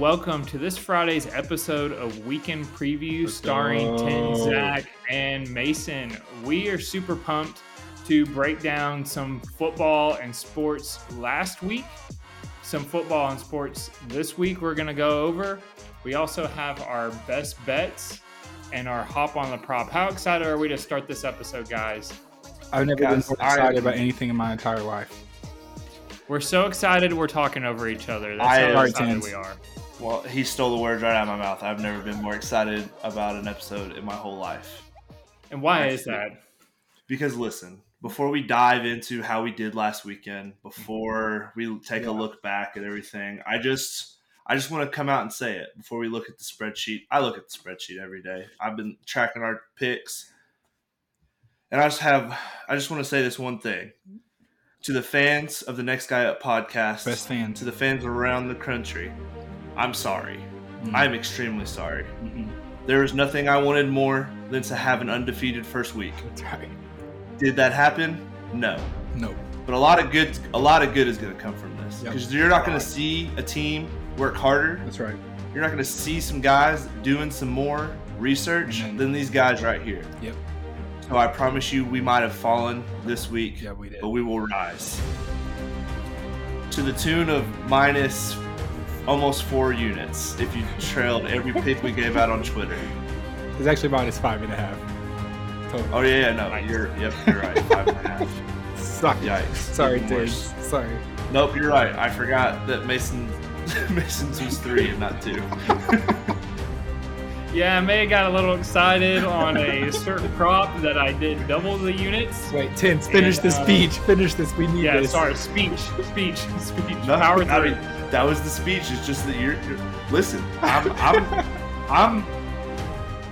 welcome 0.00 0.42
to 0.46 0.56
this 0.56 0.78
Friday's 0.78 1.26
episode 1.26 1.92
of 1.92 2.26
Weekend 2.26 2.64
Preview 2.74 3.28
starring 3.28 3.98
Tin 3.98 4.34
Zach 4.34 4.86
and 5.10 5.48
Mason. 5.52 6.16
We 6.42 6.70
are 6.70 6.78
super 6.78 7.14
pumped 7.14 7.60
to 8.06 8.24
break 8.24 8.62
down 8.62 9.04
some 9.04 9.40
football 9.40 10.14
and 10.14 10.34
sports 10.34 11.00
last 11.18 11.62
week, 11.62 11.84
some 12.62 12.82
football 12.82 13.30
and 13.30 13.38
sports 13.38 13.90
this 14.08 14.38
week 14.38 14.62
we're 14.62 14.74
going 14.74 14.86
to 14.86 14.94
go 14.94 15.22
over. 15.26 15.60
We 16.02 16.14
also 16.14 16.46
have 16.46 16.80
our 16.80 17.10
best 17.26 17.62
bets 17.66 18.20
and 18.72 18.88
our 18.88 19.02
hop 19.02 19.36
on 19.36 19.50
the 19.50 19.58
prop. 19.58 19.90
How 19.90 20.08
excited 20.08 20.46
are 20.46 20.56
we 20.56 20.68
to 20.68 20.78
start 20.78 21.08
this 21.08 21.24
episode, 21.24 21.68
guys? 21.68 22.10
I've 22.72 22.86
never 22.86 23.02
Guys, 23.02 23.26
been 23.28 23.36
more 23.38 23.46
excited 23.48 23.76
I- 23.76 23.80
about 23.80 23.96
anything 23.96 24.30
in 24.30 24.36
my 24.36 24.52
entire 24.52 24.82
life. 24.82 25.24
We're 26.26 26.40
so 26.40 26.66
excited 26.66 27.12
we're 27.12 27.26
talking 27.26 27.64
over 27.64 27.88
each 27.88 28.08
other. 28.08 28.36
That's 28.36 28.48
I- 28.48 28.72
how 28.72 28.82
excited 28.82 29.22
we 29.22 29.34
are. 29.34 29.56
Well, 30.00 30.22
he 30.22 30.44
stole 30.44 30.74
the 30.76 30.82
words 30.82 31.02
right 31.02 31.14
out 31.14 31.22
of 31.22 31.28
my 31.28 31.36
mouth. 31.36 31.62
I've 31.62 31.80
never 31.80 32.02
been 32.02 32.22
more 32.22 32.34
excited 32.34 32.88
about 33.02 33.36
an 33.36 33.46
episode 33.46 33.96
in 33.96 34.04
my 34.04 34.14
whole 34.14 34.36
life. 34.38 34.82
And 35.50 35.60
why 35.60 35.88
is 35.88 36.00
Actually, 36.06 36.12
that? 36.36 36.42
Because 37.06 37.36
listen, 37.36 37.82
before 38.00 38.30
we 38.30 38.42
dive 38.42 38.86
into 38.86 39.20
how 39.20 39.42
we 39.42 39.50
did 39.52 39.74
last 39.74 40.04
weekend, 40.06 40.54
before 40.62 41.52
we 41.54 41.78
take 41.80 42.04
Yeah. 42.04 42.10
a 42.10 42.12
look 42.12 42.40
back 42.42 42.76
at 42.76 42.84
everything, 42.84 43.40
I 43.46 43.58
just 43.58 44.16
I 44.46 44.56
just 44.56 44.70
want 44.70 44.90
to 44.90 44.96
come 44.96 45.08
out 45.08 45.22
and 45.22 45.32
say 45.32 45.58
it 45.58 45.68
before 45.76 45.98
we 45.98 46.08
look 46.08 46.28
at 46.30 46.38
the 46.38 46.44
spreadsheet. 46.44 47.02
I 47.10 47.20
look 47.20 47.36
at 47.36 47.44
the 47.48 47.56
spreadsheet 47.58 48.00
every 48.02 48.22
day. 48.22 48.46
I've 48.58 48.76
been 48.76 48.96
tracking 49.06 49.42
our 49.42 49.60
picks. 49.76 50.32
And 51.70 51.80
I 51.80 51.84
just 51.86 52.00
have 52.00 52.36
I 52.68 52.74
just 52.74 52.90
want 52.90 53.02
to 53.04 53.08
say 53.08 53.22
this 53.22 53.38
one 53.38 53.58
thing. 53.58 53.92
To 54.84 54.92
the 54.92 55.02
fans 55.02 55.60
of 55.60 55.76
the 55.76 55.82
Next 55.82 56.06
Guy 56.06 56.24
Up 56.24 56.42
podcast, 56.42 57.04
Best 57.04 57.28
fans. 57.28 57.58
to 57.58 57.66
the 57.66 57.72
fans 57.72 58.02
around 58.04 58.48
the 58.48 58.54
country, 58.54 59.12
I'm 59.80 59.94
sorry. 59.94 60.38
Mm. 60.84 60.90
I'm 60.94 61.14
extremely 61.14 61.64
sorry. 61.64 62.04
Mm-mm. 62.22 62.48
There 62.86 63.02
is 63.02 63.14
nothing 63.14 63.48
I 63.48 63.56
wanted 63.56 63.88
more 63.88 64.28
than 64.50 64.62
to 64.64 64.76
have 64.76 65.00
an 65.00 65.08
undefeated 65.08 65.64
first 65.64 65.94
week. 65.94 66.12
Right. 66.42 66.68
Did 67.38 67.56
that 67.56 67.72
happen? 67.72 68.20
No. 68.52 68.78
No. 69.14 69.34
But 69.64 69.74
a 69.74 69.78
lot 69.78 69.98
of 69.98 70.10
good 70.10 70.38
a 70.52 70.58
lot 70.58 70.82
of 70.82 70.92
good 70.92 71.08
is 71.08 71.16
going 71.16 71.34
to 71.34 71.38
come 71.40 71.54
from 71.54 71.74
this 71.78 72.02
Yep. 72.02 72.12
because 72.12 72.34
you're 72.34 72.48
not 72.48 72.66
going 72.66 72.78
to 72.78 72.84
see 72.84 73.30
a 73.38 73.42
team 73.42 73.88
work 74.18 74.34
harder. 74.36 74.80
That's 74.84 75.00
right. 75.00 75.14
You're 75.54 75.62
not 75.62 75.68
going 75.68 75.78
to 75.78 75.84
see 75.84 76.20
some 76.20 76.40
guys 76.42 76.86
doing 77.02 77.30
some 77.30 77.48
more 77.48 77.90
research 78.18 78.82
Mhm. 78.82 78.98
than 78.98 79.12
these 79.12 79.30
guys 79.30 79.62
right 79.62 79.80
here. 79.80 80.02
Yep. 80.20 80.34
So 81.08 81.16
I 81.16 81.26
promise 81.26 81.72
you 81.72 81.84
we 81.86 82.00
might 82.02 82.20
have 82.20 82.34
fallen 82.34 82.84
this 83.06 83.30
week, 83.30 83.62
Yeah, 83.62 83.72
we 83.72 83.88
did. 83.88 84.00
but 84.02 84.10
we 84.10 84.22
will 84.22 84.40
rise. 84.40 85.00
To 86.72 86.82
the 86.82 86.92
tune 86.92 87.28
of 87.30 87.44
minus 87.68 88.36
almost 89.06 89.42
4 89.44 89.72
units 89.72 90.38
if 90.40 90.54
you 90.56 90.62
trailed 90.78 91.26
every 91.26 91.52
pick 91.62 91.82
we 91.82 91.92
gave 91.92 92.16
out 92.16 92.30
on 92.30 92.42
Twitter. 92.42 92.78
It's 93.58 93.66
actually 93.66 93.90
minus 93.90 94.18
five 94.18 94.42
and 94.42 94.52
a 94.52 94.56
half. 94.56 94.78
Total. 95.70 95.94
Oh 95.94 96.00
yeah, 96.00 96.20
yeah, 96.20 96.32
no, 96.32 96.48
Nice. 96.48 96.68
you're 96.68 96.86
yep, 96.96 97.12
you're 97.26 97.40
right. 97.40 97.58
Five 97.64 97.88
and 97.88 97.96
a 97.98 98.08
half. 98.08 98.28
Suck. 98.76 99.16
Yikes. 99.18 99.54
Sorry, 99.54 99.96
Even 100.02 100.10
worse. 100.14 100.52
Sorry. 100.60 100.88
Nope, 101.32 101.54
you're 101.56 101.68
right. 101.68 101.94
I 101.96 102.08
forgot 102.10 102.66
that 102.66 102.86
Mason 102.86 103.28
Mason's 103.90 104.42
was 104.42 104.58
three 104.58 104.88
and 104.88 105.00
not 105.00 105.20
two. 105.22 105.42
Yeah, 107.52 107.78
I 107.78 107.80
may 107.80 107.98
have 108.02 108.10
got 108.10 108.30
a 108.30 108.32
little 108.32 108.54
excited 108.54 109.24
on 109.24 109.56
a 109.56 109.90
certain 109.90 110.30
prop 110.34 110.80
that 110.82 110.96
I 110.96 111.12
did 111.12 111.48
double 111.48 111.76
the 111.78 111.92
units. 111.92 112.52
Wait, 112.52 112.76
Tins, 112.76 113.08
finish 113.08 113.38
And, 113.38 113.50
the 113.50 113.56
uh, 113.56 113.64
speech. 113.64 113.98
Finish 114.06 114.34
this. 114.34 114.54
We 114.56 114.68
need 114.68 114.84
Yeah, 114.84 115.00
this. 115.00 115.10
sorry, 115.10 115.34
speech, 115.34 115.76
speech, 116.04 116.36
speech. 116.60 116.96
No, 117.08 117.16
Power 117.18 117.42
I 117.42 117.70
mean, 117.70 117.74
that 118.10 118.22
was 118.24 118.40
the 118.42 118.48
speech. 118.48 118.82
It's 118.90 119.06
just 119.06 119.26
that 119.26 119.36
you're, 119.36 119.54
you're 119.62 119.78
listen. 120.10 120.42
I'm 120.62 120.90
I'm 120.92 121.44
I'm 121.90 122.24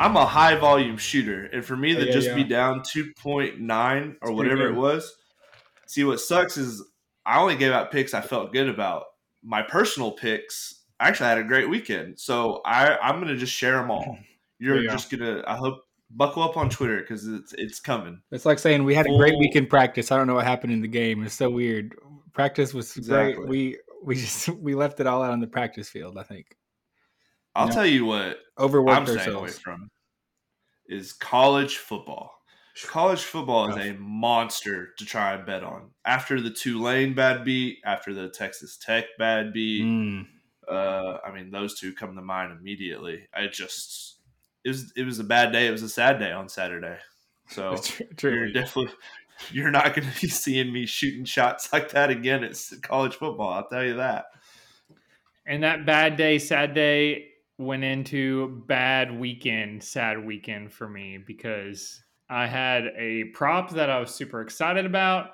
I'm 0.01 0.17
a 0.17 0.25
high 0.27 0.55
volume 0.57 0.97
shooter, 0.97 1.47
and 1.47 1.65
for 1.65 1.77
me 1.77 1.95
to 1.95 2.07
Yeah, 2.07 2.13
just 2.13 2.29
yeah. 2.29 2.35
be 2.35 2.45
down 2.45 2.83
two 2.85 3.13
point 3.21 3.61
nine 3.61 4.17
or 4.23 4.31
It's 4.31 4.37
whatever 4.37 4.69
it 4.69 4.75
was. 4.75 5.15
See, 5.87 6.05
what 6.05 6.21
sucks 6.21 6.57
is 6.57 6.83
I 7.27 7.41
only 7.41 7.57
gave 7.57 7.73
out 7.73 7.91
picks 7.91 8.15
I 8.15 8.21
felt 8.21 8.53
good 8.53 8.69
about. 8.69 9.05
My 9.43 9.63
personal 9.63 10.13
picks, 10.13 10.83
actually 11.01 11.27
I 11.27 11.31
had 11.31 11.39
a 11.39 11.45
great 11.45 11.69
weekend, 11.69 12.19
so 12.19 12.61
I 12.65 12.97
I'm 12.99 13.21
gonna 13.21 13.37
just 13.37 13.53
share 13.53 13.77
them 13.77 13.91
all. 13.91 14.19
You're 14.61 14.83
go. 14.83 14.89
just 14.91 15.11
gonna. 15.11 15.43
I 15.47 15.57
hope 15.57 15.85
buckle 16.11 16.43
up 16.43 16.57
on 16.57 16.69
Twitter 16.71 17.01
because 17.01 17.27
it's 17.27 17.53
it's 17.55 17.81
coming. 17.81 18.21
It's 18.33 18.45
like 18.47 18.59
saying 18.59 18.83
we 18.85 18.95
had 18.95 19.07
a 19.07 19.17
great 19.17 19.39
weekend 19.39 19.69
practice. 19.71 20.11
I 20.13 20.17
don't 20.17 20.27
know 20.27 20.35
what 20.35 20.45
happened 20.47 20.73
in 20.73 20.81
the 20.81 20.89
game. 20.89 21.23
It's 21.25 21.35
so 21.35 21.49
weird. 21.51 21.95
Practice 22.33 22.73
was 22.75 22.97
Exactly. 22.97 23.35
great. 23.35 23.49
We 23.49 23.79
we 24.03 24.15
just 24.17 24.49
we 24.49 24.75
left 24.75 25.01
it 25.01 25.07
all 25.07 25.23
out 25.23 25.33
on 25.33 25.41
the 25.41 25.47
practice 25.47 25.89
field. 25.89 26.19
I 26.19 26.23
think 26.23 26.57
I'll 27.55 27.69
No. 27.69 27.75
tell 27.75 27.87
you 27.87 28.05
what 28.05 28.39
I'm 28.59 28.65
overworked 28.65 29.09
staying 29.09 29.35
away 29.35 29.53
from 29.53 29.91
is 30.87 31.13
college 31.13 31.77
football. 31.79 32.35
College 32.85 33.23
football 33.23 33.69
is 33.69 33.77
a 33.77 33.95
monster 33.95 34.95
to 34.99 35.05
try 35.05 35.35
and 35.35 35.45
bet 35.45 35.65
on. 35.65 35.91
After 36.05 36.41
the 36.41 36.51
Tulane 36.51 37.15
bad 37.15 37.45
beat, 37.45 37.81
after 37.85 38.15
the 38.15 38.29
Texas 38.31 38.77
Tech 38.77 39.05
bad 39.19 39.53
beat, 39.53 39.83
Mm. 39.83 40.27
uh, 40.69 41.19
I 41.25 41.33
mean 41.33 41.51
those 41.51 41.79
two 41.79 41.95
come 41.95 42.15
to 42.17 42.23
mind 42.23 42.53
immediately. 42.53 43.29
I 43.35 43.49
just 43.49 44.21
it 44.65 44.69
was 44.71 44.93
it 44.97 45.05
was 45.05 45.19
a 45.19 45.25
bad 45.25 45.53
day. 45.53 45.67
It 45.67 45.73
was 45.73 45.83
a 45.83 45.89
sad 45.89 46.19
day 46.21 46.33
on 46.33 46.49
Saturday. 46.49 46.99
So 47.49 47.91
you're 48.23 48.53
definitely 48.53 48.93
you're 49.53 49.71
not 49.71 49.95
going 49.95 50.11
to 50.11 50.21
be 50.21 50.29
seeing 50.29 50.73
me 50.73 50.87
shooting 50.87 51.25
shots 51.25 51.73
like 51.73 51.91
that 51.93 52.11
again 52.11 52.45
at 52.45 52.59
college 52.83 53.15
football. 53.17 53.51
I'll 53.53 53.69
tell 53.69 53.85
you 53.85 53.97
that. 53.97 54.27
And 55.47 55.63
that 55.63 55.87
bad 55.87 56.17
day, 56.17 56.39
sad 56.39 56.75
day 56.75 57.29
went 57.57 57.83
into 57.85 58.63
bad 58.67 59.19
weekend, 59.19 59.83
sad 59.83 60.25
weekend 60.25 60.73
for 60.73 60.89
me 60.89 61.19
because 61.27 62.03
I 62.29 62.47
had 62.47 62.89
a 62.97 63.25
prop 63.35 63.71
that 63.71 63.89
I 63.91 63.99
was 64.01 64.15
super 64.15 64.41
excited 64.43 64.85
about. 64.85 65.31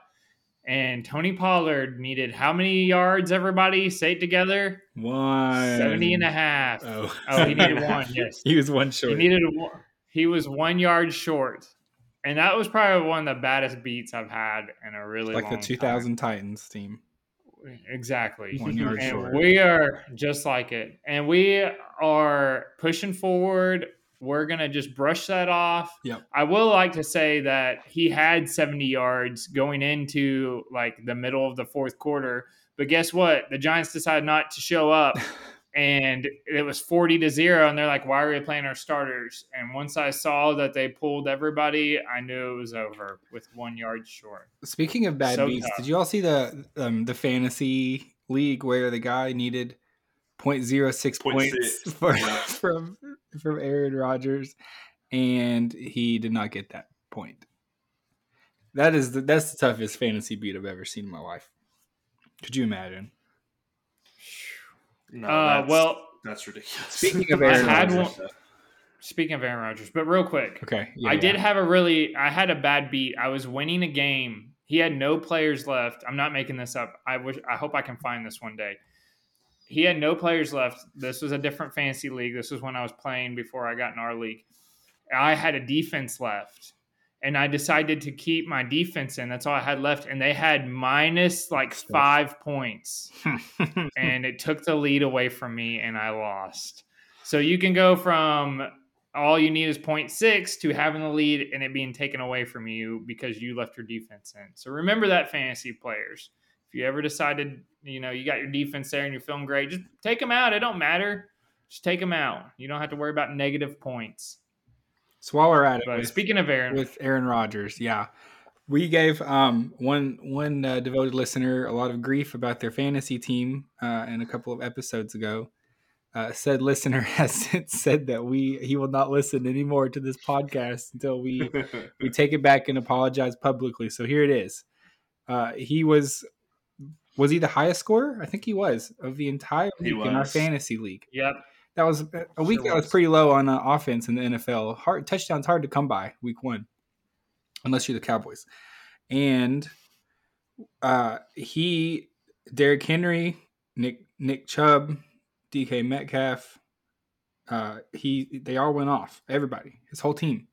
And 0.66 1.04
Tony 1.04 1.34
Pollard 1.34 2.00
needed 2.00 2.32
how 2.32 2.52
many 2.54 2.84
yards, 2.84 3.32
everybody? 3.32 3.90
Say 3.90 4.12
it 4.12 4.20
together. 4.20 4.82
One 4.94 5.76
70 5.76 6.14
and 6.14 6.22
a 6.22 6.30
half. 6.30 6.82
Oh, 6.86 7.14
Oh, 7.28 7.44
he 7.44 7.52
needed 7.54 7.82
one. 7.82 8.06
Yes. 8.10 8.40
he 8.44 8.56
was 8.56 8.70
one 8.70 8.90
short. 8.90 9.12
He 9.12 9.28
needed 9.28 9.42
one- 9.52 9.80
he 10.08 10.26
was 10.26 10.48
one 10.48 10.78
yard 10.78 11.12
short. 11.12 11.66
And 12.24 12.38
that 12.38 12.56
was 12.56 12.68
probably 12.68 13.06
one 13.06 13.28
of 13.28 13.36
the 13.36 13.40
baddest 13.40 13.82
beats 13.82 14.14
I've 14.14 14.30
had 14.30 14.66
in 14.86 14.94
a 14.94 15.06
really 15.06 15.34
like 15.34 15.50
the 15.50 15.58
2000 15.58 16.16
Titans 16.16 16.68
team. 16.68 17.00
Exactly. 17.88 18.58
One 18.58 18.76
yard 18.76 19.00
and 19.00 19.10
short. 19.10 19.34
we 19.34 19.58
are 19.58 20.04
just 20.14 20.44
like 20.44 20.72
it. 20.72 20.98
And 21.06 21.26
we 21.26 21.66
are 22.00 22.66
pushing 22.78 23.12
forward. 23.12 23.86
We're 24.20 24.46
going 24.46 24.60
to 24.60 24.68
just 24.68 24.94
brush 24.94 25.26
that 25.26 25.48
off. 25.48 25.98
Yep. 26.04 26.26
I 26.32 26.44
will 26.44 26.68
like 26.68 26.92
to 26.92 27.04
say 27.04 27.40
that 27.40 27.78
he 27.86 28.08
had 28.08 28.48
70 28.48 28.84
yards 28.86 29.46
going 29.46 29.82
into 29.82 30.64
like 30.70 30.96
the 31.04 31.14
middle 31.14 31.48
of 31.48 31.56
the 31.56 31.64
fourth 31.64 31.98
quarter. 31.98 32.46
But 32.76 32.88
guess 32.88 33.12
what? 33.12 33.44
The 33.50 33.58
Giants 33.58 33.92
decided 33.92 34.24
not 34.24 34.50
to 34.52 34.60
show 34.60 34.90
up 34.90 35.16
and 35.74 36.28
it 36.46 36.62
was 36.62 36.78
40 36.80 37.18
to 37.18 37.30
0 37.30 37.68
and 37.68 37.76
they're 37.76 37.86
like 37.86 38.06
why 38.06 38.22
are 38.22 38.30
we 38.30 38.40
playing 38.40 38.64
our 38.64 38.74
starters 38.74 39.46
and 39.52 39.74
once 39.74 39.96
i 39.96 40.10
saw 40.10 40.54
that 40.54 40.72
they 40.72 40.88
pulled 40.88 41.26
everybody 41.26 41.98
i 42.00 42.20
knew 42.20 42.54
it 42.54 42.56
was 42.56 42.74
over 42.74 43.18
with 43.32 43.48
one 43.54 43.76
yard 43.76 44.06
short 44.06 44.48
Speaking 44.64 45.06
of 45.06 45.18
bad 45.18 45.34
So 45.36 45.46
beats, 45.46 45.66
tough. 45.66 45.76
did 45.78 45.86
you 45.86 45.96
all 45.96 46.04
see 46.04 46.20
the 46.20 46.64
um, 46.76 47.04
the 47.04 47.14
fantasy 47.14 48.14
league 48.28 48.62
where 48.62 48.90
the 48.90 48.98
guy 49.00 49.32
needed 49.32 49.76
0.06 50.38 51.20
Point 51.20 51.36
points 51.36 51.92
for, 51.98 52.16
yeah. 52.16 52.36
from 52.38 52.96
from 53.40 53.58
Aaron 53.58 53.94
Rodgers, 53.94 54.54
and 55.12 55.72
he 55.72 56.18
did 56.18 56.32
not 56.32 56.50
get 56.50 56.70
that 56.70 56.88
point. 57.10 57.46
That 58.74 58.94
is 58.94 59.12
the, 59.12 59.20
that's 59.20 59.52
the 59.52 59.58
toughest 59.58 59.96
fantasy 59.96 60.36
beat 60.36 60.56
I've 60.56 60.64
ever 60.64 60.84
seen 60.84 61.04
in 61.04 61.10
my 61.10 61.20
life. 61.20 61.50
Could 62.42 62.56
you 62.56 62.64
imagine? 62.64 63.12
No, 65.14 65.28
uh, 65.28 65.46
that's- 65.46 65.70
well 65.70 66.08
that's 66.24 66.46
ridiculous. 66.46 66.90
Speaking 66.90 67.32
of 67.32 67.40
Aaron 67.42 67.66
had 67.66 67.92
Rodgers, 67.92 68.18
one 68.18 68.28
speaking 69.04 69.34
of 69.34 69.42
aaron 69.44 69.62
rodgers 69.62 69.90
but 69.90 70.06
real 70.06 70.24
quick 70.24 70.60
okay, 70.62 70.88
yeah, 70.96 71.10
i 71.10 71.14
did 71.14 71.36
have 71.36 71.58
a 71.58 71.62
really 71.62 72.16
i 72.16 72.30
had 72.30 72.48
a 72.48 72.54
bad 72.54 72.90
beat. 72.90 73.14
I 73.20 73.28
was 73.28 73.46
winning 73.46 73.82
a 73.82 73.86
game. 73.86 74.52
He 74.64 74.78
had 74.78 74.96
no 74.96 75.18
players 75.18 75.66
left. 75.66 76.02
I'm 76.08 76.16
not 76.16 76.32
making 76.32 76.56
this 76.56 76.74
up. 76.74 76.94
I 77.06 77.18
wish 77.18 77.36
i 77.46 77.54
hope 77.54 77.74
i 77.74 77.82
can 77.82 77.98
find 77.98 78.24
this 78.24 78.40
one 78.40 78.56
day. 78.56 78.76
He 79.66 79.82
had 79.82 79.98
no 79.98 80.14
players 80.14 80.54
left. 80.54 80.80
This 80.96 81.20
was 81.20 81.32
a 81.32 81.38
different 81.38 81.74
fantasy 81.74 82.08
league. 82.08 82.34
This 82.34 82.50
was 82.50 82.62
when 82.62 82.76
i 82.76 82.82
was 82.82 82.92
playing 82.92 83.34
before 83.34 83.66
i 83.68 83.74
got 83.74 83.92
in 83.92 83.98
our 83.98 84.14
league. 84.14 84.42
I 85.14 85.34
had 85.34 85.54
a 85.54 85.60
defense 85.60 86.18
left 86.18 86.72
and 87.24 87.36
i 87.36 87.46
decided 87.46 88.00
to 88.00 88.12
keep 88.12 88.46
my 88.46 88.62
defense 88.62 89.18
in 89.18 89.28
that's 89.28 89.46
all 89.46 89.54
i 89.54 89.60
had 89.60 89.80
left 89.80 90.06
and 90.06 90.20
they 90.20 90.32
had 90.32 90.68
minus 90.68 91.50
like 91.50 91.74
five 91.74 92.38
points 92.40 93.10
and 93.96 94.24
it 94.24 94.38
took 94.38 94.62
the 94.64 94.74
lead 94.74 95.02
away 95.02 95.28
from 95.28 95.54
me 95.54 95.80
and 95.80 95.96
I 95.96 96.10
lost. 96.10 96.84
So 97.22 97.38
you 97.38 97.58
can 97.58 97.72
go 97.72 97.96
from 97.96 98.62
all 99.14 99.38
you 99.38 99.50
need 99.50 99.68
is 99.68 99.78
0.6 99.78 100.60
to 100.60 100.74
having 100.74 101.02
the 101.02 101.08
lead 101.08 101.50
and 101.52 101.62
it 101.62 101.72
being 101.72 101.92
taken 101.92 102.20
away 102.20 102.44
from 102.44 102.66
you 102.66 103.02
because 103.06 103.40
you 103.40 103.56
left 103.56 103.76
your 103.76 103.86
defense 103.86 104.34
in. 104.36 104.48
So 104.54 104.70
remember 104.70 105.06
that 105.08 105.30
fantasy 105.30 105.72
players. 105.72 106.30
If 106.68 106.74
you 106.74 106.84
ever 106.86 107.00
decided, 107.00 107.62
you 107.82 108.00
know 108.00 108.10
you 108.10 108.24
got 108.26 108.38
your 108.38 108.50
defense 108.50 108.90
there 108.90 109.04
and 109.04 109.12
you're 109.12 109.20
feeling 109.20 109.46
great, 109.46 109.70
just 109.70 109.82
take 110.02 110.18
them 110.18 110.32
out. 110.32 110.52
It 110.52 110.58
don't 110.58 110.78
matter. 110.78 111.30
Just 111.70 111.84
take 111.84 112.00
them 112.00 112.12
out. 112.12 112.46
You 112.58 112.68
don't 112.68 112.80
have 112.80 112.90
to 112.90 112.96
worry 112.96 113.10
about 113.10 113.34
negative 113.34 113.80
points. 113.80 114.38
So 115.24 115.38
while 115.38 115.48
we're 115.48 115.64
at 115.64 115.80
it, 115.80 115.88
with, 115.88 116.06
speaking 116.06 116.36
of 116.36 116.50
Aaron, 116.50 116.76
with 116.76 116.98
Aaron 117.00 117.24
Rodgers, 117.24 117.80
yeah, 117.80 118.08
we 118.68 118.90
gave 118.90 119.22
um, 119.22 119.72
one 119.78 120.18
one 120.20 120.62
uh, 120.66 120.80
devoted 120.80 121.14
listener 121.14 121.64
a 121.64 121.72
lot 121.72 121.90
of 121.90 122.02
grief 122.02 122.34
about 122.34 122.60
their 122.60 122.70
fantasy 122.70 123.18
team, 123.18 123.64
uh, 123.80 124.04
and 124.06 124.20
a 124.20 124.26
couple 124.26 124.52
of 124.52 124.60
episodes 124.60 125.14
ago. 125.14 125.50
Uh, 126.14 126.30
said 126.30 126.60
listener 126.60 127.00
has 127.16 127.32
since 127.32 127.72
said 127.72 128.08
that 128.08 128.22
we 128.22 128.58
he 128.58 128.76
will 128.76 128.90
not 128.90 129.10
listen 129.10 129.46
anymore 129.46 129.88
to 129.88 129.98
this 129.98 130.18
podcast 130.18 130.92
until 130.92 131.22
we 131.22 131.50
we 132.02 132.10
take 132.10 132.34
it 132.34 132.42
back 132.42 132.68
and 132.68 132.76
apologize 132.76 133.34
publicly. 133.34 133.88
So 133.88 134.04
here 134.04 134.24
it 134.24 134.30
is. 134.30 134.62
Uh, 135.26 135.52
he 135.54 135.84
was 135.84 136.22
was 137.16 137.30
he 137.30 137.38
the 137.38 137.48
highest 137.48 137.80
scorer? 137.80 138.18
I 138.20 138.26
think 138.26 138.44
he 138.44 138.52
was 138.52 138.92
of 139.00 139.16
the 139.16 139.28
entire 139.28 139.70
He 139.80 139.94
week 139.94 140.04
in 140.04 140.14
our 140.14 140.26
fantasy 140.26 140.76
league. 140.76 141.06
yep, 141.14 141.36
That 141.76 141.84
was 141.84 142.02
a 142.36 142.42
week 142.44 142.60
Sure 142.60 142.68
that 142.68 142.74
was 142.74 142.84
was. 142.84 142.90
pretty 142.90 143.08
low 143.08 143.32
on 143.32 143.48
uh, 143.48 143.58
offense 143.58 144.08
in 144.08 144.14
the 144.14 144.22
NFL. 144.22 144.76
Hard 144.78 145.06
touchdowns 145.06 145.46
hard 145.46 145.62
to 145.62 145.68
come 145.68 145.88
by 145.88 146.14
week 146.22 146.42
one, 146.42 146.66
unless 147.64 147.88
you're 147.88 147.98
the 147.98 148.04
Cowboys. 148.04 148.46
And 149.10 149.68
uh, 150.82 151.18
he, 151.34 152.08
Derrick 152.52 152.82
Henry, 152.82 153.36
Nick 153.76 154.02
Nick 154.18 154.46
Chubb, 154.46 154.96
DK 155.52 155.84
Metcalf, 155.84 156.60
uh, 157.48 157.78
he 157.92 158.40
they 158.42 158.56
all 158.56 158.72
went 158.72 158.90
off. 158.90 159.22
Everybody, 159.28 159.80
his 159.90 160.00
whole 160.00 160.14
team. 160.14 160.46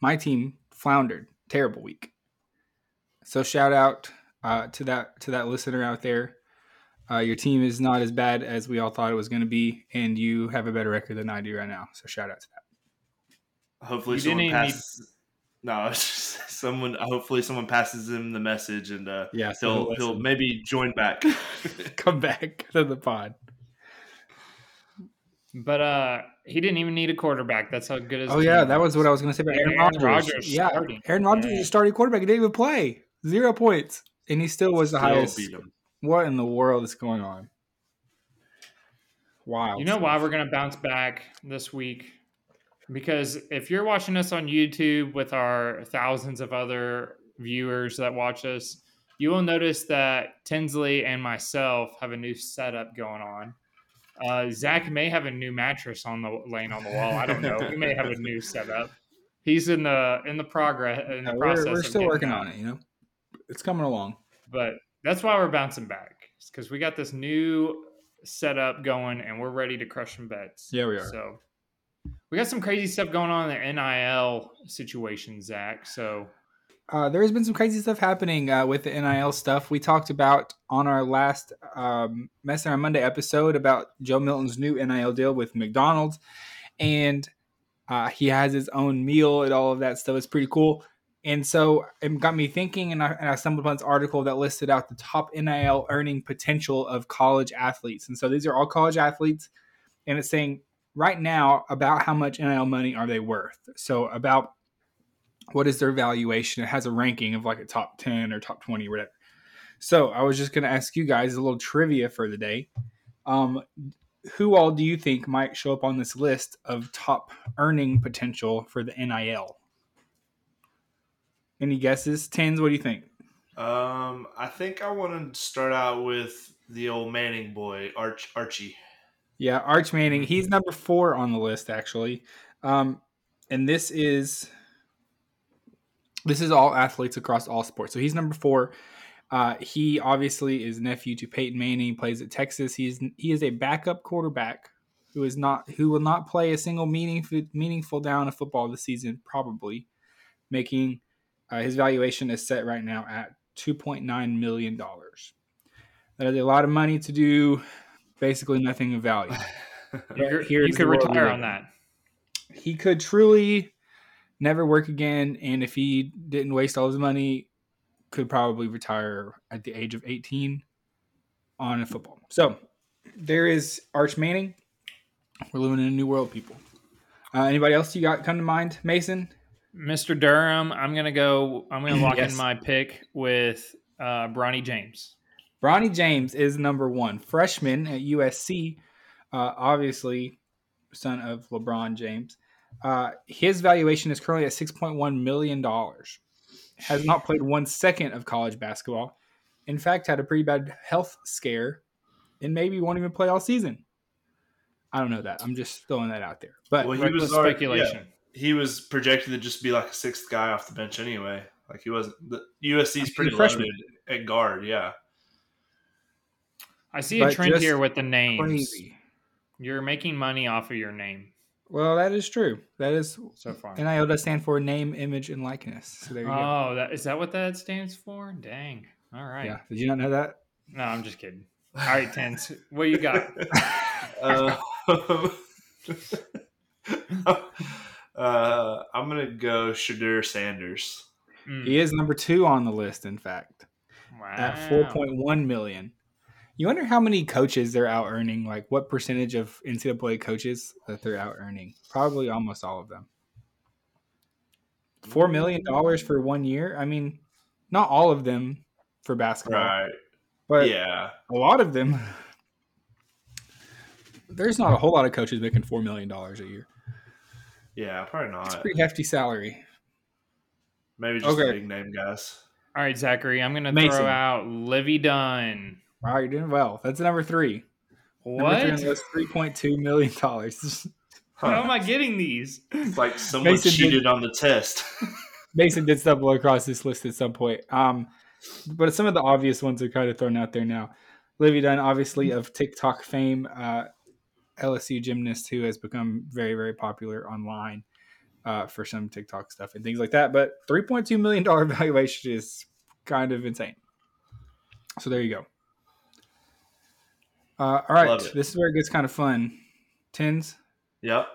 My 0.00 0.16
team 0.16 0.54
floundered. 0.72 1.26
Terrible 1.48 1.82
week. 1.82 2.12
So 3.24 3.42
shout 3.42 3.72
out 3.72 4.10
uh, 4.42 4.68
to 4.68 4.84
that 4.84 5.20
to 5.20 5.32
that 5.32 5.48
listener 5.48 5.82
out 5.82 6.02
there. 6.02 6.36
Uh, 7.10 7.18
your 7.18 7.36
team 7.36 7.62
is 7.62 7.80
not 7.80 8.00
as 8.00 8.10
bad 8.10 8.42
as 8.42 8.66
we 8.68 8.78
all 8.78 8.90
thought 8.90 9.12
it 9.12 9.14
was 9.14 9.28
going 9.28 9.40
to 9.42 9.46
be, 9.46 9.84
and 9.92 10.18
you 10.18 10.48
have 10.48 10.66
a 10.66 10.72
better 10.72 10.88
record 10.90 11.16
than 11.18 11.28
I 11.28 11.40
do 11.42 11.54
right 11.56 11.68
now. 11.68 11.86
So 11.92 12.06
shout 12.06 12.30
out 12.30 12.40
to 12.40 12.46
that. 12.54 13.86
hopefully 13.86 14.16
You 14.16 14.20
someone 14.20 14.38
didn't 14.38 14.52
need- 14.62 14.72
passes. 14.72 15.10
No, 15.66 15.90
someone. 15.94 16.94
Hopefully 17.00 17.40
someone 17.40 17.66
passes 17.66 18.10
him 18.10 18.32
the 18.34 18.38
message, 18.38 18.90
and 18.90 19.08
uh, 19.08 19.28
Yeah, 19.32 19.52
so 19.52 19.72
he'll 19.74 19.94
he'll 20.12 20.18
maybe 20.20 20.60
join 20.62 20.92
back. 20.92 21.22
come 21.96 22.20
back 22.20 22.66
to 22.72 22.84
the 22.84 22.96
pod. 22.96 23.32
but 25.54 25.80
uh, 25.80 26.22
he 26.44 26.60
didn't 26.60 26.76
even 26.78 26.94
need 26.94 27.08
a 27.10 27.14
quarterback. 27.14 27.70
That's 27.70 27.88
how 27.88 27.98
good 27.98 28.20
his 28.20 28.30
Oh 28.30 28.40
yeah, 28.40 28.60
team 28.60 28.68
that 28.68 28.80
was 28.80 28.94
what 28.94 29.06
I 29.06 29.10
was 29.10 29.22
going 29.22 29.32
to 29.32 29.36
say 29.36 29.42
about 29.42 29.56
Aaron, 29.56 29.72
Aaron 29.78 29.92
Rodgers. 30.02 30.02
Rodgers 30.34 30.52
yeah, 30.54 30.68
starting. 30.68 31.00
Aaron 31.06 31.24
Rodgers 31.24 31.46
Yeah. 31.50 31.58
is 31.60 31.62
a 31.62 31.66
starting 31.66 31.92
quarterback. 31.94 32.20
He 32.20 32.26
didn't 32.26 32.40
even 32.40 32.52
play. 32.52 33.00
Zero 33.26 33.52
points, 33.54 34.02
and 34.28 34.40
he 34.42 34.48
still 34.48 34.74
was 34.74 34.90
the 34.90 34.98
Still 34.98 35.08
highest. 35.14 35.40
What 36.04 36.26
in 36.26 36.36
the 36.36 36.44
world 36.44 36.84
is 36.84 36.94
going 36.94 37.22
on? 37.22 37.48
Wow. 39.46 39.78
You 39.78 39.84
know 39.84 39.96
why 39.98 40.16
we're 40.18 40.28
going 40.30 40.44
to 40.44 40.50
bounce 40.50 40.76
back 40.76 41.22
this 41.42 41.72
week? 41.72 42.12
Because 42.92 43.38
if 43.50 43.70
you're 43.70 43.84
watching 43.84 44.16
us 44.16 44.32
on 44.32 44.46
YouTube 44.46 45.14
with 45.14 45.32
our 45.32 45.82
thousands 45.86 46.40
of 46.42 46.52
other 46.52 47.16
viewers 47.38 47.96
that 47.96 48.12
watch 48.12 48.44
us, 48.44 48.82
you 49.18 49.30
will 49.30 49.42
notice 49.42 49.84
that 49.84 50.44
Tinsley 50.44 51.04
and 51.06 51.22
myself 51.22 51.90
have 52.00 52.12
a 52.12 52.16
new 52.16 52.34
setup 52.34 52.94
going 52.96 53.22
on. 53.22 53.54
Uh, 54.28 54.50
Zach 54.50 54.90
may 54.90 55.08
have 55.08 55.24
a 55.26 55.30
new 55.30 55.52
mattress 55.52 56.04
on 56.04 56.20
the 56.20 56.42
laying 56.46 56.70
on 56.72 56.84
the 56.84 56.90
wall. 56.90 57.12
I 57.14 57.24
don't 57.26 57.40
know. 57.42 57.58
He 57.70 57.76
may 57.76 57.94
have 57.94 58.06
a 58.06 58.16
new 58.16 58.40
setup. 58.40 58.90
He's 59.42 59.68
in 59.68 59.82
the 59.82 60.20
in 60.26 60.36
the 60.36 60.44
progress 60.44 61.00
in 61.10 61.24
the 61.24 61.32
Yeah, 61.32 61.38
process. 61.38 61.64
we're, 61.66 61.72
we're 61.72 61.82
still 61.82 62.06
working 62.06 62.30
on 62.30 62.48
it. 62.48 62.56
You 62.56 62.66
know, 62.66 62.78
it's 63.48 63.62
coming 63.62 63.84
along. 63.84 64.16
but 64.50 64.74
that's 65.04 65.22
why 65.22 65.36
we're 65.36 65.48
bouncing 65.48 65.86
back 65.86 66.16
because 66.50 66.70
we 66.70 66.78
got 66.78 66.96
this 66.96 67.12
new 67.12 67.84
setup 68.24 68.82
going 68.82 69.20
and 69.20 69.38
we're 69.40 69.50
ready 69.50 69.76
to 69.78 69.86
crush 69.86 70.16
some 70.16 70.28
bets. 70.28 70.70
Yeah, 70.72 70.86
we 70.86 70.96
are. 70.96 71.08
So 71.08 71.38
we 72.30 72.38
got 72.38 72.46
some 72.46 72.60
crazy 72.60 72.86
stuff 72.86 73.10
going 73.12 73.30
on 73.30 73.50
in 73.50 73.56
the 73.56 73.72
NIL 73.72 74.50
situation, 74.66 75.40
Zach. 75.42 75.86
So 75.86 76.26
Uh, 76.92 77.08
there 77.08 77.22
has 77.22 77.32
been 77.32 77.44
some 77.44 77.54
crazy 77.54 77.80
stuff 77.80 77.98
happening 77.98 78.50
uh, 78.50 78.66
with 78.66 78.84
the 78.84 78.90
NIL 78.90 79.32
stuff. 79.32 79.70
We 79.70 79.78
talked 79.78 80.10
about 80.10 80.52
on 80.68 80.86
our 80.86 81.02
last 81.02 81.52
um, 81.74 82.28
Mess 82.42 82.66
on 82.66 82.80
Monday 82.80 83.02
episode 83.02 83.56
about 83.56 83.86
Joe 84.02 84.20
Milton's 84.20 84.58
new 84.58 84.74
NIL 84.74 85.12
deal 85.12 85.32
with 85.32 85.54
McDonald's, 85.54 86.18
and 86.78 87.26
uh, 87.88 88.08
he 88.08 88.28
has 88.28 88.52
his 88.52 88.68
own 88.70 89.04
meal 89.04 89.42
and 89.44 89.52
all 89.52 89.72
of 89.72 89.78
that 89.80 89.98
stuff. 89.98 90.16
It's 90.16 90.26
pretty 90.26 90.48
cool. 90.50 90.84
And 91.24 91.46
so 91.46 91.86
it 92.02 92.20
got 92.20 92.36
me 92.36 92.46
thinking, 92.46 92.92
and 92.92 93.02
I, 93.02 93.16
and 93.18 93.28
I 93.30 93.34
stumbled 93.34 93.64
upon 93.64 93.76
this 93.76 93.82
article 93.82 94.22
that 94.24 94.36
listed 94.36 94.68
out 94.68 94.88
the 94.88 94.94
top 94.96 95.34
NIL 95.34 95.86
earning 95.88 96.22
potential 96.22 96.86
of 96.86 97.08
college 97.08 97.50
athletes. 97.52 98.08
And 98.08 98.18
so 98.18 98.28
these 98.28 98.46
are 98.46 98.54
all 98.54 98.66
college 98.66 98.98
athletes, 98.98 99.48
and 100.06 100.18
it's 100.18 100.28
saying 100.28 100.60
right 100.94 101.18
now 101.18 101.64
about 101.70 102.02
how 102.02 102.12
much 102.12 102.38
NIL 102.38 102.66
money 102.66 102.94
are 102.94 103.06
they 103.06 103.20
worth. 103.20 103.58
So 103.76 104.06
about 104.08 104.52
what 105.52 105.66
is 105.66 105.78
their 105.78 105.92
valuation? 105.92 106.62
It 106.62 106.68
has 106.68 106.86
a 106.86 106.90
ranking 106.90 107.34
of 107.34 107.44
like 107.44 107.58
a 107.58 107.64
top 107.64 107.98
10 107.98 108.32
or 108.32 108.40
top 108.40 108.62
20 108.62 108.86
or 108.86 108.90
whatever. 108.90 109.10
So 109.78 110.08
I 110.10 110.22
was 110.22 110.38
just 110.38 110.52
going 110.52 110.62
to 110.62 110.70
ask 110.70 110.94
you 110.96 111.04
guys 111.04 111.34
a 111.34 111.40
little 111.40 111.58
trivia 111.58 112.08
for 112.08 112.28
the 112.28 112.38
day. 112.38 112.68
Um, 113.26 113.62
who 114.34 114.56
all 114.56 114.70
do 114.70 114.82
you 114.82 114.96
think 114.96 115.28
might 115.28 115.56
show 115.56 115.72
up 115.72 115.84
on 115.84 115.98
this 115.98 116.16
list 116.16 116.56
of 116.64 116.90
top 116.92 117.30
earning 117.58 118.00
potential 118.00 118.64
for 118.64 118.82
the 118.82 118.92
NIL? 118.92 119.58
Any 121.60 121.78
guesses? 121.78 122.28
Tens, 122.28 122.60
what 122.60 122.68
do 122.68 122.74
you 122.74 122.82
think? 122.82 123.04
Um, 123.56 124.26
I 124.36 124.46
think 124.48 124.82
I 124.82 124.90
want 124.90 125.34
to 125.34 125.40
start 125.40 125.72
out 125.72 126.04
with 126.04 126.54
the 126.68 126.88
old 126.88 127.12
Manning 127.12 127.54
boy, 127.54 127.92
Arch 127.96 128.30
Archie. 128.34 128.76
Yeah, 129.38 129.58
Arch 129.58 129.92
Manning. 129.92 130.22
He's 130.22 130.48
number 130.48 130.72
four 130.72 131.14
on 131.14 131.32
the 131.32 131.38
list, 131.38 131.70
actually. 131.70 132.24
Um, 132.62 133.00
and 133.50 133.68
this 133.68 133.90
is 133.90 134.50
this 136.24 136.40
is 136.40 136.50
all 136.50 136.74
athletes 136.74 137.16
across 137.16 137.46
all 137.46 137.62
sports. 137.62 137.92
So 137.92 137.98
he's 137.98 138.14
number 138.14 138.34
four. 138.34 138.72
Uh, 139.30 139.54
he 139.60 140.00
obviously 140.00 140.64
is 140.64 140.80
nephew 140.80 141.14
to 141.16 141.26
Peyton 141.26 141.58
Manning. 141.58 141.96
Plays 141.96 142.22
at 142.22 142.30
Texas. 142.30 142.74
He's 142.74 143.00
he 143.16 143.32
is 143.32 143.42
a 143.42 143.50
backup 143.50 144.02
quarterback 144.02 144.70
who 145.12 145.24
is 145.24 145.36
not 145.36 145.68
who 145.70 145.90
will 145.90 146.00
not 146.00 146.28
play 146.28 146.52
a 146.52 146.58
single 146.58 146.86
meaningful 146.86 147.42
meaningful 147.52 148.00
down 148.00 148.28
of 148.28 148.34
football 148.34 148.68
this 148.68 148.82
season. 148.82 149.20
Probably 149.24 149.86
making 150.50 151.00
uh, 151.54 151.60
his 151.62 151.76
valuation 151.76 152.30
is 152.30 152.46
set 152.46 152.66
right 152.66 152.82
now 152.82 153.06
at 153.08 153.32
two 153.54 153.74
point 153.74 154.04
nine 154.04 154.38
million 154.40 154.76
dollars. 154.76 155.32
That 156.18 156.26
is 156.28 156.36
a 156.40 156.44
lot 156.44 156.64
of 156.64 156.70
money 156.70 156.98
to 156.98 157.12
do 157.12 157.62
basically 158.20 158.58
nothing 158.60 158.94
of 158.94 159.02
value. 159.02 159.32
you, 160.16 160.28
could- 160.28 160.50
you 160.50 160.72
could 160.72 160.86
retire 160.86 161.28
on 161.28 161.40
that. 161.42 161.64
he 162.52 162.74
could 162.74 163.00
truly 163.00 163.72
never 164.40 164.66
work 164.66 164.88
again 164.88 165.38
and 165.42 165.62
if 165.62 165.74
he 165.74 166.12
didn't 166.28 166.52
waste 166.52 166.76
all 166.76 166.88
his 166.88 166.98
money 166.98 167.48
could 168.10 168.28
probably 168.28 168.66
retire 168.66 169.32
at 169.50 169.62
the 169.64 169.72
age 169.72 169.94
of 169.94 170.02
18 170.06 170.62
on 171.60 171.80
a 171.82 171.86
football 171.86 172.18
so 172.30 172.56
there 173.16 173.46
is 173.46 173.80
arch 173.94 174.18
manning 174.18 174.52
we're 175.52 175.60
living 175.60 175.78
in 175.78 175.86
a 175.86 175.90
new 175.90 176.06
world 176.06 176.30
people 176.32 176.56
uh, 177.34 177.42
anybody 177.44 177.74
else 177.74 177.94
you 177.94 178.02
got 178.02 178.24
come 178.24 178.36
to 178.36 178.42
mind 178.42 178.78
mason 178.82 179.28
Mr. 179.76 180.18
Durham, 180.18 180.72
I'm 180.72 180.94
gonna 180.94 181.10
go. 181.12 181.66
I'm 181.70 181.82
gonna 181.82 181.96
lock 182.02 182.16
Yes. 182.16 182.32
in 182.32 182.36
my 182.38 182.54
pick 182.54 183.06
with 183.12 183.74
uh, 183.98 184.28
Bronny 184.28 184.62
James. 184.62 185.16
Bronny 185.62 185.92
James 185.94 186.34
is 186.34 186.58
number 186.58 186.88
one 186.90 187.18
freshman 187.18 187.86
at 187.86 188.00
usc 188.02 188.76
uh, 189.32 189.52
obviously 189.56 190.38
son 190.92 191.20
of 191.20 191.48
lebron 191.48 191.94
james 191.94 192.36
uh, 192.82 193.10
his 193.26 193.60
valuation 193.62 194.10
is 194.10 194.20
currently 194.20 194.44
at 194.44 194.52
$6.1 194.52 195.22
million 195.22 195.64
has 196.76 197.04
not 197.06 197.24
played 197.24 197.40
one 197.40 197.64
second 197.64 198.12
of 198.12 198.24
college 198.24 198.58
basketball. 198.58 199.16
In 199.66 199.78
fact, 199.78 200.06
had 200.08 200.18
a 200.20 200.24
pretty 200.24 200.42
bad 200.42 200.76
health 200.84 201.16
scare 201.24 201.80
and 202.42 202.52
maybe 202.52 202.80
won't 202.80 202.98
even 202.98 203.12
play 203.12 203.28
all 203.28 203.38
season. 203.40 203.84
I 204.92 204.98
don't 205.00 205.10
know 205.10 205.22
that. 205.22 205.40
I'm 205.42 205.54
just 205.54 205.86
throwing 205.88 206.08
that 206.10 206.20
out 206.22 206.40
there. 206.40 206.56
But 206.68 206.86
Well, 206.88 207.00
he 207.00 207.10
was 207.12 207.32
already- 207.32 207.54
speculation. 207.54 207.96
yeah, 208.06 208.13
he 208.34 208.52
was 208.52 208.80
projected 208.80 209.32
to 209.32 209.38
just 209.38 209.62
be 209.62 209.70
like 209.70 209.86
a 209.86 209.94
sixth 209.94 210.28
guy 210.28 210.50
off 210.50 210.66
the 210.66 210.74
bench 210.74 210.98
anyway. 211.00 211.42
Like 211.70 211.82
he 211.82 211.90
wasn't. 211.90 212.16
The 212.28 212.40
USC's 212.64 213.10
pretty 213.10 213.34
freshman. 213.34 213.66
loaded 213.66 214.20
at 214.20 214.26
guard. 214.26 214.66
Yeah. 214.66 214.92
I 216.92 217.00
see 217.00 217.20
a 217.22 217.32
trend 217.32 217.56
here 217.56 217.78
with 217.78 217.94
the 217.94 218.02
names. 218.02 218.40
crazy. 218.40 218.96
You're 219.58 219.82
making 219.82 220.16
money 220.16 220.46
off 220.46 220.70
of 220.70 220.76
your 220.76 220.92
name 220.92 221.32
Well, 221.70 221.96
that 221.96 222.12
is 222.12 222.28
true. 222.28 222.58
That 222.78 222.92
is 222.92 223.18
so 223.34 223.54
far. 223.54 223.76
NIL 223.76 224.06
does 224.06 224.20
stand 224.20 224.44
for 224.44 224.58
name, 224.60 224.94
image, 224.94 225.30
and 225.30 225.42
likeness. 225.42 225.96
So 226.00 226.12
there 226.12 226.24
you 226.24 226.28
go. 226.28 226.34
Oh, 226.34 226.74
that 226.74 226.92
is 226.92 227.04
that 227.04 227.18
what 227.18 227.32
that 227.32 227.56
stands 227.56 227.96
for? 227.96 228.32
Dang. 228.32 228.86
All 229.14 229.24
right. 229.24 229.46
Yeah. 229.46 229.58
Did 229.68 229.78
you 229.78 229.86
not 229.86 229.98
know 229.98 230.10
that? 230.10 230.40
No, 230.68 230.82
I'm 230.82 231.02
just 231.02 231.18
kidding. 231.18 231.44
All 231.76 231.86
right, 231.86 232.12
Tens. 232.12 232.52
What 232.70 232.88
you 232.88 232.98
got? 232.98 233.28
Uh, 234.22 234.56
uh, 238.24 238.82
I'm 238.94 239.08
gonna 239.08 239.30
go 239.30 239.72
Shedeur 239.72 240.24
Sanders. 240.24 241.04
Mm, 241.48 241.66
He 241.66 241.78
is 241.78 241.92
number 241.92 242.14
two 242.14 242.46
on 242.46 242.64
the 242.64 242.72
list, 242.72 243.04
in 243.04 243.18
fact, 243.18 243.66
wow. 244.20 244.34
at 244.36 244.70
4.1 244.70 245.46
million. 245.46 245.92
You 246.56 246.68
wonder 246.68 246.84
how 246.84 247.00
many 247.00 247.24
coaches 247.24 247.72
they're 247.72 247.88
out 247.88 248.06
earning. 248.06 248.44
Like 248.46 248.66
what 248.70 248.88
percentage 248.88 249.34
of 249.34 249.60
NCAA 249.66 250.20
coaches 250.20 250.72
that 250.86 251.02
they're 251.02 251.18
out 251.18 251.34
earning? 251.38 251.74
Probably 251.90 252.30
almost 252.30 252.62
all 252.64 252.80
of 252.80 252.88
them. 252.88 253.06
Four 255.02 255.28
million 255.28 255.62
dollars 255.64 256.00
for 256.00 256.20
one 256.20 256.44
year. 256.44 256.76
I 256.78 256.84
mean, 256.84 257.18
not 257.70 257.90
all 257.90 258.10
of 258.10 258.24
them 258.24 258.64
for 259.02 259.14
basketball, 259.16 259.60
Right. 259.60 259.90
but 260.48 260.68
yeah. 260.70 261.10
a 261.30 261.34
lot 261.34 261.60
of 261.60 261.72
them. 261.74 261.98
There's 264.28 264.58
not 264.58 264.72
a 264.72 264.76
whole 264.76 264.92
lot 264.92 265.04
of 265.04 265.12
coaches 265.12 265.40
making 265.40 265.62
four 265.64 265.82
million 265.82 266.08
dollars 266.08 266.40
a 266.40 266.46
year. 266.46 266.66
Yeah, 267.76 268.04
probably 268.04 268.30
not. 268.32 268.46
It's 268.46 268.54
a 268.54 268.56
not. 268.58 268.62
pretty 268.62 268.80
hefty 268.80 269.02
salary. 269.02 269.64
Maybe 270.98 271.18
just 271.18 271.30
Okay. 271.32 271.46
the 271.46 271.52
big 271.54 271.68
name 271.68 271.92
guys. 271.92 272.40
All 272.76 272.82
right, 272.82 272.96
Zachary, 272.96 273.42
I'm 273.42 273.52
going 273.52 273.64
to 273.64 273.72
throw 273.72 274.06
out 274.06 274.46
Livvy 274.46 274.98
Dunne. 274.98 275.80
Wow, 276.02 276.18
you're 276.18 276.28
doing 276.28 276.50
well. 276.50 276.80
That's 276.84 277.00
number 277.00 277.22
three. 277.22 277.64
Number 278.24 278.42
What? 278.44 278.60
three 278.78 278.88
on 278.90 278.96
three 279.12 279.26
point 279.26 279.54
two 279.56 279.76
million 279.76 280.12
dollars. 280.20 280.86
How 281.34 281.62
am 281.62 281.70
I 281.70 281.78
getting 281.78 282.16
these? 282.16 282.60
It's 282.72 282.96
like 282.96 283.18
someone 283.18 283.52
Mason 283.52 283.70
did- 283.70 283.76
cheated 283.76 284.06
on 284.06 284.20
the 284.22 284.30
test. 284.30 284.84
Mason 285.54 285.84
did 285.84 286.00
stumble 286.00 286.30
across 286.32 286.64
this 286.66 286.84
list 286.84 287.04
at 287.06 287.14
some 287.14 287.32
point. 287.32 287.60
Um, 287.70 288.08
but 288.66 288.92
some 288.94 289.06
of 289.06 289.14
the 289.14 289.20
obvious 289.22 289.62
ones 289.62 289.82
are 289.82 289.88
kind 289.88 290.08
of 290.10 290.18
thrown 290.18 290.36
out 290.36 290.52
there 290.52 290.64
now. 290.64 290.90
Livvy 291.38 291.60
Dunne, 291.60 291.78
obviously 291.78 292.30
of 292.30 292.52
TikTok 292.52 293.02
fame, 293.02 293.46
uh, 293.54 293.84
LSU 294.60 295.02
gymnast 295.02 295.48
who 295.48 295.62
has 295.62 295.78
become 295.78 296.24
very, 296.30 296.54
very 296.54 296.74
popular 296.74 297.28
online 297.30 297.82
uh, 298.44 298.66
for 298.66 298.84
some 298.84 299.08
TikTok 299.08 299.50
stuff 299.50 299.74
and 299.74 299.84
things 299.84 299.98
like 299.98 300.10
that. 300.12 300.32
But 300.32 300.66
$3.2 300.68 301.18
million 301.18 301.44
valuation 301.68 302.32
is 302.32 302.66
kind 303.04 303.32
of 303.32 303.44
insane. 303.44 303.76
So 305.00 305.10
there 305.10 305.20
you 305.20 305.34
go. 305.34 305.46
Uh, 307.58 307.80
all 307.88 307.94
right. 307.94 308.20
This 308.34 308.50
is 308.50 308.56
where 308.56 308.68
it 308.68 308.74
gets 308.74 308.88
kind 308.88 309.04
of 309.04 309.12
fun. 309.12 309.58
Tens, 310.12 310.54
yep. 311.02 311.26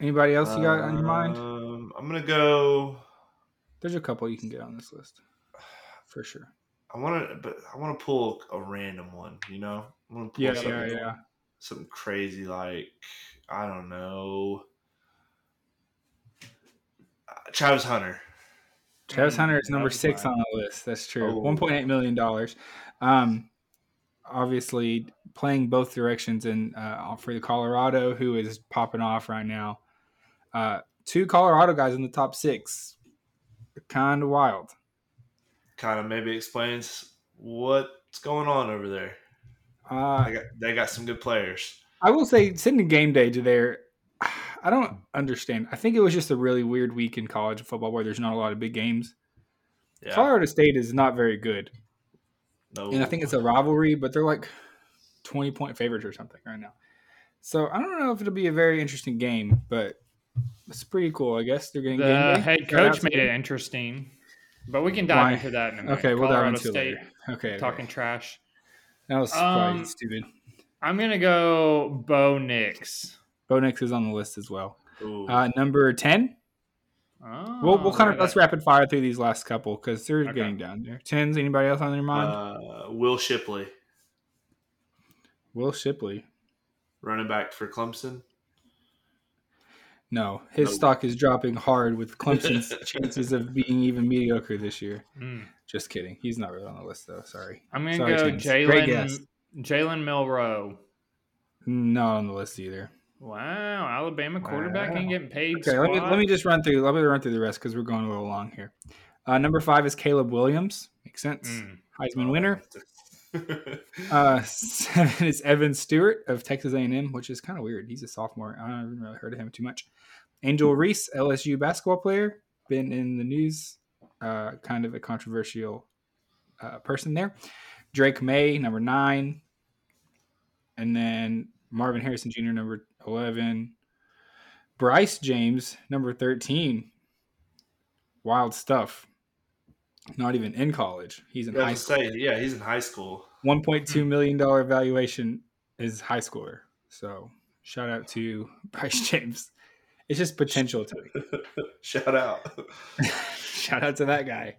anybody 0.00 0.36
else 0.36 0.56
you 0.56 0.62
got 0.62 0.80
on 0.80 0.94
your 0.94 1.02
mind? 1.02 1.36
Um, 1.36 1.92
I'm 1.98 2.06
gonna 2.06 2.22
go. 2.22 2.98
There's 3.80 3.96
a 3.96 4.00
couple 4.00 4.28
you 4.28 4.38
can 4.38 4.48
get 4.48 4.60
on 4.60 4.76
this 4.76 4.92
list 4.92 5.20
for 6.06 6.22
sure. 6.22 6.46
I 6.94 6.98
want 6.98 7.28
to, 7.28 7.34
but 7.36 7.56
I 7.74 7.78
want 7.78 7.98
to 7.98 8.04
pull 8.04 8.42
a 8.52 8.62
random 8.62 9.12
one. 9.12 9.38
You 9.50 9.58
know, 9.58 9.86
I 10.08 10.14
want 10.14 10.34
to 10.34 10.38
pull 10.38 10.44
Yeah, 10.44 10.86
yeah, 10.86 10.86
yeah. 10.86 11.14
Something 11.62 11.86
crazy 11.86 12.44
like 12.44 12.88
I 13.48 13.66
don't 13.66 13.88
know, 13.88 14.64
Travis 17.52 17.84
Hunter. 17.84 18.20
Travis 19.08 19.36
Hunter 19.36 19.58
is 19.58 19.70
number 19.70 19.90
six 19.90 20.24
on 20.24 20.36
the 20.36 20.58
list. 20.58 20.84
That's 20.86 21.06
true. 21.06 21.30
Oh. 21.30 21.38
One 21.38 21.56
point 21.56 21.72
eight 21.72 21.86
million 21.86 22.14
dollars. 22.14 22.56
Um, 23.00 23.50
obviously 24.24 25.06
playing 25.34 25.68
both 25.68 25.94
directions 25.94 26.46
and 26.46 26.74
uh, 26.76 27.14
for 27.16 27.34
the 27.34 27.40
Colorado, 27.40 28.14
who 28.14 28.36
is 28.36 28.58
popping 28.58 29.00
off 29.00 29.28
right 29.28 29.46
now. 29.46 29.80
Uh, 30.52 30.80
two 31.04 31.26
Colorado 31.26 31.74
guys 31.74 31.94
in 31.94 32.02
the 32.02 32.08
top 32.08 32.34
six. 32.34 32.96
Kind 33.88 34.22
of 34.22 34.28
wild. 34.28 34.70
Kind 35.76 36.00
of 36.00 36.06
maybe 36.06 36.34
explains 36.34 37.14
what's 37.36 38.18
going 38.22 38.48
on 38.48 38.70
over 38.70 38.88
there. 38.88 39.16
Uh, 39.90 39.94
I 39.94 40.32
got 40.32 40.42
they 40.58 40.74
got 40.74 40.90
some 40.90 41.04
good 41.06 41.20
players. 41.20 41.78
I 42.00 42.10
will 42.10 42.26
say, 42.26 42.54
sitting 42.54 42.86
game 42.88 43.12
day 43.12 43.30
to 43.30 43.42
there, 43.42 43.78
I 44.62 44.70
don't 44.70 44.98
understand. 45.14 45.68
I 45.70 45.76
think 45.76 45.94
it 45.96 46.00
was 46.00 46.12
just 46.14 46.30
a 46.30 46.36
really 46.36 46.62
weird 46.64 46.94
week 46.94 47.18
in 47.18 47.26
college 47.28 47.62
football 47.62 47.92
where 47.92 48.02
there's 48.04 48.20
not 48.20 48.32
a 48.32 48.36
lot 48.36 48.52
of 48.52 48.58
big 48.58 48.72
games. 48.74 49.14
Yeah, 50.04 50.14
Colorado 50.14 50.46
State 50.46 50.76
is 50.76 50.92
not 50.92 51.14
very 51.14 51.36
good. 51.36 51.70
no, 52.76 52.90
and 52.90 53.02
I 53.02 53.06
think 53.06 53.22
it's 53.22 53.32
a 53.34 53.40
rivalry, 53.40 53.94
but 53.94 54.12
they're 54.12 54.24
like 54.24 54.48
twenty 55.22 55.50
point 55.50 55.76
favorites 55.76 56.04
or 56.04 56.12
something 56.12 56.40
right 56.46 56.58
now. 56.58 56.72
So 57.40 57.68
I 57.72 57.80
don't 57.80 57.98
know 57.98 58.12
if 58.12 58.20
it'll 58.20 58.32
be 58.32 58.46
a 58.46 58.52
very 58.52 58.80
interesting 58.80 59.18
game, 59.18 59.62
but 59.68 60.00
it's 60.68 60.84
pretty 60.84 61.10
cool. 61.12 61.36
I 61.38 61.42
guess 61.42 61.70
they're 61.70 61.82
getting 61.82 61.98
The 61.98 62.04
game 62.06 62.34
day. 62.36 62.40
head 62.40 62.68
coach 62.68 63.02
made 63.02 63.12
them. 63.14 63.20
it 63.28 63.34
interesting, 63.34 64.10
but 64.68 64.82
we 64.82 64.90
can 64.92 65.06
dive 65.06 65.18
Why? 65.18 65.32
into 65.34 65.50
that 65.50 65.72
in 65.74 65.78
a 65.80 65.82
minute. 65.82 65.98
Okay, 65.98 66.14
we'll 66.14 66.24
dive 66.28 66.34
Colorado 66.34 66.48
into 66.56 66.68
State 66.70 66.94
later. 66.94 67.00
Okay, 67.30 67.58
talking 67.58 67.84
okay. 67.84 67.92
trash. 67.92 68.40
That 69.12 69.18
was 69.20 69.30
probably 69.30 69.80
Um, 69.80 69.84
stupid. 69.84 70.24
I'm 70.80 70.96
gonna 70.96 71.18
go 71.18 72.02
Bo 72.06 72.38
Nix. 72.38 73.18
Bo 73.46 73.60
Nix 73.60 73.82
is 73.82 73.92
on 73.92 74.08
the 74.08 74.14
list 74.14 74.38
as 74.38 74.48
well. 74.50 74.78
Uh, 75.28 75.50
number 75.54 75.92
ten. 75.92 76.36
Oh, 77.22 77.60
we'll 77.62 77.78
we'll 77.82 77.92
kind 77.92 78.08
of 78.10 78.18
let's 78.18 78.36
rapid 78.36 78.62
fire 78.62 78.86
through 78.86 79.02
these 79.02 79.18
last 79.18 79.44
couple 79.44 79.76
because 79.76 80.06
they're 80.06 80.20
Okay. 80.22 80.32
getting 80.32 80.56
down 80.56 80.82
there. 80.82 80.98
Tens. 81.04 81.36
Anybody 81.36 81.68
else 81.68 81.82
on 81.82 81.92
your 81.94 82.02
mind? 82.02 82.30
uh, 82.32 82.90
Will 82.90 83.18
Shipley, 83.18 83.68
Will 85.52 85.72
Shipley. 85.72 86.24
running 87.02 87.28
back 87.28 87.52
for 87.52 87.68
Clemson. 87.68 88.22
No, 90.10 90.42
his 90.52 90.68
Nope. 90.70 90.74
stock 90.74 91.04
is 91.04 91.16
dropping 91.16 91.54
hard 91.54 91.98
with 91.98 92.16
Clemson's 92.18 92.72
chances 92.86 93.32
of 93.32 93.52
being 93.52 93.80
even 93.82 94.08
mediocre 94.08 94.56
this 94.56 94.80
year. 94.80 95.04
Mm. 95.20 95.44
Just 95.72 95.88
kidding. 95.88 96.18
He's 96.20 96.36
not 96.38 96.52
really 96.52 96.66
on 96.66 96.76
the 96.76 96.84
list 96.84 97.06
though. 97.06 97.22
Sorry. 97.24 97.62
I'm 97.72 97.82
gonna 97.84 97.96
Sorry, 97.96 98.14
go 98.16 98.24
Jalen 98.32 98.86
guess. 98.86 99.18
Jalen 99.56 100.04
Milroe. 100.04 100.78
Not 101.66 102.16
on 102.18 102.26
the 102.26 102.34
list 102.34 102.58
either. 102.60 102.90
Wow, 103.18 103.88
Alabama 103.88 104.40
quarterback 104.40 104.90
Wow. 104.90 104.96
ain't 104.98 105.08
getting 105.08 105.28
paid. 105.28 105.56
Okay, 105.66 105.78
let 105.78 105.90
me 105.90 106.00
let 106.00 106.18
me 106.18 106.26
just 106.26 106.44
run 106.44 106.62
through. 106.62 106.82
Let 106.82 106.94
me 106.94 107.00
run 107.00 107.20
through 107.22 107.32
the 107.32 107.40
rest 107.40 107.58
because 107.58 107.74
we're 107.74 107.82
going 107.82 108.04
a 108.04 108.08
little 108.08 108.26
long 108.26 108.50
here. 108.54 108.72
Uh, 109.26 109.38
number 109.38 109.60
five 109.60 109.86
is 109.86 109.94
Caleb 109.94 110.30
Williams. 110.30 110.90
Makes 111.06 111.22
sense. 111.22 111.48
Mm. 111.48 111.78
Heisman 111.98 112.30
winner. 112.30 112.62
Uh, 114.10 114.42
seven 114.42 115.26
is 115.26 115.40
Evan 115.40 115.72
Stewart 115.72 116.22
of 116.28 116.42
Texas 116.44 116.74
A&M, 116.74 117.12
which 117.12 117.30
is 117.30 117.40
kind 117.40 117.58
of 117.58 117.64
weird. 117.64 117.88
He's 117.88 118.02
a 118.02 118.08
sophomore. 118.08 118.58
I 118.60 118.68
haven't 118.80 119.00
really 119.00 119.16
heard 119.16 119.32
of 119.32 119.38
him 119.38 119.48
too 119.50 119.62
much. 119.62 119.86
Angel 120.42 120.76
Reese, 120.76 121.08
LSU 121.16 121.58
basketball 121.58 121.96
player, 121.96 122.42
been 122.68 122.92
in 122.92 123.16
the 123.16 123.24
news. 123.24 123.78
Uh, 124.22 124.52
kind 124.62 124.84
of 124.84 124.94
a 124.94 125.00
controversial 125.00 125.86
uh, 126.62 126.78
person 126.78 127.12
there. 127.12 127.34
Drake 127.92 128.22
Maye, 128.22 128.56
number 128.56 128.80
nine, 128.80 129.42
and 130.78 130.94
then 130.94 131.48
Marvin 131.70 132.00
Harrison 132.00 132.30
Jr., 132.30 132.52
number 132.52 132.86
eleven. 133.06 133.74
Bryce 134.78 135.18
James, 135.18 135.76
number 135.90 136.12
thirteen. 136.14 136.90
Wild 138.24 138.54
stuff. 138.54 139.06
Not 140.16 140.34
even 140.34 140.54
in 140.54 140.72
college. 140.72 141.22
He's 141.30 141.48
in 141.48 141.54
high 141.54 141.74
school. 141.74 141.96
say, 141.96 142.10
yeah, 142.14 142.38
he's 142.38 142.54
in 142.54 142.60
high 142.60 142.80
school. 142.80 143.26
One 143.42 143.62
point 143.62 143.86
two 143.86 144.04
million 144.04 144.36
dollar 144.36 144.64
valuation 144.64 145.40
is 145.78 146.00
high 146.00 146.18
schooler. 146.18 146.60
So 146.88 147.30
shout 147.62 147.88
out 147.88 148.08
to 148.08 148.48
Bryce 148.72 149.08
James. 149.08 149.51
It's 150.12 150.18
just 150.18 150.36
potential 150.36 150.84
to 150.84 150.94
me. 150.94 151.40
Shout 151.80 152.14
out. 152.14 152.46
shout 153.34 153.82
out 153.82 153.96
to 153.96 154.04
that 154.04 154.26
guy. 154.26 154.56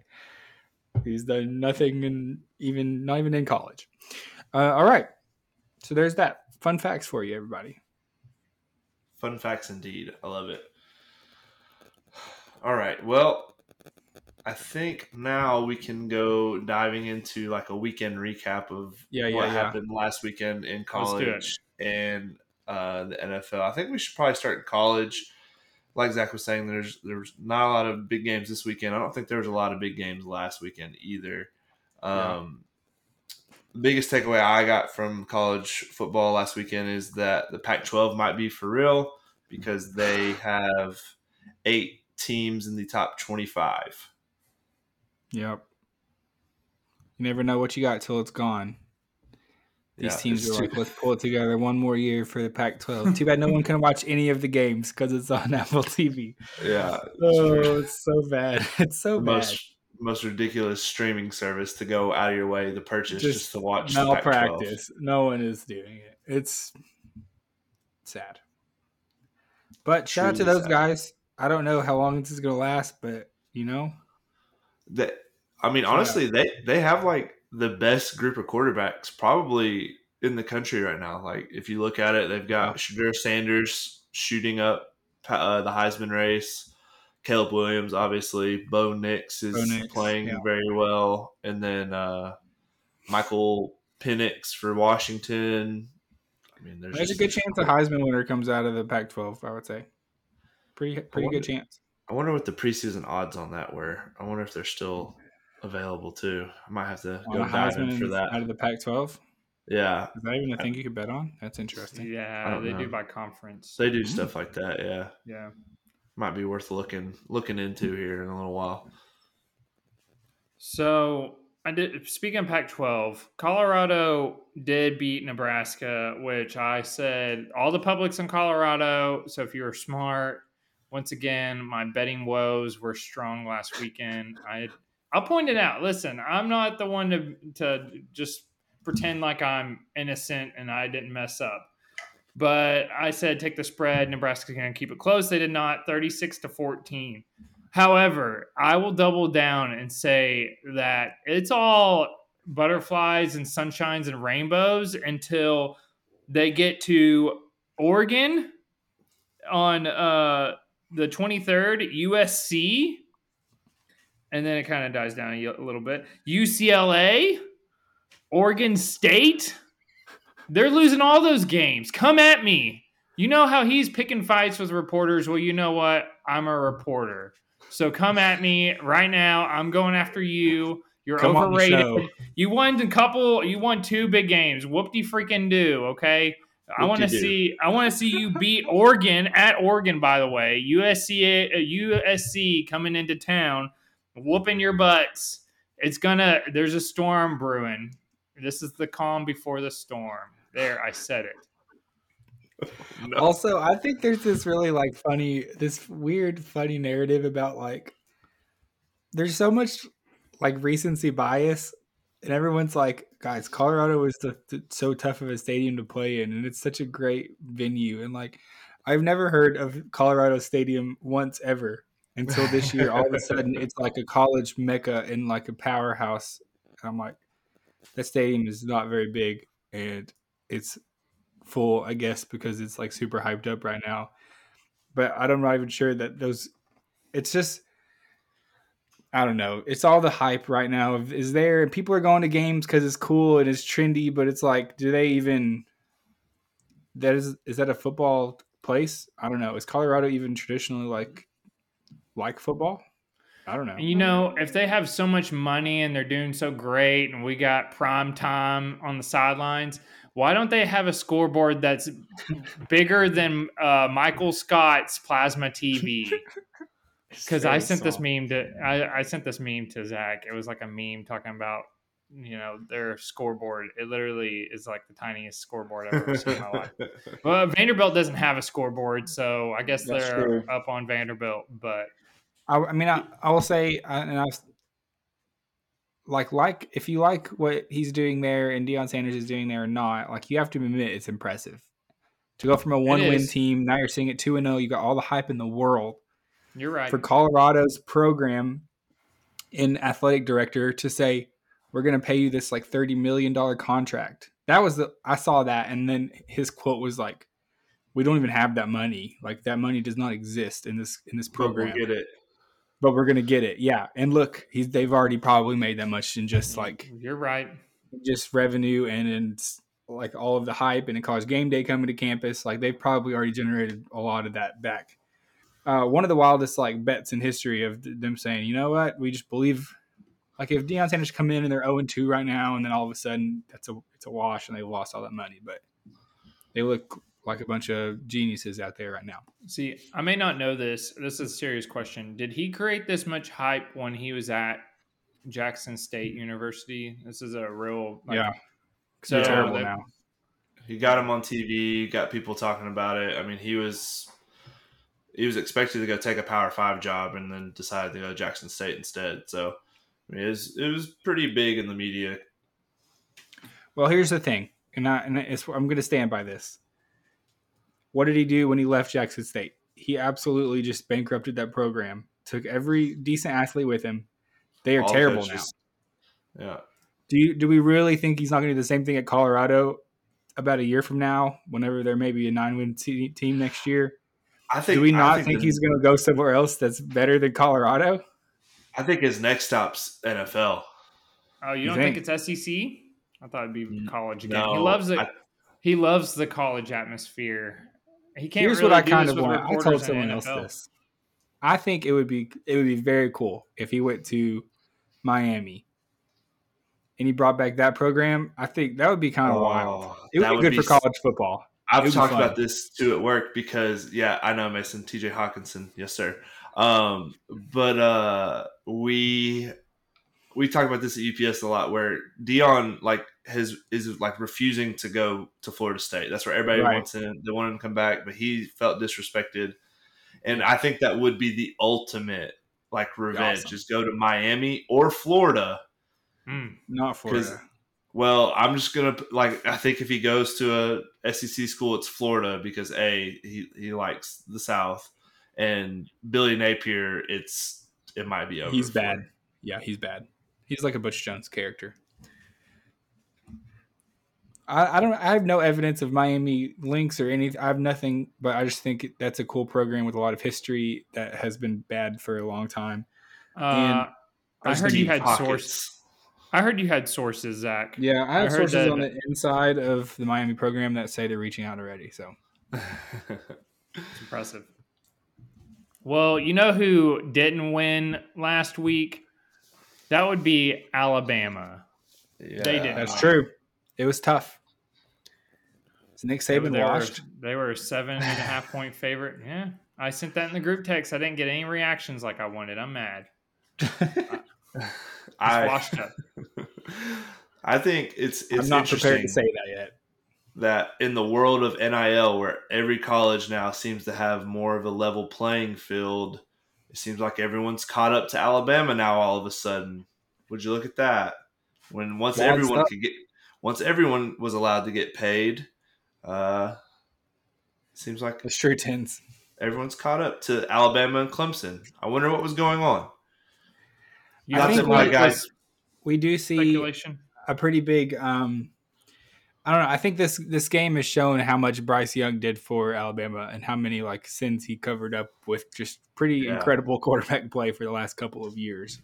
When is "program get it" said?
311.54-312.06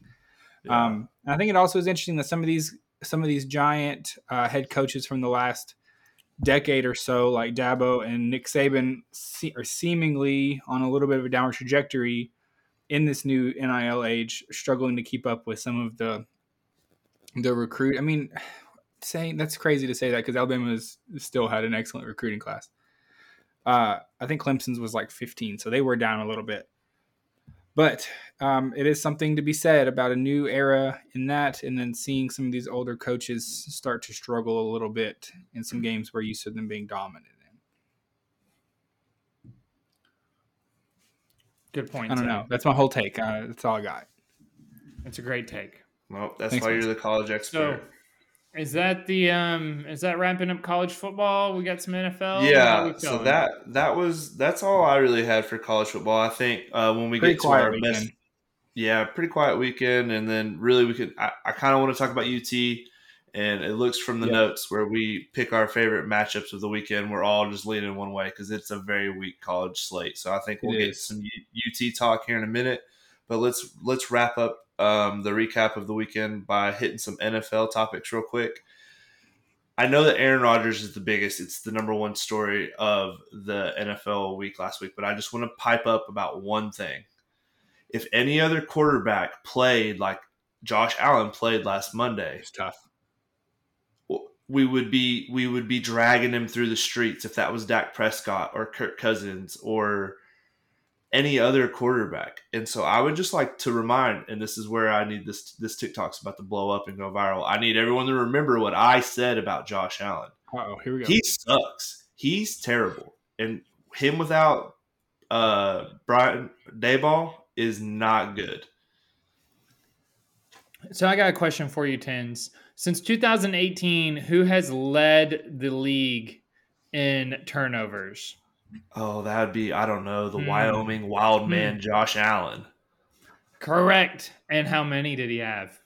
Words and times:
Yeah. 0.64 0.84
Um, 0.86 1.08
I 1.26 1.36
think 1.38 1.48
it 1.48 1.56
also 1.56 1.78
is 1.78 1.86
interesting 1.86 2.16
that 2.16 2.26
some 2.26 2.40
of 2.40 2.46
these 2.46 2.76
some 3.02 3.22
of 3.22 3.28
these 3.28 3.46
giant 3.46 4.16
uh, 4.28 4.48
head 4.48 4.68
coaches 4.68 5.06
from 5.06 5.22
the 5.22 5.28
last 5.30 5.74
decade 6.42 6.84
or 6.84 6.94
so, 6.94 7.30
like 7.30 7.54
Dabo 7.54 8.06
and 8.06 8.28
Nick 8.30 8.46
Saban, 8.46 8.96
se- 9.12 9.54
are 9.56 9.64
seemingly 9.64 10.60
on 10.66 10.82
a 10.82 10.90
little 10.90 11.08
bit 11.08 11.18
of 11.18 11.24
a 11.24 11.28
downward 11.30 11.52
trajectory 11.54 12.30
in 12.90 13.06
this 13.06 13.24
new 13.24 13.54
NIL 13.54 14.04
age, 14.04 14.44
struggling 14.50 14.96
to 14.96 15.02
keep 15.02 15.26
up 15.26 15.46
with 15.46 15.58
some 15.58 15.80
of 15.80 15.96
the 15.96 16.26
the 17.36 17.54
recruit. 17.54 17.96
I 17.96 18.02
mean, 18.02 18.28
saying 19.02 19.36
that's 19.36 19.56
crazy 19.56 19.86
to 19.86 19.94
say 19.94 20.10
that 20.10 20.18
because 20.18 20.36
Alabama 20.36 20.70
has 20.70 20.98
still 21.18 21.48
had 21.48 21.64
an 21.64 21.74
excellent 21.74 22.06
recruiting 22.06 22.38
class. 22.38 22.68
Uh, 23.66 23.98
I 24.20 24.26
think 24.26 24.40
Clemson's 24.40 24.80
was 24.80 24.94
like 24.94 25.10
15, 25.10 25.58
so 25.58 25.68
they 25.70 25.80
were 25.82 25.96
down 25.96 26.20
a 26.20 26.26
little 26.26 26.44
bit. 26.44 26.68
But 27.76 28.08
um, 28.40 28.74
it 28.76 28.86
is 28.86 29.00
something 29.00 29.36
to 29.36 29.42
be 29.42 29.52
said 29.52 29.86
about 29.86 30.10
a 30.10 30.16
new 30.16 30.48
era 30.48 31.00
in 31.14 31.26
that, 31.28 31.62
and 31.62 31.78
then 31.78 31.94
seeing 31.94 32.28
some 32.30 32.46
of 32.46 32.52
these 32.52 32.66
older 32.66 32.96
coaches 32.96 33.46
start 33.68 34.02
to 34.04 34.12
struggle 34.12 34.68
a 34.68 34.72
little 34.72 34.88
bit 34.88 35.30
in 35.54 35.62
some 35.62 35.80
games 35.80 36.12
where 36.12 36.22
you 36.22 36.34
saw 36.34 36.50
them 36.50 36.68
being 36.68 36.86
dominant 36.86 37.26
in. 39.44 39.52
Good 41.72 41.90
point. 41.92 42.10
I 42.10 42.16
don't 42.16 42.24
Zach. 42.24 42.26
know. 42.26 42.46
That's 42.48 42.64
my 42.64 42.74
whole 42.74 42.88
take. 42.88 43.18
Uh, 43.18 43.46
that's 43.46 43.64
all 43.64 43.76
I 43.76 43.82
got. 43.82 44.08
It's 45.04 45.18
a 45.18 45.22
great 45.22 45.46
take. 45.46 45.82
well, 46.10 46.34
that's 46.38 46.50
Thanks, 46.50 46.66
why 46.66 46.72
Mason. 46.72 46.88
you're 46.88 46.94
the 46.94 47.00
college 47.00 47.30
expert. 47.30 47.82
Is 48.56 48.72
that 48.72 49.06
the 49.06 49.30
um? 49.30 49.84
Is 49.88 50.00
that 50.00 50.18
ramping 50.18 50.50
up 50.50 50.60
college 50.62 50.92
football? 50.92 51.56
We 51.56 51.62
got 51.62 51.80
some 51.80 51.94
NFL. 51.94 52.50
Yeah 52.50 52.96
so 52.98 53.18
that 53.18 53.52
that 53.68 53.94
was 53.96 54.36
that's 54.36 54.62
all 54.62 54.82
i 54.84 54.96
really 54.96 55.24
had 55.24 55.44
for 55.44 55.56
college 55.58 55.88
football 55.88 56.18
i 56.20 56.28
think 56.28 56.64
uh 56.72 56.92
when 56.92 57.10
we 57.10 57.18
Pretty 57.20 57.34
get 57.34 57.42
to 57.42 57.48
our 57.48 57.70
weekend. 57.70 57.92
best 57.94 58.08
yeah 58.74 59.04
pretty 59.04 59.28
quiet 59.28 59.56
weekend 59.58 60.10
and 60.10 60.28
then 60.28 60.58
really 60.58 60.84
we 60.84 60.94
could 60.94 61.14
i, 61.18 61.30
I 61.44 61.52
kind 61.52 61.74
of 61.74 61.80
want 61.80 61.94
to 61.94 61.98
talk 61.98 62.10
about 62.10 62.24
ut 62.26 62.52
and 63.32 63.62
it 63.64 63.74
looks 63.74 63.98
from 63.98 64.20
the 64.20 64.26
Yeah. 64.26 64.32
notes 64.32 64.70
where 64.70 64.86
we 64.86 65.28
pick 65.32 65.52
our 65.52 65.68
favorite 65.68 66.08
matchups 66.08 66.52
of 66.52 66.60
the 66.60 66.68
weekend 66.68 67.10
we're 67.10 67.22
all 67.22 67.48
just 67.50 67.66
leaning 67.66 67.94
one 67.94 68.12
way 68.12 68.26
because 68.26 68.50
it's 68.50 68.70
a 68.72 68.78
very 68.78 69.16
weak 69.16 69.40
college 69.40 69.80
slate 69.80 70.18
so 70.18 70.32
i 70.32 70.40
think 70.40 70.60
we'll 70.62 70.74
It 70.74 70.78
get 70.80 70.88
is. 70.90 71.04
some 71.04 71.20
ut 71.22 71.94
talk 71.96 72.26
here 72.26 72.36
in 72.38 72.44
a 72.44 72.48
minute 72.48 72.82
but 73.28 73.38
let's 73.38 73.70
let's 73.84 74.10
wrap 74.10 74.36
up 74.38 74.66
um, 74.80 75.22
the 75.22 75.30
recap 75.30 75.76
of 75.76 75.86
the 75.86 75.94
weekend 75.94 76.46
by 76.46 76.72
hitting 76.72 76.98
some 76.98 77.16
nfl 77.18 77.70
topics 77.70 78.12
real 78.12 78.22
quick 78.22 78.62
I 79.78 79.86
know 79.86 80.04
that 80.04 80.20
Aaron 80.20 80.42
Rodgers 80.42 80.82
is 80.82 80.92
the 80.92 81.00
biggest. 81.00 81.40
It's 81.40 81.62
the 81.62 81.72
number 81.72 81.94
one 81.94 82.14
story 82.14 82.70
of 82.78 83.16
the 83.32 83.72
NFL 83.80 84.36
week 84.36 84.58
last 84.58 84.82
week, 84.82 84.92
but 84.94 85.06
I 85.06 85.14
just 85.14 85.32
want 85.32 85.44
to 85.44 85.56
pipe 85.56 85.86
up 85.86 86.04
about 86.10 86.42
one 86.42 86.70
thing. 86.70 87.04
If 87.88 88.06
any 88.12 88.42
other 88.42 88.60
quarterback 88.60 89.42
played 89.42 89.98
like 89.98 90.20
Josh 90.62 90.94
Allen 90.98 91.30
played 91.30 91.64
last 91.64 91.94
Monday, 91.94 92.40
It's 92.40 92.50
tough. 92.50 92.76
we 94.48 94.66
would 94.66 94.90
be 94.90 95.26
we 95.32 95.46
would 95.46 95.66
be 95.66 95.80
dragging 95.80 96.32
him 96.32 96.46
through 96.46 96.68
the 96.68 96.76
streets 96.76 97.24
if 97.24 97.36
that 97.36 97.50
was 97.50 97.64
Dak 97.64 97.94
Prescott 97.94 98.50
or 98.54 98.66
Kirk 98.66 98.98
Cousins 98.98 99.56
or 99.62 100.16
any 101.12 101.38
other 101.38 101.68
quarterback. 101.68 102.42
And 102.52 102.68
so 102.68 102.82
I 102.84 103.00
would 103.00 103.16
just 103.16 103.32
like 103.32 103.58
to 103.58 103.72
remind, 103.72 104.26
and 104.28 104.40
this 104.40 104.56
is 104.56 104.68
where 104.68 104.90
I 104.90 105.04
need 105.04 105.26
this 105.26 105.52
this 105.52 105.76
TikTok's 105.76 106.20
about 106.20 106.36
to 106.36 106.42
blow 106.42 106.70
up 106.70 106.88
and 106.88 106.96
go 106.96 107.10
viral. 107.10 107.44
I 107.46 107.58
need 107.58 107.76
everyone 107.76 108.06
to 108.06 108.14
remember 108.14 108.58
what 108.58 108.74
I 108.74 109.00
said 109.00 109.38
about 109.38 109.66
Josh 109.66 110.00
Allen. 110.00 110.30
Oh, 110.54 110.76
here 110.82 110.94
we 110.94 111.00
go. 111.00 111.06
He 111.06 111.22
sucks. 111.22 112.04
He's 112.14 112.60
terrible. 112.60 113.16
And 113.38 113.62
him 113.94 114.18
without 114.18 114.76
uh 115.30 115.84
Brian 116.06 116.50
Daboll 116.78 117.34
is 117.56 117.80
not 117.80 118.36
good. 118.36 118.66
So 120.92 121.06
I 121.06 121.16
got 121.16 121.28
a 121.28 121.34
question 121.34 121.68
for 121.68 121.86
you, 121.86 121.96
Tens. 121.96 122.50
Since 122.74 123.02
2018, 123.02 124.16
who 124.16 124.44
has 124.44 124.72
led 124.72 125.58
the 125.58 125.70
league 125.70 126.40
in 126.92 127.36
turnovers? 127.44 128.36
Oh, 128.94 129.22
that 129.22 129.40
would 129.44 129.52
be 129.52 129.72
I 129.72 129.86
don't 129.86 130.04
know, 130.04 130.28
the 130.28 130.38
Hmm. 130.38 130.46
Wyoming 130.46 131.08
wild 131.08 131.48
man 131.48 131.80
Josh 131.80 132.16
Allen. 132.16 132.64
Correct. 133.58 134.32
And 134.48 134.66
how 134.66 134.82
many 134.84 135.16
did 135.16 135.30
he 135.30 135.38
have? 135.38 135.78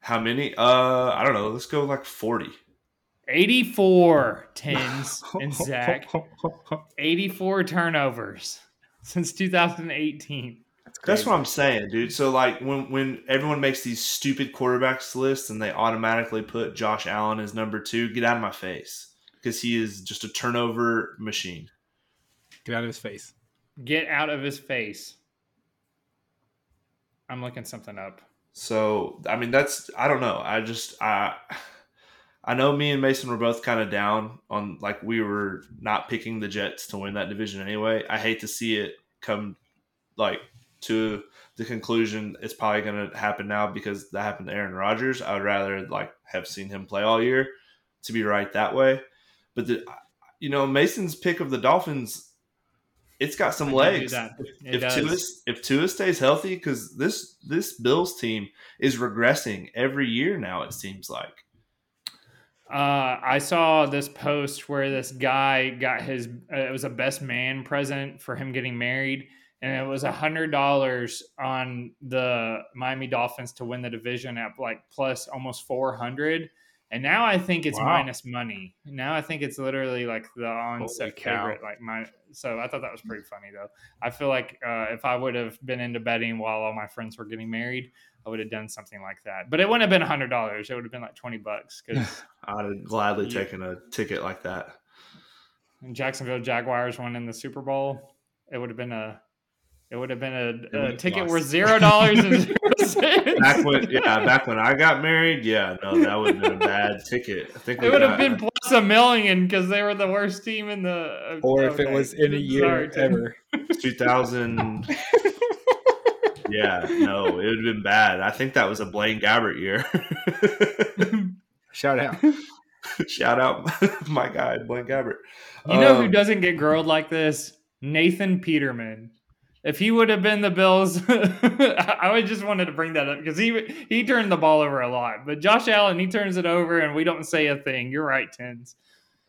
How 0.00 0.18
many? 0.20 0.54
Uh, 0.54 1.10
I 1.12 1.22
don't 1.24 1.34
know. 1.34 1.48
Let's 1.48 1.66
go 1.66 1.84
like 1.84 2.04
forty. 2.04 2.50
84 3.30 4.48
tens 4.54 5.22
and 5.34 5.52
Zach. 5.52 6.08
84 6.96 7.64
turnovers 7.64 8.58
since 9.02 9.32
2018. 9.34 10.64
That's 11.04 11.26
what 11.26 11.34
I'm 11.34 11.44
saying, 11.44 11.90
dude. 11.90 12.12
So 12.12 12.30
like 12.30 12.60
when 12.60 12.90
when 12.90 13.22
everyone 13.28 13.60
makes 13.60 13.82
these 13.82 14.02
stupid 14.02 14.52
quarterbacks 14.54 15.14
lists 15.14 15.50
and 15.50 15.60
they 15.60 15.70
automatically 15.70 16.40
put 16.42 16.74
Josh 16.74 17.06
Allen 17.06 17.38
as 17.38 17.52
number 17.54 17.78
two, 17.78 18.12
get 18.12 18.24
out 18.24 18.36
of 18.36 18.42
my 18.42 18.50
face 18.50 19.14
because 19.34 19.60
he 19.60 19.80
is 19.80 20.00
just 20.00 20.24
a 20.24 20.28
turnover 20.28 21.14
machine. 21.20 21.68
Get 22.64 22.74
out 22.74 22.84
of 22.84 22.88
his 22.88 22.98
face. 22.98 23.32
Get 23.84 24.08
out 24.08 24.30
of 24.30 24.42
his 24.42 24.58
face. 24.58 25.14
I'm 27.28 27.42
looking 27.42 27.64
something 27.64 27.98
up. 27.98 28.20
So 28.52 29.22
I 29.28 29.36
mean, 29.36 29.50
that's 29.50 29.90
I 29.96 30.08
don't 30.08 30.20
know. 30.20 30.40
I 30.42 30.60
just 30.60 31.00
I 31.00 31.34
I 32.44 32.54
know 32.54 32.74
me 32.76 32.90
and 32.90 33.02
Mason 33.02 33.30
were 33.30 33.36
both 33.36 33.62
kind 33.62 33.80
of 33.80 33.90
down 33.90 34.38
on 34.48 34.78
like 34.80 35.02
we 35.02 35.20
were 35.20 35.62
not 35.80 36.08
picking 36.08 36.40
the 36.40 36.48
Jets 36.48 36.86
to 36.88 36.98
win 36.98 37.14
that 37.14 37.28
division 37.28 37.60
anyway. 37.60 38.04
I 38.08 38.18
hate 38.18 38.40
to 38.40 38.48
see 38.48 38.76
it 38.76 38.94
come 39.20 39.56
like 40.16 40.40
to 40.80 41.22
the 41.56 41.64
conclusion 41.64 42.36
it's 42.40 42.54
probably 42.54 42.82
going 42.82 43.10
to 43.10 43.16
happen 43.16 43.48
now 43.48 43.66
because 43.66 44.10
that 44.10 44.22
happened 44.22 44.48
to 44.48 44.54
Aaron 44.54 44.74
Rodgers. 44.74 45.20
I 45.20 45.34
would 45.34 45.42
rather 45.42 45.86
like 45.88 46.12
have 46.24 46.46
seen 46.46 46.68
him 46.68 46.86
play 46.86 47.02
all 47.02 47.22
year 47.22 47.48
to 48.04 48.12
be 48.12 48.22
right 48.22 48.52
that 48.52 48.74
way. 48.74 49.00
But 49.54 49.66
the 49.66 49.84
you 50.40 50.50
know 50.50 50.66
Mason's 50.66 51.14
pick 51.14 51.40
of 51.40 51.50
the 51.50 51.58
Dolphins 51.58 52.27
it's 53.20 53.36
got 53.36 53.54
some 53.54 53.72
legs. 53.72 54.12
It 54.12 54.30
if 54.64 54.94
Tua 54.94 55.16
if 55.46 55.62
Tua 55.62 55.88
stays 55.88 56.18
healthy, 56.18 56.54
because 56.54 56.96
this 56.96 57.36
this 57.46 57.74
Bills 57.74 58.18
team 58.20 58.48
is 58.78 58.96
regressing 58.96 59.70
every 59.74 60.08
year 60.08 60.38
now. 60.38 60.62
It 60.62 60.72
seems 60.72 61.10
like. 61.10 61.44
Uh, 62.70 63.18
I 63.22 63.38
saw 63.38 63.86
this 63.86 64.08
post 64.08 64.68
where 64.68 64.90
this 64.90 65.10
guy 65.10 65.70
got 65.70 66.02
his. 66.02 66.28
Uh, 66.52 66.58
it 66.58 66.70
was 66.70 66.84
a 66.84 66.90
best 66.90 67.22
man 67.22 67.64
present 67.64 68.20
for 68.20 68.36
him 68.36 68.52
getting 68.52 68.76
married, 68.76 69.26
and 69.62 69.74
it 69.74 69.88
was 69.88 70.04
a 70.04 70.12
hundred 70.12 70.50
dollars 70.52 71.22
on 71.40 71.92
the 72.02 72.58
Miami 72.74 73.06
Dolphins 73.06 73.52
to 73.54 73.64
win 73.64 73.82
the 73.82 73.90
division 73.90 74.36
at 74.38 74.52
like 74.58 74.82
plus 74.92 75.28
almost 75.28 75.66
four 75.66 75.96
hundred. 75.96 76.50
And 76.90 77.02
now 77.02 77.24
I 77.26 77.36
think 77.38 77.66
it's 77.66 77.78
Wow. 77.78 77.84
minus 77.84 78.24
money. 78.24 78.74
Now 78.86 79.12
I 79.14 79.20
think 79.20 79.42
it's 79.42 79.58
literally 79.58 80.06
like 80.06 80.26
the 80.34 80.46
onset 80.46 81.18
favorite. 81.20 81.62
Like 81.62 81.80
my, 81.82 82.06
so 82.32 82.58
I 82.58 82.66
thought 82.66 82.80
that 82.80 82.90
was 82.92 83.02
pretty 83.02 83.24
funny 83.24 83.48
though. 83.52 83.68
I 84.02 84.08
feel 84.08 84.28
like 84.28 84.58
uh, 84.66 84.86
if 84.90 85.04
I 85.04 85.14
would 85.14 85.34
have 85.34 85.58
been 85.66 85.80
into 85.80 86.00
betting 86.00 86.38
while 86.38 86.60
all 86.60 86.72
my 86.72 86.86
friends 86.86 87.18
were 87.18 87.26
getting 87.26 87.50
married, 87.50 87.92
I 88.26 88.30
would 88.30 88.38
have 88.40 88.50
done 88.50 88.70
something 88.70 89.02
like 89.02 89.18
that. 89.26 89.50
But 89.50 89.60
it 89.60 89.68
wouldn't 89.68 89.82
have 89.82 89.90
been 89.90 90.00
a 90.02 90.06
hundred 90.06 90.28
dollars. 90.28 90.70
It 90.70 90.74
would 90.76 90.84
have 90.84 90.92
been 90.92 91.02
like 91.02 91.14
twenty 91.14 91.36
bucks 91.36 91.82
because 91.86 92.22
I'd 92.44 92.64
have 92.64 92.84
gladly 92.84 93.26
Yeah. 93.26 93.44
taken 93.44 93.62
a 93.62 93.76
ticket 93.90 94.22
like 94.22 94.42
that. 94.44 94.76
And 95.82 95.94
Jacksonville 95.94 96.40
Jaguars 96.40 96.98
won 96.98 97.16
in 97.16 97.26
the 97.26 97.32
Super 97.34 97.60
Bowl. 97.60 98.16
It 98.50 98.56
would 98.58 98.70
have 98.70 98.76
been 98.78 98.92
a, 98.92 99.20
it 99.90 99.96
would 99.96 100.10
have 100.10 100.20
been 100.20 100.68
a, 100.72 100.88
a 100.88 100.96
ticket 100.96 101.20
lost. 101.22 101.30
worth 101.30 101.42
zero 101.44 101.78
dollars 101.78 102.18
and 102.18 102.40
zero 102.42 102.56
cents. 102.78 103.40
Back 103.40 103.64
when, 103.64 103.90
yeah, 103.90 104.24
back 104.24 104.46
when 104.46 104.58
I 104.58 104.74
got 104.74 105.00
married, 105.02 105.44
yeah, 105.44 105.76
no, 105.82 105.98
that 106.00 106.14
would 106.14 106.34
have 106.34 106.42
been 106.42 106.52
a 106.54 106.58
bad 106.58 107.04
ticket. 107.08 107.50
I 107.54 107.58
think 107.58 107.82
It 107.82 107.90
would 107.90 108.02
have 108.02 108.18
been 108.18 108.36
plus 108.36 108.72
a 108.72 108.82
million 108.82 109.44
because 109.46 109.68
they 109.68 109.82
were 109.82 109.94
the 109.94 110.08
worst 110.08 110.44
team 110.44 110.68
in 110.68 110.82
the. 110.82 111.40
Or 111.42 111.64
if 111.64 111.80
it 111.80 111.90
was 111.90 112.12
in 112.12 112.34
a 112.34 112.38
year 112.38 112.90
Sorry, 112.92 113.04
ever. 113.04 113.36
2000. 113.80 114.86
yeah, 116.50 116.86
no, 116.90 117.26
it 117.26 117.34
would 117.34 117.56
have 117.56 117.64
been 117.64 117.82
bad. 117.82 118.20
I 118.20 118.30
think 118.30 118.54
that 118.54 118.68
was 118.68 118.80
a 118.80 118.86
Blaine 118.86 119.20
Gabbert 119.20 119.58
year. 119.60 119.84
Shout 121.72 121.98
out. 121.98 122.16
Shout 123.06 123.40
out 123.40 123.70
my 124.08 124.28
guy, 124.28 124.58
Blaine 124.58 124.84
Gabbert. 124.86 125.16
You 125.68 125.78
know 125.78 125.94
who 125.96 126.04
Um, 126.04 126.10
doesn't 126.10 126.40
get 126.40 126.56
grilled 126.56 126.86
like 126.86 127.10
this? 127.10 127.52
Nathan 127.80 128.40
Peterman. 128.40 129.10
If 129.68 129.78
he 129.78 129.90
would 129.90 130.08
have 130.08 130.22
been 130.22 130.40
the 130.40 130.50
Bills, 130.50 131.00
I 131.08 132.10
would 132.12 132.26
just 132.26 132.42
wanted 132.42 132.64
to 132.66 132.72
bring 132.72 132.94
that 132.94 133.08
up 133.08 133.18
because 133.18 133.36
he 133.36 133.74
he 133.88 134.02
turned 134.04 134.32
the 134.32 134.36
ball 134.36 134.60
over 134.62 134.80
a 134.80 134.88
lot. 134.88 135.26
But 135.26 135.40
Josh 135.40 135.68
Allen, 135.68 135.98
he 135.98 136.06
turns 136.06 136.36
it 136.38 136.46
over 136.46 136.78
and 136.78 136.94
we 136.94 137.04
don't 137.04 137.24
say 137.24 137.48
a 137.48 137.56
thing. 137.56 137.90
You're 137.92 138.04
right, 138.06 138.32
Tens. 138.32 138.76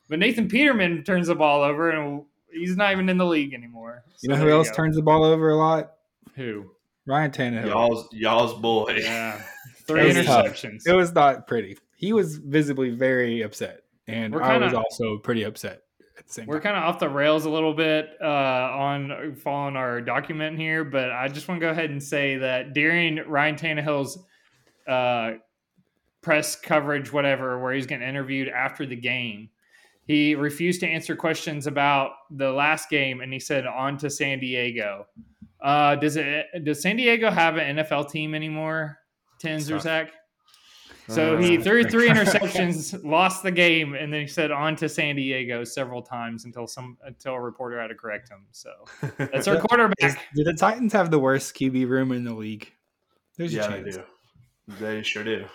But 0.08 0.20
Nathan 0.20 0.48
Peterman 0.48 1.04
turns 1.04 1.28
the 1.28 1.36
ball 1.36 1.62
over 1.62 1.90
and 1.90 2.24
he's 2.52 2.78
not 2.78 2.92
even 2.94 3.10
in 3.10 3.18
the 3.18 3.26
league 3.26 3.54
anymore. 3.54 4.04
You 4.22 4.30
know 4.30 4.36
who 4.38 4.46
there 4.46 4.54
else 4.54 4.70
go. 4.70 4.76
turns 4.78 4.96
the 4.96 5.02
ball 5.02 5.24
over 5.26 5.50
a 5.50 5.56
lot? 5.58 5.92
Who? 6.36 6.72
Ryan 7.06 7.32
Tannehill. 7.32 7.68
Y'all's 7.68 8.08
y'all's 8.14 8.54
boy. 8.62 8.96
Yeah, 9.02 9.42
three 9.88 10.10
It 10.10 10.18
was 10.18 10.26
tough. 10.26 10.46
interceptions. 10.46 10.88
It 10.88 10.96
was 10.96 11.14
not 11.14 11.48
pretty. 11.48 11.78
He 11.98 12.14
was 12.14 12.38
visibly 12.38 12.92
very 12.92 13.42
upset, 13.42 13.82
and 14.08 14.34
We're 14.34 14.42
I 14.42 14.58
was 14.58 14.72
kinda- 14.72 14.78
also 14.78 15.18
pretty 15.18 15.44
upset 15.44 15.74
at 15.74 15.82
the 15.82 15.89
same 16.30 16.46
We're 16.46 16.62
kind 16.62 16.78
of 16.78 16.84
off 16.84 17.00
the 17.00 17.10
rails 17.10 17.46
a 17.46 17.50
little 17.50 17.74
bit 17.74 18.12
uh, 18.22 18.26
on 18.26 19.36
following 19.36 19.76
our 19.76 20.00
document 20.00 20.60
here, 20.60 20.84
but 20.84 21.12
I 21.12 21.28
just 21.28 21.48
want 21.48 21.60
to 21.60 21.66
go 21.66 21.72
ahead 21.72 21.90
and 21.90 22.02
say 22.02 22.38
that 22.38 22.74
during 22.74 23.18
Ryan 23.28 23.56
Tannehill's 23.56 24.20
uh, 24.88 25.40
press 26.22 26.56
coverage, 26.56 27.12
whatever, 27.12 27.60
where 27.60 27.74
he's 27.74 27.88
getting 27.88 28.08
interviewed 28.08 28.48
after 28.48 28.86
the 28.86 28.96
game, 28.96 29.50
he 30.06 30.36
refused 30.36 30.82
to 30.82 30.88
answer 30.88 31.16
questions 31.16 31.66
about 31.66 32.12
the 32.30 32.52
last 32.52 32.90
game, 32.92 33.22
and 33.22 33.34
he 33.34 33.40
said, 33.40 33.66
"On 33.66 33.98
to 33.98 34.10
San 34.10 34.40
Diego." 34.40 35.08
Uh, 35.62 35.96
does 35.96 36.16
it? 36.16 36.46
Does 36.64 36.82
San 36.82 36.96
Diego 36.96 37.32
have 37.32 37.58
an 37.58 37.78
NFL 37.78 38.12
team 38.12 38.36
anymore? 38.36 39.00
Tens 39.40 39.70
or. 39.72 39.80
Zach? 39.80 40.12
So 41.10 41.36
Uh, 41.36 41.42
he 41.42 41.58
threw 41.58 41.84
three 41.84 42.08
interceptions, 42.10 43.04
lost 43.04 43.44
the 43.44 43.52
game, 43.52 43.96
and 43.96 44.14
then 44.14 44.22
he 44.22 44.28
said 44.28 44.52
on 44.52 44.76
to 44.78 44.88
San 44.88 45.16
Diego 45.16 45.64
several 45.64 46.02
times 46.02 46.46
until 46.46 46.68
some 46.68 46.98
until 47.04 47.34
a 47.34 47.42
reporter 47.42 47.82
had 47.82 47.88
to 47.88 47.96
correct 47.96 48.30
him. 48.30 48.46
So 48.52 48.72
that's 49.18 49.48
our 49.48 49.56
Is- 49.58 49.62
quarterback. 49.62 50.28
do 50.36 50.44
the 50.44 50.54
Titans 50.54 50.94
have 50.94 51.12
the 51.12 51.20
worst 51.20 51.56
QB 51.56 51.88
room 51.90 52.12
in 52.12 52.24
the 52.24 52.34
league? 52.34 52.72
There's 53.38 53.54
yeah, 53.54 53.74
a 53.74 53.84
they 53.84 53.92
do. 53.92 54.04
They 54.80 55.02
sure 55.04 55.24
do. 55.24 55.46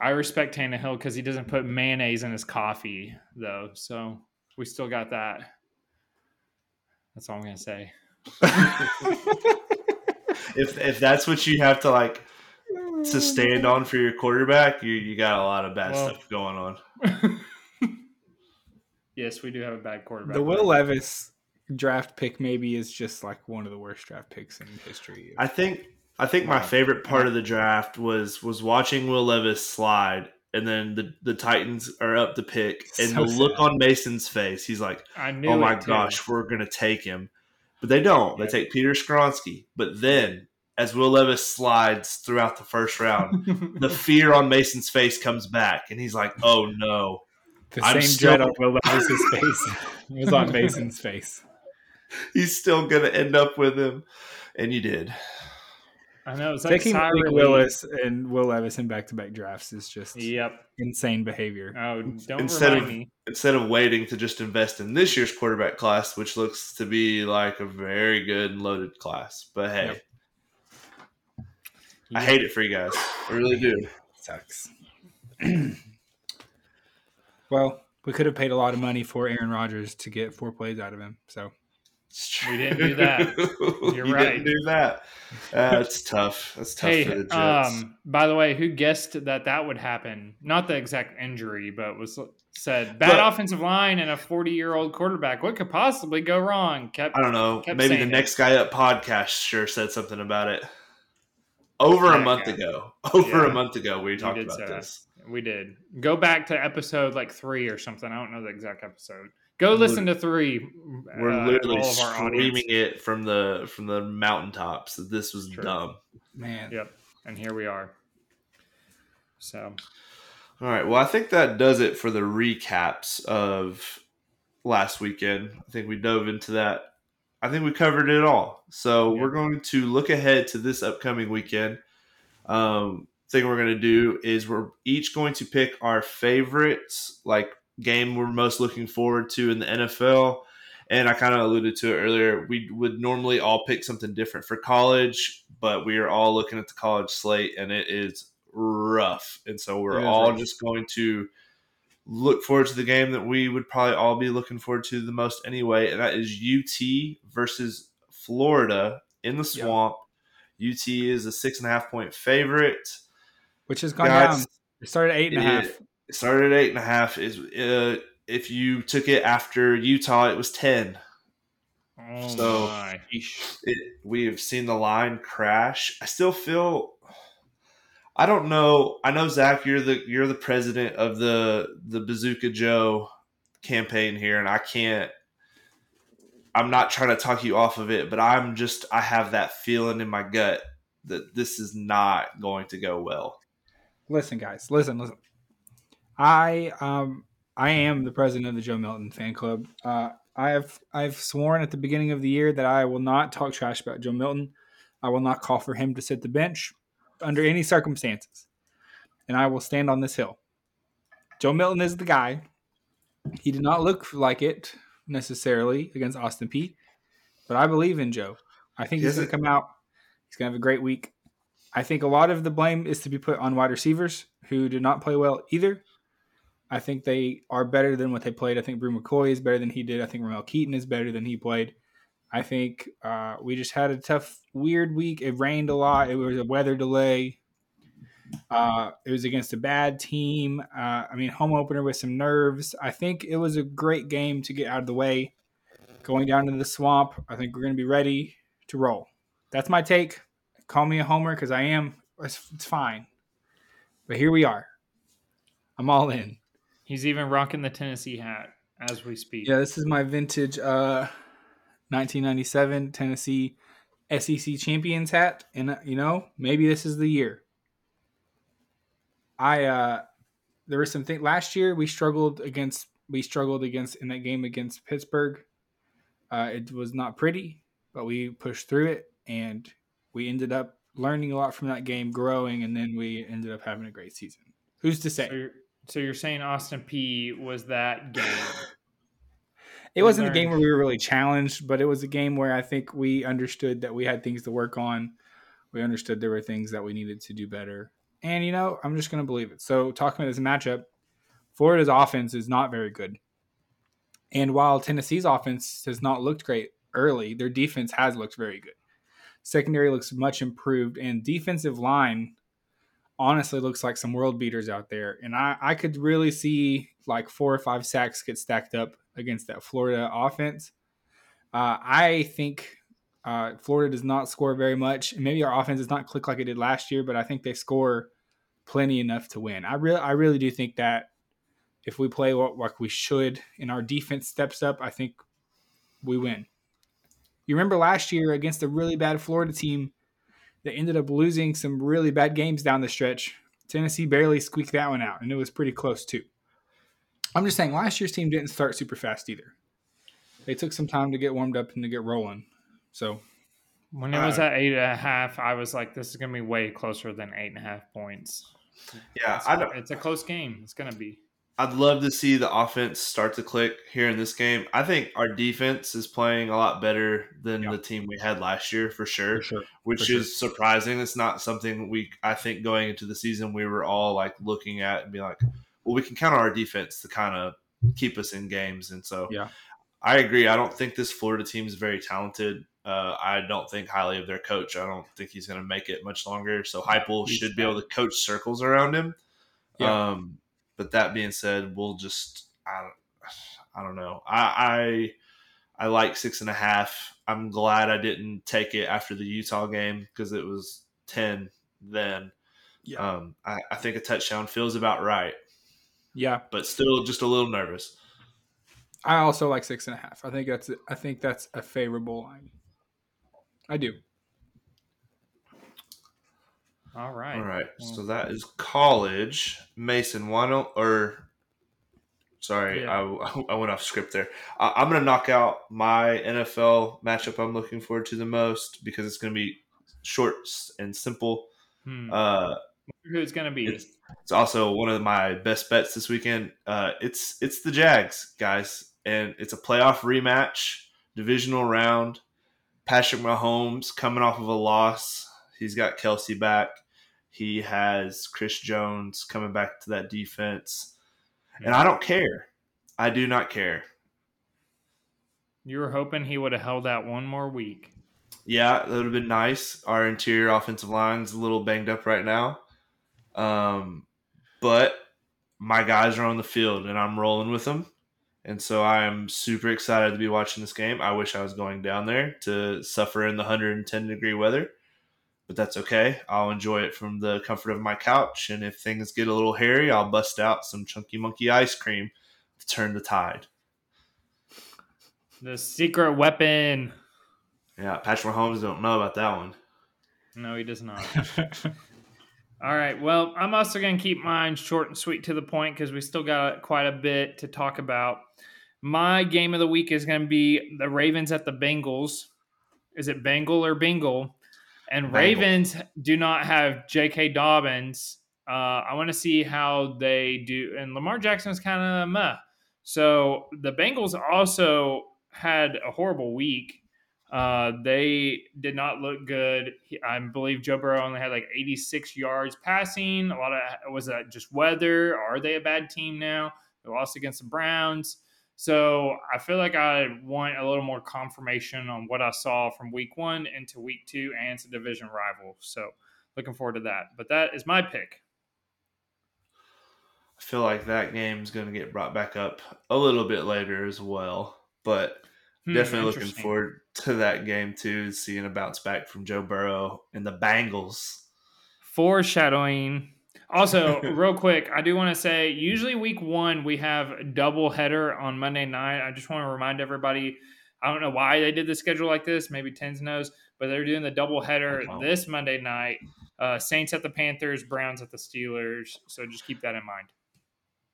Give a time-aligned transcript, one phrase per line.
[0.00, 3.70] I respect Tannehill because he doesn't put mayonnaise in his coffee, though.
[3.74, 4.18] So
[4.58, 5.40] we still got that.
[7.14, 7.92] That's all I'm gonna say.
[10.58, 12.22] If if that's what you have to like
[13.04, 16.28] to stand on for your quarterback, you you got a lot of bad Well, stuff
[16.28, 17.40] going on.
[19.14, 20.34] yes, we do have a bad quarterback.
[20.34, 21.32] The Will Levis
[21.74, 25.34] draft pick maybe is just like one of the worst draft picks in history.
[25.38, 25.86] I think
[26.18, 30.66] I think my favorite part of the draft was was watching Will Levis slide, and
[30.66, 33.60] then the the Titans are up to pick, and So the look sad.
[33.62, 35.50] on Mason's face, he's like, I knew.
[35.50, 37.30] "Oh my gosh, we're gonna take him,"
[37.80, 38.38] but they don't.
[38.38, 43.44] They take Peter Skoronski, but then as Will Levis slides throughout the first round,
[43.80, 47.22] the fear on Mason's face comes back, and he's like, "Oh no."
[47.70, 49.74] the I'm same still- dread on Will Levis's face
[50.08, 51.42] was on Mason's face.
[52.32, 54.04] He's still gonna end up with him,
[54.56, 55.12] and you did.
[56.28, 56.54] I know.
[56.54, 57.34] It's like Taking sigh Malik relief.
[57.34, 60.60] Willis and Will Levis in back-to-back drafts is just Yep.
[60.78, 61.72] insane behavior.
[61.78, 63.10] Oh, don't Instead remind of- me.
[63.28, 67.24] instead of waiting to just invest in this year's quarterback class, which looks to be
[67.24, 69.50] like a very good and loaded class.
[69.54, 70.02] But hey, Yep.
[72.14, 72.92] I hate it for you guys.
[73.28, 73.86] I really do.
[74.20, 74.68] Sucks.
[77.50, 80.52] well, we could have paid a lot of money for Aaron Rodgers to get four
[80.52, 81.16] plays out of him.
[81.28, 81.50] So
[82.48, 83.36] We didn't do that.
[83.94, 84.30] You're you right.
[84.30, 85.02] Didn't do that.
[85.52, 86.54] That's tough.
[86.56, 87.34] That's tough Hey, for the Jets.
[87.34, 90.34] um, by the way, who guessed that that would happen?
[90.40, 92.18] Not the exact injury, but was
[92.52, 95.42] said bad But- offensive line and a 40 year old quarterback.
[95.42, 96.90] What could possibly go wrong?
[96.90, 97.62] Kept I don't know.
[97.66, 98.06] Maybe the it.
[98.06, 100.62] next guy up podcast sure said something about it.
[101.80, 102.54] Over Yeah, a month yeah.
[102.54, 102.92] ago.
[103.14, 103.46] Over Yeah.
[103.46, 104.76] a month ago, we talked did about say that.
[104.76, 105.06] this.
[105.28, 105.76] We did.
[106.00, 108.10] Go back to episode like three or something.
[108.10, 109.28] I don't know the exact episode.
[109.58, 110.60] Go listen to three.
[111.18, 112.36] We're uh, literally all of our audience.
[112.52, 115.64] screaming it from the from the mountaintops that this was True.
[115.64, 115.96] dumb.
[116.34, 116.92] Man, Yep.
[117.24, 117.90] And here we are.
[119.38, 119.74] So
[120.60, 120.86] All right.
[120.86, 123.98] Well, I think that does it for the recaps of
[124.64, 125.50] last weekend.
[125.56, 126.92] I think we dove into that.
[127.42, 128.64] I think we covered it all.
[128.70, 129.20] So Yeah.
[129.22, 131.78] we're going to look ahead to this upcoming weekend.
[132.46, 137.50] Um, thing we're going to do is we're each going to pick our favorites, like
[137.80, 140.42] game we're most looking forward to in the NFL.
[140.88, 142.46] And I kind of alluded to it earlier.
[142.48, 146.68] We would normally all pick something different for college, but we are all looking at
[146.68, 149.40] the college slate, and it is rough.
[149.46, 150.38] And so we're all rough.
[150.38, 151.28] just going to
[152.06, 155.12] look forward to the game that we would probably all be looking forward to the
[155.12, 159.96] most anyway, and that is UT versus Florida in the swamp.
[160.60, 162.88] UT is a six and a half point favorite.
[163.66, 164.46] which has gone Guys, down.
[164.80, 165.64] It started at eight and a half.
[165.66, 167.18] it- It started at eight and a half.
[167.18, 167.96] Is uh,
[168.28, 170.98] if you took it after Utah, it was ten.
[172.00, 172.92] oh So-.
[173.10, 175.98] It, we have seen the line crash.
[176.00, 176.94] I still feel.
[178.16, 178.98] I don't know.
[179.04, 179.66] I know Zach.
[179.66, 183.08] You're the you're the president of the the Bazooka Joe
[183.62, 185.10] campaign here, and I can't.
[186.54, 188.86] I'm not trying to talk you off of it, but I'm just.
[188.90, 190.62] I have that feeling in my gut
[191.04, 193.38] that this is not going to go well.
[194.08, 195.18] Listen, guys, listen, listen.
[196.16, 197.24] I um
[197.54, 199.66] I am the president of the Joe Milton fan club.
[199.84, 203.32] Uh, I have I've sworn at the beginning of the year that I will not
[203.32, 204.52] talk trash about Joe Milton.
[205.02, 206.72] I will not call for him to sit the bench
[207.20, 208.46] under any circumstances,
[209.28, 210.38] and I will stand on this hill.
[211.40, 212.42] Joe Milton is the guy.
[213.40, 214.74] He did not look like it
[215.06, 216.74] necessarily against Austin Peay,
[217.48, 218.36] but I believe in Joe.
[218.78, 219.68] I think he's going to come out.
[220.28, 221.12] He's going to have a great week.
[221.74, 224.68] I think a lot of the blame is to be put on wide receivers who
[224.68, 225.82] did not play well either.
[226.70, 228.58] I think they are better than what they played.
[228.58, 230.00] I think Bru McCoy is better than he did.
[230.00, 231.74] I think Ramel Keyton is better than he played.
[232.32, 235.22] I think uh, we just had a tough, weird week.
[235.22, 236.10] It rained a lot.
[236.10, 237.38] It was a weather delay.
[238.50, 240.60] Uh, it was against a bad team.
[240.76, 242.74] Uh, I mean, home opener with some nerves.
[242.82, 245.34] I think it was a great game to get out of the way.
[246.02, 248.36] Going down to the swamp, I think we're going to be ready
[248.68, 249.06] to roll.
[249.50, 250.20] That's my take.
[250.66, 251.94] Call me a homer because I am.
[252.20, 253.06] It's, it's fine.
[254.06, 254.66] But here we are.
[255.78, 256.38] I'm all in.
[256.82, 259.48] He's even rocking the Tennessee hat as we speak.
[259.48, 261.08] Yeah, this is my vintage uh,
[261.90, 263.56] 1997 Tennessee
[264.10, 267.42] SEC champions hat, and uh, you know maybe this is the year.
[269.38, 270.02] I uh,
[270.66, 274.44] there was some thing last year we struggled against we struggled against in that game
[274.44, 275.38] against Pittsburgh.
[276.30, 277.60] Uh, it was not pretty,
[277.94, 279.68] but we pushed through it, and
[280.12, 283.62] we ended up learning a lot from that game, growing, and then we ended up
[283.62, 284.40] having a great season.
[284.78, 285.28] Who's to say?
[285.28, 285.50] So you're,
[285.88, 288.24] so you're saying Austin Peay was that game?
[289.96, 292.52] It wasn't a game where we were really challenged, but it was a game where
[292.52, 295.14] I think we understood that we had things to work on.
[295.72, 297.90] We understood there were things that we needed to do better.
[298.22, 299.62] And, you know, I'm just going to believe it.
[299.62, 300.84] So, talking about this matchup,
[301.54, 303.16] Florida's offense is not very good.
[304.32, 308.74] And while Tennessee's offense has not looked great early, their defense has looked very good.
[309.44, 312.34] Secondary looks much improved, and defensive line
[313.18, 315.18] honestly looks like some world beaters out there.
[315.22, 319.46] And I, I could really see like four or five sacks get stacked up against
[319.48, 320.72] that Florida offense.
[321.52, 322.76] Uh, I think
[323.24, 325.16] uh, Florida does not score very much.
[325.16, 327.54] Maybe our offense does not click like it did last year, but I think they
[327.54, 328.10] score
[328.66, 329.64] plenty enough to win.
[329.64, 331.10] I really, I really do think that
[331.84, 335.14] if we play what like we should and our defense steps up, I think
[336.02, 336.46] we win.
[337.46, 339.92] You remember last year against a really bad Florida team
[340.64, 343.36] that ended up losing some really bad games down the stretch.
[343.68, 346.22] Tennessee barely squeaked that one out, and it was pretty close too.
[347.36, 349.54] I'm just saying, last year's team didn't start super fast either.
[350.46, 352.44] They took some time to get warmed up and to get rolling.
[352.92, 353.20] So
[353.92, 356.32] When it was uh, at eight and a half, I was like, "This is gonna
[356.32, 358.52] be way closer than eight and a half points."
[359.16, 360.60] Yeah, It's, I don't, it's a close game.
[360.62, 361.18] It's gonna be.
[361.58, 364.66] I'd love to see the offense start to click here in this game.
[364.74, 367.70] I think our defense is playing a lot better than Yeah.
[367.72, 370.20] the team we had last year for sure, sure, which for sure.
[370.20, 371.00] is surprising.
[371.00, 374.82] It's not something we I think going into the season we were all like looking
[374.82, 375.38] at and be like,
[375.86, 377.54] well, we can count on our defense to kind of
[377.94, 378.90] keep us in games.
[378.90, 379.48] And so Yeah.
[380.02, 380.46] I agree.
[380.46, 382.64] I don't think this Florida team is very talented.
[382.84, 384.76] Uh, I don't think highly of their coach.
[384.76, 386.62] I don't think he's going to make it much longer.
[386.64, 389.14] So Heupel He's should be able to coach circles around him.
[389.80, 390.10] Yeah.
[390.10, 390.38] Um,
[390.76, 392.92] but that being said, we'll just I don't,
[393.74, 394.22] I don't know.
[394.26, 395.12] I,
[395.78, 397.14] I I like six and a half.
[397.26, 402.30] I'm glad I didn't take it after the Utah game because it was ten then
[402.84, 402.98] Yeah.
[403.16, 405.34] um, I, I think a touchdown feels about right,
[406.16, 406.40] Yeah.
[406.50, 407.96] but still just a little nervous.
[409.04, 410.24] I also like six and a half.
[410.24, 412.50] I think that's I think that's a favorable line.
[413.68, 413.92] I do.
[416.96, 417.36] All right.
[417.36, 419.58] All right, so that is college.
[419.76, 421.28] Mason, why don't or
[422.40, 422.90] sorry, Yeah.
[422.90, 424.28] I, I went off script there.
[424.58, 427.38] I, I'm gonna knock out my NFL matchup.
[427.42, 429.58] I'm looking forward to the most because it's gonna be
[430.02, 430.36] short
[430.78, 431.46] and simple.
[431.84, 432.10] Hmm.
[432.10, 432.54] Uh,
[433.04, 433.66] Who it's gonna be?
[433.66, 433.84] it's,
[434.22, 436.52] it's also one of my best bets this weekend.
[436.66, 440.82] Uh, it's it's the Jags, guys, and it's a playoff rematch,
[441.14, 442.20] divisional round.
[442.84, 445.28] Patrick Mahomes coming off of a loss.
[445.58, 446.68] He's got Kelce back.
[447.30, 450.94] He has Chris Jones coming back to that defense.
[451.64, 452.46] And I don't care.
[452.98, 453.84] I do not care.
[455.64, 457.92] You were hoping he would have held out one more week.
[458.44, 459.82] Yeah, that would have been nice.
[459.84, 462.60] Our interior offensive line's a little banged up right now.
[463.36, 464.06] Um,
[464.60, 464.94] but
[465.58, 467.86] my guys are on the field and I'm rolling with them.
[468.44, 471.00] And so I am super excited to be watching this game.
[471.00, 474.70] I wish I was going down there to suffer in the 110 degree weather,
[475.48, 476.20] but that's okay.
[476.28, 478.50] I'll enjoy it from the comfort of my couch.
[478.50, 482.10] And if things get a little hairy, I'll bust out some chunky monkey ice cream
[482.60, 483.46] to turn the tide.
[485.42, 486.92] The secret weapon.
[487.76, 489.54] Yeah, Patrick Mahomes don't know about that one.
[490.36, 491.04] No, he does not.
[492.62, 493.00] All right.
[493.00, 496.00] Well, I'm also going to keep mine short and sweet to the point because we
[496.00, 498.18] still got quite a bit to talk about.
[498.80, 502.26] My game of the week is going to be the Ravens at the Bengals.
[502.96, 504.34] Is it Bengal or Bingle?
[504.90, 505.20] And Bengal.
[505.20, 507.30] Ravens do not have J.K.
[507.30, 508.18] Dobbins.
[508.48, 510.76] Uh, I want to see how they do.
[510.78, 512.36] And Lamar Jackson is kind of meh.
[512.84, 516.80] So the Bengals also had a horrible week.
[517.30, 519.74] Uh, they did not look good.
[520.04, 523.30] I believe Joe Burrow only had like 86 yards passing.
[523.30, 525.18] A lot of was that just weather?
[525.18, 526.52] Are they a bad team now?
[526.84, 528.18] They lost against the Browns.
[528.54, 532.90] So I feel like I want a little more confirmation on what I saw from
[532.90, 535.56] week one into week two, and it's a division rival.
[535.60, 535.90] So
[536.36, 537.16] looking forward to that.
[537.16, 538.22] But that is my pick.
[540.38, 542.60] I feel like that game's going to get brought back up
[542.90, 544.66] a little bit later as well.
[544.84, 545.22] But
[545.64, 550.02] Hmm, definitely looking forward to that game too, seeing a bounce back from Joe Burrow
[550.14, 551.22] and the Bengals.
[551.80, 553.10] foreshadowing.
[553.48, 558.14] Also, real quick, I do want to say usually week one we have double header
[558.14, 559.06] on Monday night.
[559.06, 560.36] I just want to remind everybody.
[560.82, 562.50] I don't know why they did the schedule like this.
[562.50, 565.98] Maybe Tens knows, but they're doing the double header this Monday night.
[566.38, 568.90] Uh, Saints at the Panthers, Browns at the Steelers.
[569.06, 570.08] So just keep that in mind.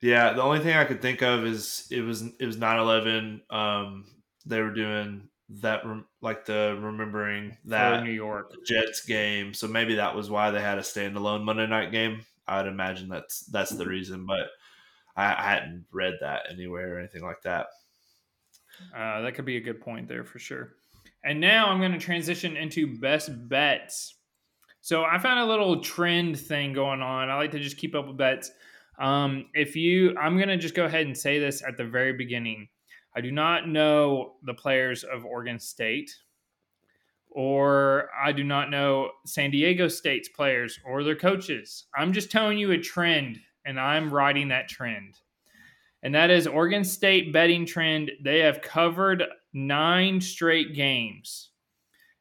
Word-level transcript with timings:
Yeah, 0.01 0.33
the 0.33 0.43
only 0.43 0.61
thing 0.61 0.77
I 0.77 0.85
could 0.85 1.01
think 1.01 1.23
of 1.23 1.45
is 1.45 1.87
it 1.91 2.01
was 2.01 2.23
it 2.39 2.47
was 2.47 2.57
9-11. 2.57 3.41
Um, 3.51 4.05
they 4.45 4.61
were 4.61 4.73
doing 4.73 5.29
that 5.61 5.83
like 6.21 6.47
the 6.47 6.79
remembering 6.81 7.53
for 7.63 7.71
that 7.71 8.05
New 8.05 8.11
York. 8.13 8.53
Jets 8.65 9.05
game, 9.05 9.55
so 9.55 9.69
maybe 9.69 9.97
that 9.97 10.15
was 10.15 10.31
why 10.31 10.51
they 10.51 10.61
had 10.61 10.79
a 10.79 10.83
standalone 10.83 11.45
Monday 11.45 11.67
night 11.67 11.93
game. 11.93 12.25
I'd 12.47 12.67
imagine 12.67 13.09
that's 13.09 13.41
that's 13.41 13.71
the 13.71 13.87
reason, 13.87 14.27
but 14.27 14.49
I, 15.17 15.27
I 15.27 15.43
hadn't 15.43 15.87
read 15.93 16.15
that 16.21 16.47
anywhere 16.51 16.97
or 16.97 16.99
anything 16.99 17.23
like 17.23 17.43
that. 17.43 17.67
Uh, 18.97 19.21
that 19.21 19.35
could 19.35 19.45
be 19.45 19.57
a 19.57 19.61
good 19.61 19.81
point 19.81 20.09
there 20.09 20.25
for 20.25 20.39
sure. 20.39 20.75
And 21.25 21.41
now 21.41 21.69
I'm 21.69 21.79
going 21.79 21.93
to 21.93 21.99
transition 21.99 22.57
into 22.57 22.99
best 22.99 23.31
bets. 23.49 24.17
So 24.81 25.05
I 25.05 25.19
found 25.19 25.39
a 25.39 25.47
little 25.47 25.81
trend 25.81 26.39
thing 26.39 26.73
going 26.73 27.01
on. 27.01 27.31
I 27.31 27.37
like 27.37 27.53
to 27.53 27.61
just 27.61 27.77
keep 27.77 27.95
up 27.95 28.09
with 28.09 28.17
bets. 28.17 28.51
Um, 28.99 29.47
if 29.55 29.77
you, 29.77 30.17
I'm 30.19 30.37
going 30.37 30.49
to 30.49 30.57
just 30.57 30.75
go 30.75 30.85
ahead 30.85 31.07
and 31.07 31.17
say 31.17 31.39
this 31.39 31.63
at 31.63 31.77
the 31.77 31.85
very 31.85 32.13
beginning. 32.13 32.69
I 33.15 33.21
do 33.21 33.31
not 33.31 33.69
know 33.69 34.35
the 34.43 34.55
players 34.55 35.05
of 35.05 35.25
Oregon 35.25 35.59
State, 35.59 36.15
or 37.31 38.09
I 38.19 38.33
do 38.33 38.45
not 38.45 38.71
know 38.71 39.11
San 39.27 39.51
Diego 39.51 39.89
State's 39.89 40.29
players 40.29 40.79
or 40.85 41.05
their 41.05 41.17
coaches. 41.17 41.87
I'm 41.97 42.13
just 42.13 42.31
telling 42.31 42.59
you 42.59 42.71
a 42.73 42.79
trend, 42.79 43.39
and 43.65 43.79
I'm 43.79 44.13
riding 44.13 44.49
that 44.49 44.69
trend 44.69 45.19
and 46.03 46.15
that 46.15 46.31
is 46.31 46.47
Oregon 46.47 46.85
State 46.85 47.33
betting 47.33 47.65
trend. 47.65 48.11
They 48.23 48.41
have 48.41 48.61
covered 48.61 49.25
nine 49.53 50.21
straight 50.21 50.75
games 50.75 51.51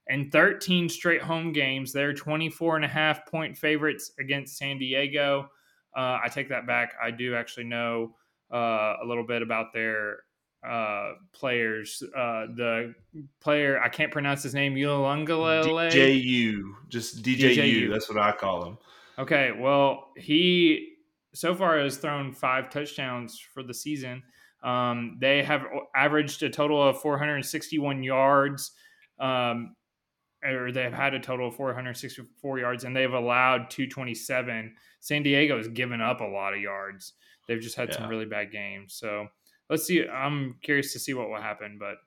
and 0.07 0.31
13 0.31 0.87
straight 0.87 1.21
home 1.21 1.51
games. 1.51 1.91
They're 1.91 2.13
24 2.13 2.75
and 2.75 2.85
a 2.85 2.89
half 2.89 3.25
point 3.25 3.57
favorites 3.57 4.11
against 4.19 4.57
San 4.57 4.77
Diego. 4.77 5.49
Uh, 5.97 6.19
I 6.23 6.29
take 6.29 6.49
that 6.49 6.67
back. 6.67 6.93
I 7.01 7.11
do 7.11 7.35
actually 7.35 7.65
know 7.65 8.15
uh, 8.53 8.97
a 9.01 9.05
little 9.05 9.25
bit 9.25 9.41
about 9.41 9.73
their 9.73 10.19
uh, 10.68 11.14
players. 11.34 12.03
Uh, 12.16 12.47
the 12.55 12.93
player, 13.39 13.82
I 13.82 13.89
can't 13.89 14.12
pronounce 14.12 14.43
his 14.43 14.53
name, 14.53 14.76
Uiagalelei. 14.76 15.91
DJU, 15.91 16.74
just 16.89 17.24
DJU, 17.24 17.55
DJU. 17.55 17.91
That's 17.91 18.09
what 18.09 18.18
I 18.18 18.32
call 18.32 18.66
him. 18.66 18.78
Okay, 19.20 19.51
well, 19.57 20.09
he 20.18 20.93
so 21.34 21.55
far 21.55 21.80
has 21.80 21.97
thrown 21.97 22.34
five 22.34 22.70
touchdowns 22.70 23.39
for 23.39 23.64
the 23.64 23.74
season. 23.74 24.24
Um, 24.64 25.18
they 25.20 25.43
have 25.43 25.66
averaged 25.95 26.43
a 26.43 26.49
total 26.49 26.88
of 26.88 27.01
461 27.01 28.03
yards, 28.03 28.72
um, 29.20 29.76
or 30.43 30.72
they've 30.72 30.93
had 30.93 31.14
a 31.14 31.20
total 31.20 31.47
of 31.47 31.55
464 31.55 32.59
yards, 32.59 32.84
and 32.84 32.95
they've 32.95 33.12
allowed 33.12 33.70
227. 33.70 34.76
San 34.99 35.24
Diego 35.24 35.57
has 35.57 35.68
given 35.70 36.01
up 36.01 36.22
a 36.22 36.26
lot 36.26 36.53
of 36.53 36.59
yards. 36.59 37.14
They've 37.47 37.62
just 37.62 37.76
had 37.76 37.93
some 37.93 38.07
really 38.07 38.26
bad 38.26 38.51
games. 38.51 38.93
So 38.93 39.28
let's 39.72 39.86
see. 39.86 40.07
I'm 40.07 40.57
curious 40.63 40.93
to 40.93 40.99
see 40.99 41.15
what 41.15 41.30
will 41.30 41.41
happen, 41.41 41.78
but 41.80 41.97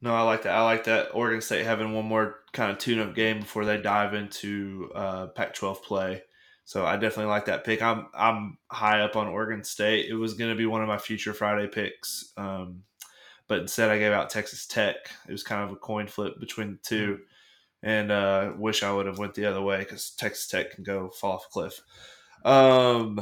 No, 0.00 0.14
I 0.14 0.22
like 0.22 0.42
that. 0.42 0.54
I 0.54 0.64
like 0.64 0.84
that 0.84 1.14
Oregon 1.14 1.40
State 1.40 1.64
having 1.64 1.92
one 1.92 2.06
more 2.06 2.40
kind 2.52 2.72
of 2.72 2.78
tune-up 2.78 3.14
game 3.14 3.40
before 3.40 3.64
they 3.64 3.80
dive 3.80 4.14
into 4.14 4.90
uh, 4.94 5.28
Pac-12 5.28 5.82
play. 5.82 6.22
So 6.64 6.84
I 6.84 6.96
definitely 6.96 7.30
like 7.30 7.46
that 7.46 7.64
pick. 7.64 7.82
I'm 7.82 8.06
I'm 8.14 8.58
high 8.70 9.00
up 9.00 9.16
on 9.16 9.28
Oregon 9.28 9.64
State. 9.64 10.06
It 10.08 10.14
was 10.14 10.34
going 10.34 10.50
to 10.50 10.56
be 10.56 10.66
one 10.66 10.82
of 10.82 10.88
my 10.88 10.98
future 10.98 11.32
Friday 11.34 11.68
picks, 11.68 12.32
um, 12.36 12.84
but 13.48 13.60
instead 13.60 13.90
I 13.90 13.98
gave 13.98 14.12
out 14.12 14.30
Texas 14.30 14.66
Tech. 14.66 14.96
It 15.28 15.32
was 15.32 15.42
kind 15.42 15.64
of 15.64 15.72
a 15.72 15.76
coin 15.76 16.06
flip 16.08 16.40
between 16.40 16.72
the 16.72 16.78
two, 16.78 17.20
and 17.82 18.12
uh, 18.12 18.52
wish 18.58 18.82
I 18.82 18.92
would 18.92 19.06
have 19.06 19.18
went 19.18 19.34
the 19.34 19.46
other 19.46 19.62
way 19.62 19.80
because 19.80 20.10
Texas 20.12 20.48
Tech 20.48 20.72
can 20.72 20.84
go 20.84 21.10
fall 21.10 21.34
off 21.34 21.46
a 21.46 21.50
cliff. 21.50 21.80
Um, 22.44 23.20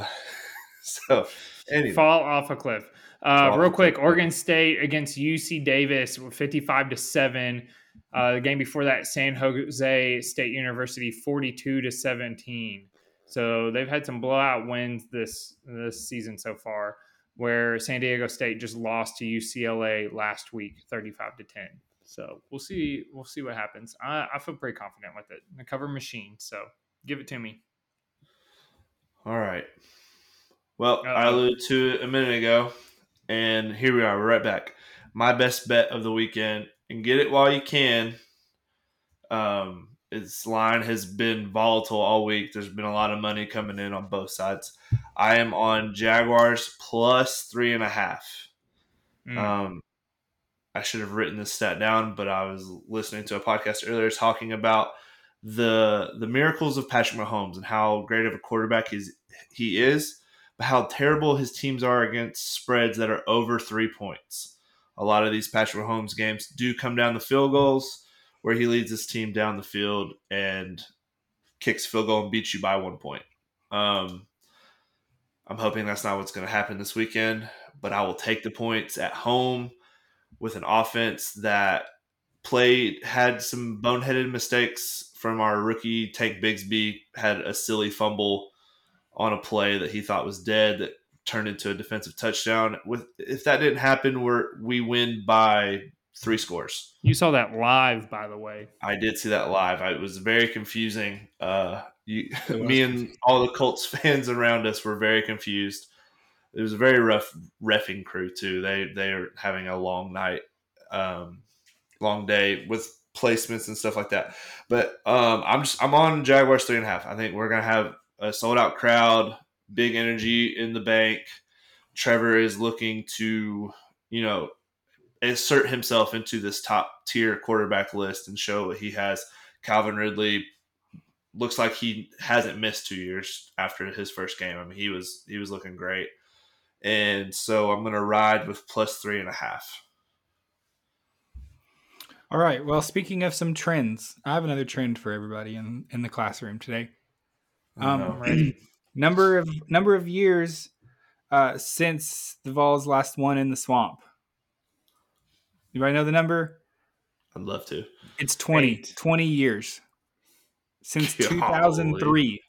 so 1.07 1.27
anyway, 1.71 1.93
fall 1.93 2.21
off 2.21 2.49
a 2.49 2.55
cliff. 2.55 2.89
Uh, 3.23 3.55
real 3.57 3.69
quick, 3.69 3.95
cliff. 3.95 4.03
Oregon 4.03 4.31
State 4.31 4.81
against 4.81 5.17
UC 5.17 5.63
Davis, 5.63 6.17
55 6.17 6.89
to 6.89 6.97
seven. 6.97 7.67
Uh, 8.13 8.33
the 8.33 8.41
game 8.41 8.57
before 8.57 8.83
that, 8.85 9.07
San 9.07 9.35
Jose 9.35 10.21
State 10.21 10.51
University, 10.51 11.11
forty-two 11.11 11.81
to 11.81 11.91
seventeen. 11.91 12.87
So 13.25 13.71
they've 13.71 13.87
had 13.87 14.05
some 14.05 14.19
blowout 14.19 14.67
wins 14.67 15.05
this 15.11 15.55
this 15.65 16.07
season 16.07 16.37
so 16.37 16.55
far. 16.55 16.97
Where 17.35 17.79
San 17.79 18.01
Diego 18.01 18.27
State 18.27 18.59
just 18.59 18.75
lost 18.75 19.17
to 19.17 19.25
UCLA 19.25 20.11
last 20.13 20.51
week, 20.51 20.83
thirty-five 20.89 21.37
to 21.37 21.43
ten. 21.43 21.69
So 22.03 22.41
we'll 22.49 22.59
see. 22.59 23.05
We'll 23.13 23.23
see 23.23 23.41
what 23.41 23.55
happens. 23.55 23.95
I, 24.01 24.27
I 24.33 24.39
feel 24.39 24.55
pretty 24.55 24.75
confident 24.75 25.13
with 25.15 25.31
it. 25.31 25.39
The 25.57 25.63
cover 25.63 25.87
machine. 25.87 26.35
So 26.37 26.65
give 27.05 27.19
it 27.19 27.27
to 27.27 27.39
me. 27.39 27.61
All 29.25 29.39
right. 29.39 29.65
Well. 30.81 31.03
I 31.05 31.27
alluded 31.27 31.59
to 31.67 31.89
it 31.91 32.01
a 32.01 32.07
minute 32.07 32.39
ago, 32.39 32.73
and 33.29 33.75
here 33.75 33.95
we 33.95 34.01
are. 34.01 34.17
We're 34.17 34.25
right 34.25 34.43
back. 34.43 34.73
My 35.13 35.31
best 35.31 35.67
bet 35.67 35.89
of 35.89 36.01
the 36.01 36.11
weekend, 36.11 36.69
and 36.89 37.03
get 37.03 37.19
it 37.19 37.29
while 37.29 37.53
you 37.53 37.61
can. 37.61 38.15
Um, 39.29 39.89
its 40.11 40.47
line 40.47 40.81
has 40.81 41.05
been 41.05 41.51
volatile 41.51 42.01
all 42.01 42.25
week. 42.25 42.51
There's 42.51 42.67
been 42.67 42.85
a 42.85 42.91
lot 42.91 43.11
of 43.11 43.19
money 43.19 43.45
coming 43.45 43.77
in 43.77 43.93
on 43.93 44.07
both 44.07 44.31
sides. 44.31 44.75
I 45.15 45.35
am 45.35 45.53
on 45.53 45.93
Jaguars 45.93 46.75
plus 46.79 47.43
three 47.43 47.73
and 47.73 47.83
a 47.83 47.87
half. 47.87 48.25
Mm. 49.29 49.37
Um, 49.37 49.81
I 50.73 50.81
should 50.81 51.01
have 51.01 51.11
written 51.11 51.37
this 51.37 51.53
stat 51.53 51.77
down, 51.77 52.15
but 52.15 52.27
I 52.27 52.45
was 52.45 52.67
listening 52.87 53.25
to 53.25 53.35
a 53.35 53.39
podcast 53.39 53.87
earlier 53.87 54.09
talking 54.09 54.51
about 54.51 54.93
the 55.43 56.13
the 56.17 56.25
miracles 56.25 56.79
of 56.79 56.89
Patrick 56.89 57.21
Mahomes 57.21 57.57
and 57.57 57.65
how 57.65 58.03
great 58.07 58.25
of 58.25 58.33
a 58.33 58.39
quarterback 58.39 58.87
he's, 58.87 59.13
he 59.51 59.79
is, 59.79 60.20
how 60.61 60.83
terrible 60.83 61.35
his 61.35 61.51
teams 61.51 61.83
are 61.83 62.03
against 62.03 62.53
spreads 62.53 62.97
that 62.97 63.09
are 63.09 63.27
over 63.27 63.59
three 63.59 63.89
points. 63.97 64.57
A 64.97 65.05
lot 65.05 65.25
of 65.25 65.31
these 65.31 65.47
Patrick 65.47 65.85
Mahomes 65.85 66.15
games 66.15 66.47
do 66.47 66.73
come 66.73 66.95
down 66.95 67.13
the 67.13 67.19
field 67.19 67.51
goals 67.51 68.05
where 68.41 68.55
he 68.55 68.65
leads 68.65 68.91
his 68.91 69.05
team 69.05 69.33
down 69.33 69.57
the 69.57 69.63
field 69.63 70.13
and 70.29 70.81
kicks 71.59 71.85
field 71.85 72.07
goal 72.07 72.23
and 72.23 72.31
beats 72.31 72.53
you 72.53 72.61
by 72.61 72.75
one 72.75 72.97
point. 72.97 73.23
Um, 73.71 74.27
I'm 75.47 75.57
hoping 75.57 75.85
that's 75.85 76.03
not 76.03 76.17
what's 76.17 76.31
going 76.31 76.45
to 76.45 76.51
happen 76.51 76.77
this 76.77 76.95
weekend, 76.95 77.49
but 77.79 77.93
I 77.93 78.01
will 78.03 78.15
take 78.15 78.43
the 78.43 78.51
points 78.51 78.97
at 78.97 79.13
home 79.13 79.71
with 80.39 80.55
an 80.55 80.63
offense 80.65 81.33
that 81.33 81.85
played 82.43 83.03
had 83.03 83.41
some 83.41 83.81
boneheaded 83.83 84.31
mistakes 84.31 85.11
from 85.15 85.39
our 85.39 85.61
rookie 85.61 86.11
Tank 86.11 86.43
Bigsby 86.43 87.01
had 87.15 87.41
a 87.41 87.53
silly 87.53 87.89
fumble 87.89 88.50
on 89.15 89.33
a 89.33 89.37
play 89.37 89.77
that 89.77 89.91
he 89.91 90.01
thought 90.01 90.25
was 90.25 90.41
dead 90.41 90.79
that 90.79 90.91
turned 91.25 91.47
into 91.47 91.69
a 91.69 91.73
defensive 91.73 92.15
touchdown. 92.15 92.77
With 92.85 93.05
if 93.17 93.43
that 93.43 93.59
didn't 93.59 93.79
happen, 93.79 94.21
we're 94.21 94.59
we 94.61 94.81
win 94.81 95.23
by 95.25 95.81
three 96.17 96.37
scores. 96.37 96.95
You 97.01 97.13
saw 97.13 97.31
that 97.31 97.53
live, 97.53 98.09
by 98.09 98.27
the 98.27 98.37
way. 98.37 98.69
I 98.81 98.95
did 98.95 99.17
see 99.17 99.29
that 99.29 99.49
live. 99.49 99.81
I, 99.81 99.91
it 99.91 100.01
was 100.01 100.17
very 100.17 100.47
confusing. 100.47 101.27
Uh, 101.39 101.81
you, 102.05 102.29
me 102.49 102.81
and 102.81 103.09
all 103.23 103.45
the 103.45 103.53
Colts 103.53 103.85
fans 103.87 104.29
around 104.29 104.67
us 104.67 104.83
were 104.83 104.97
very 104.97 105.21
confused. 105.21 105.87
It 106.53 106.61
was 106.61 106.73
a 106.73 106.77
very 106.77 106.99
rough 106.99 107.31
refing 107.63 108.03
crew 108.03 108.29
too. 108.33 108.61
They 108.61 108.91
they 108.95 109.11
are 109.11 109.29
having 109.37 109.67
a 109.67 109.77
long 109.77 110.13
night, 110.13 110.41
um, 110.91 111.43
long 112.01 112.25
day 112.25 112.65
with 112.67 112.93
placements 113.15 113.67
and 113.67 113.77
stuff 113.77 113.95
like 113.95 114.09
that. 114.09 114.35
But 114.69 114.97
um, 115.05 115.43
I'm 115.45 115.63
just 115.63 115.81
I'm 115.81 115.93
on 115.93 116.25
Jaguars 116.25 116.65
three 116.65 116.75
and 116.75 116.85
a 116.85 116.89
half. 116.89 117.05
I 117.05 117.15
think 117.15 117.35
we're 117.35 117.49
gonna 117.49 117.61
have 117.61 117.95
a 118.21 118.31
sold 118.31 118.57
out 118.57 118.77
crowd, 118.77 119.35
big 119.73 119.95
energy 119.95 120.55
in 120.57 120.73
the 120.73 120.79
bank. 120.79 121.21
Trevor 121.95 122.37
is 122.37 122.59
looking 122.59 123.03
to 123.17 123.71
you 124.09 124.23
know 124.23 124.49
insert 125.21 125.69
himself 125.69 126.13
into 126.13 126.39
this 126.39 126.61
top 126.61 126.91
tier 127.07 127.37
quarterback 127.37 127.93
list 127.93 128.27
and 128.27 128.39
show 128.39 128.67
what 128.67 128.77
he 128.77 128.91
has. 128.91 129.23
Calvin 129.63 129.95
Ridley 129.95 130.45
looks 131.35 131.57
like 131.57 131.75
he 131.75 132.09
hasn't 132.19 132.59
missed 132.59 132.87
two 132.87 132.95
years 132.95 133.51
after 133.57 133.85
his 133.87 134.11
first 134.11 134.39
game. 134.39 134.57
I 134.57 134.63
mean, 134.63 134.77
he 134.77 134.89
was 134.89 135.23
he 135.27 135.37
was 135.37 135.51
looking 135.51 135.75
great, 135.75 136.07
and 136.81 137.33
so 137.33 137.71
I'm 137.71 137.83
going 137.83 137.93
to 137.93 138.01
ride 138.01 138.47
with 138.47 138.67
plus 138.67 138.97
three 138.97 139.19
and 139.19 139.29
a 139.29 139.33
half. 139.33 139.81
All 142.29 142.39
right. 142.39 142.65
Well, 142.65 142.81
speaking 142.81 143.23
of 143.23 143.33
some 143.33 143.53
trends, 143.53 144.15
I 144.23 144.33
have 144.33 144.45
another 144.45 144.63
trend 144.63 144.97
for 144.97 145.11
everybody 145.11 145.55
in 145.55 145.85
in 145.91 146.01
the 146.01 146.09
classroom 146.09 146.59
today. 146.59 146.89
Um, 147.79 148.53
number 148.95 149.37
of 149.37 149.49
number 149.69 149.95
of 149.95 150.07
years 150.07 150.69
uh, 151.31 151.57
since 151.57 152.37
the 152.43 152.51
Vols 152.51 152.85
last 152.87 153.17
won 153.17 153.37
in 153.37 153.49
the 153.49 153.55
swamp. 153.55 153.99
You 155.71 155.81
might 155.81 155.93
know 155.93 156.03
the 156.03 156.11
number? 156.11 156.61
I'd 157.35 157.43
love 157.43 157.65
to. 157.67 157.85
It's 158.19 158.35
20, 158.35 158.67
Eight. 158.67 158.93
20 158.97 159.25
years 159.25 159.79
since 160.83 161.13
Golly. 161.17 161.29
2003. 161.29 162.41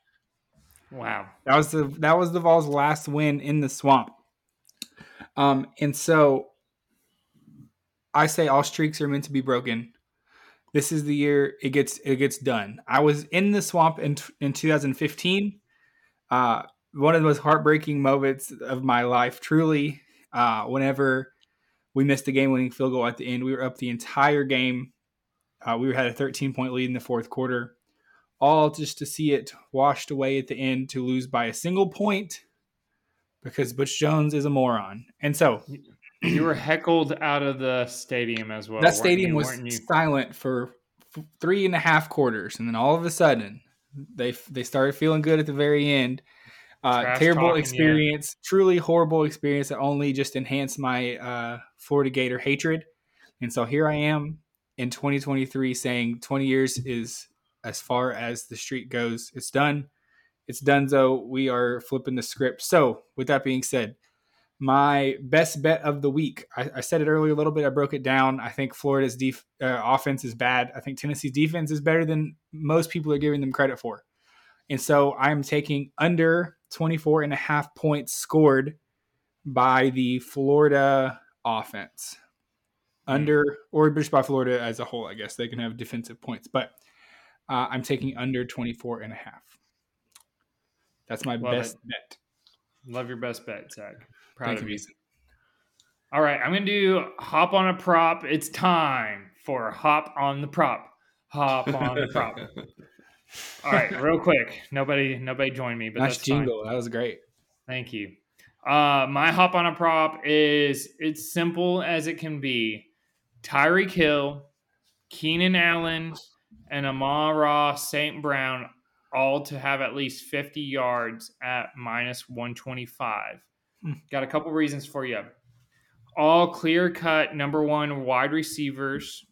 Wow. 0.91 1.29
That 1.45 1.57
was 1.57 1.71
the 1.71 1.85
that 2.01 2.19
was 2.19 2.33
the 2.33 2.41
Vols 2.41 2.67
last 2.67 3.09
win 3.09 3.41
in 3.41 3.61
the 3.61 3.69
swamp. 3.69 4.11
Um 5.37 5.69
and 5.81 5.97
so 5.97 6.49
I 8.13 8.27
say 8.27 8.49
all 8.49 8.63
streaks 8.63 9.01
are 9.01 9.09
meant 9.09 9.25
to 9.25 9.33
be 9.33 9.41
broken. 9.41 9.93
This 10.73 10.93
is 10.93 11.05
the 11.05 11.15
year 11.15 11.55
it 11.63 11.71
gets 11.71 11.99
it 11.99 12.17
gets 12.17 12.39
done. 12.39 12.79
I 12.89 13.01
was 13.01 13.25
in 13.25 13.53
the 13.53 13.63
swamp 13.63 13.99
in 13.99 14.17
in 14.41 14.53
2015. 14.53 15.61
Uh 16.31 16.63
one 16.95 17.15
of 17.15 17.23
the 17.23 17.29
most 17.29 17.39
heartbreaking 17.39 18.03
moments 18.03 18.53
of 18.61 18.83
my 18.85 19.03
life 19.03 19.41
truly 19.41 20.01
uh 20.33 20.65
whenever 20.65 21.33
we 21.95 22.05
missed 22.05 22.25
the 22.25 22.33
game 22.33 22.51
winning 22.53 22.71
field 22.71 22.93
goal 22.93 23.07
at 23.07 23.17
the 23.17 23.27
end. 23.27 23.45
We 23.45 23.53
were 23.53 23.65
up 23.65 23.77
the 23.77 23.91
entire 23.91 24.45
game. 24.45 24.93
Uh, 25.65 25.77
we 25.79 25.95
had 25.95 26.07
a 26.07 26.13
13 26.13 26.55
point 26.55 26.73
lead 26.73 26.87
in 26.89 26.95
the 26.95 27.01
fourth 27.01 27.31
quarter, 27.31 27.77
all 28.41 28.71
just 28.71 28.99
to 28.99 29.07
see 29.07 29.33
it 29.33 29.53
washed 29.73 30.11
away 30.11 30.39
at 30.39 30.49
the 30.49 30.57
end 30.57 30.91
to 30.91 31.05
lose 31.05 31.27
by 31.27 31.47
a 31.47 31.55
single 31.55 31.89
point 31.89 32.41
because 33.43 33.73
Butch 33.73 33.99
Jones 33.99 34.35
is 34.35 34.45
a 34.45 34.51
moron. 34.51 35.05
And 35.21 35.37
so 35.37 35.63
you 36.23 36.43
were 36.43 36.55
heckled 36.55 37.15
out 37.21 37.43
of 37.43 37.59
the 37.59 37.87
stadium 37.87 38.51
as 38.51 38.69
well. 38.69 38.81
That 38.81 38.95
stadium 38.95 39.31
you, 39.31 39.37
was 39.37 39.61
silent 39.87 40.35
for 40.35 40.75
three 41.41 41.67
and 41.67 41.75
a 41.75 41.79
half 41.79 42.09
quarters, 42.09 42.59
and 42.59 42.69
then 42.69 42.75
all 42.75 42.95
of 42.95 43.05
a 43.05 43.11
sudden 43.11 43.61
they 44.15 44.33
they 44.51 44.63
started 44.63 44.95
feeling 44.95 45.23
good 45.23 45.39
at 45.39 45.47
the 45.47 45.53
very 45.53 45.91
end 45.93 46.23
uh, 46.85 47.17
terrible 47.17 47.55
experience, 47.55 48.37
truly 48.43 48.77
horrible 48.77 49.25
experience 49.25 49.69
that 49.69 49.79
only 49.79 50.13
just 50.13 50.35
enhanced 50.37 50.79
my 50.79 51.17
uh, 51.17 51.59
Florida 51.77 52.11
Gator 52.11 52.39
hatred. 52.39 52.85
And 53.41 53.53
so 53.53 53.65
here 53.65 53.89
I 53.89 53.95
am 53.95 54.39
in 54.79 54.91
2023 54.91 55.75
saying 55.75 56.21
20 56.21 56.47
years 56.47 56.79
is 56.79 57.29
as 57.65 57.81
far 57.81 58.13
as 58.13 58.47
the 58.47 58.57
street 58.57 58.89
goes. 58.89 59.31
It's 59.35 59.51
done. 59.51 59.89
It's 60.49 60.61
done, 60.61 60.87
though. 60.87 61.25
We 61.25 61.49
are 61.49 61.81
flipping 61.83 62.17
the 62.17 62.23
script. 62.23 62.63
So, 62.63 63.03
with 63.17 63.29
that 63.29 63.45
being 63.45 63.63
said, 63.63 63.95
my 64.63 65.17
best 65.21 65.61
bet 65.61 65.83
of 65.83 66.03
the 66.03 66.11
week. 66.11 66.47
I, 66.57 66.71
I 66.77 66.81
said 66.83 67.01
it 67.01 67.09
earlier 67.09 67.33
a 67.33 67.35
little 67.35 67.53
bit. 67.53 67.67
I 67.67 67.71
broke 67.71 67.95
it 67.95 68.05
down. 68.05 68.39
I 68.39 68.51
think 68.51 68.77
Florida's 68.77 69.17
def, 69.17 69.45
uh, 69.61 69.83
offense 69.85 70.25
is 70.25 70.37
bad. 70.37 70.71
I 70.77 70.79
think 70.79 71.01
Tennessee's 71.01 71.33
defense 71.33 71.73
is 71.73 71.81
better 71.81 72.05
than 72.05 72.37
most 72.53 72.91
people 72.91 73.13
are 73.13 73.19
giving 73.19 73.41
them 73.41 73.51
credit 73.51 73.81
for. 73.81 74.05
And 74.71 74.81
so 74.81 75.15
I'm 75.15 75.43
taking 75.43 75.91
under 75.99 76.59
24 76.71 77.23
and 77.23 77.33
a 77.33 77.37
half 77.37 77.75
points 77.75 78.13
scored 78.13 78.79
by 79.45 79.91
the 79.91 80.21
Florida 80.21 81.19
offense. 81.45 82.15
Hmm. 83.09 83.15
Under 83.15 83.45
or 83.73 83.91
just 83.91 84.13
by 84.13 84.23
Florida 84.23 84.63
as 84.63 84.79
a 84.79 84.85
whole, 84.85 85.09
I 85.09 85.15
guess 85.15 85.35
they 85.35 85.49
can 85.49 85.59
have 85.59 85.77
defensive 85.77 86.21
points, 86.21 86.47
but 86.47 86.71
uh, 87.49 87.67
I'm 87.69 87.83
taking 87.83 88.17
under 88.17 88.45
24 88.45 89.01
and 89.01 89.13
a 89.13 89.17
half. 89.17 89.43
That's 91.09 91.25
my 91.25 91.35
Love 91.35 91.51
best 91.51 91.75
it. 91.75 91.81
bet. 91.89 92.95
Love 92.95 93.09
your 93.09 93.17
best 93.17 93.45
bet, 93.45 93.73
Zach. 93.73 93.97
Proud 94.43 94.57
Thank 94.57 94.63
of 94.63 94.71
you. 94.71 94.79
All 96.13 96.21
right, 96.21 96.41
I'm 96.43 96.53
gonna 96.53 96.67
do 96.67 97.05
hop 97.21 97.53
on 97.53 97.69
a 97.69 97.75
prop. 97.75 98.25
It's 98.25 98.49
time 98.49 99.31
for 99.45 99.71
hop 99.71 100.13
on 100.19 100.41
the 100.41 100.49
prop. 100.49 100.91
Hop 101.29 101.69
on 101.75 101.95
the 101.95 102.09
prop. 102.09 102.37
All 103.65 103.73
right, 103.73 104.03
real 104.03 104.19
quick. 104.19 104.63
Nobody, 104.73 105.17
nobody 105.17 105.53
joined 105.53 105.79
me, 105.79 105.91
but 105.91 106.01
nice 106.01 106.17
that's 106.17 106.25
jingle. 106.25 106.65
Fine. 106.65 106.73
That 106.73 106.77
was 106.77 106.89
great. 106.89 107.21
Thank 107.69 107.93
you. 107.93 108.17
Uh, 108.67 109.07
my 109.09 109.31
hop 109.31 109.55
on 109.55 109.67
a 109.67 109.75
prop 109.77 110.27
is 110.27 110.89
it's 110.99 111.33
simple 111.33 111.81
as 111.81 112.09
it 112.09 112.19
can 112.19 112.41
be. 112.41 112.87
Tyreek 113.45 113.93
Hill, 113.93 114.47
Keenan 115.09 115.55
Allen, 115.55 116.15
and 116.69 116.85
Amon-Ra 116.85 117.77
St. 117.77 118.21
Brown 118.21 118.69
all 119.15 119.43
to 119.43 119.59
have 119.59 119.81
at 119.81 119.95
least 119.95 120.25
50 120.25 120.61
yards 120.61 121.33
at 121.41 121.67
minus 121.77 122.29
125. 122.29 123.41
Got 124.11 124.23
a 124.23 124.27
couple 124.27 124.53
reasons 124.53 124.87
for 124.87 125.05
you. 125.05 125.23
All 126.17 126.53
clear 126.53 126.91
cut 126.91 127.35
number 127.35 127.63
one 127.63 128.05
wide 128.05 128.33
receivers 128.33 129.25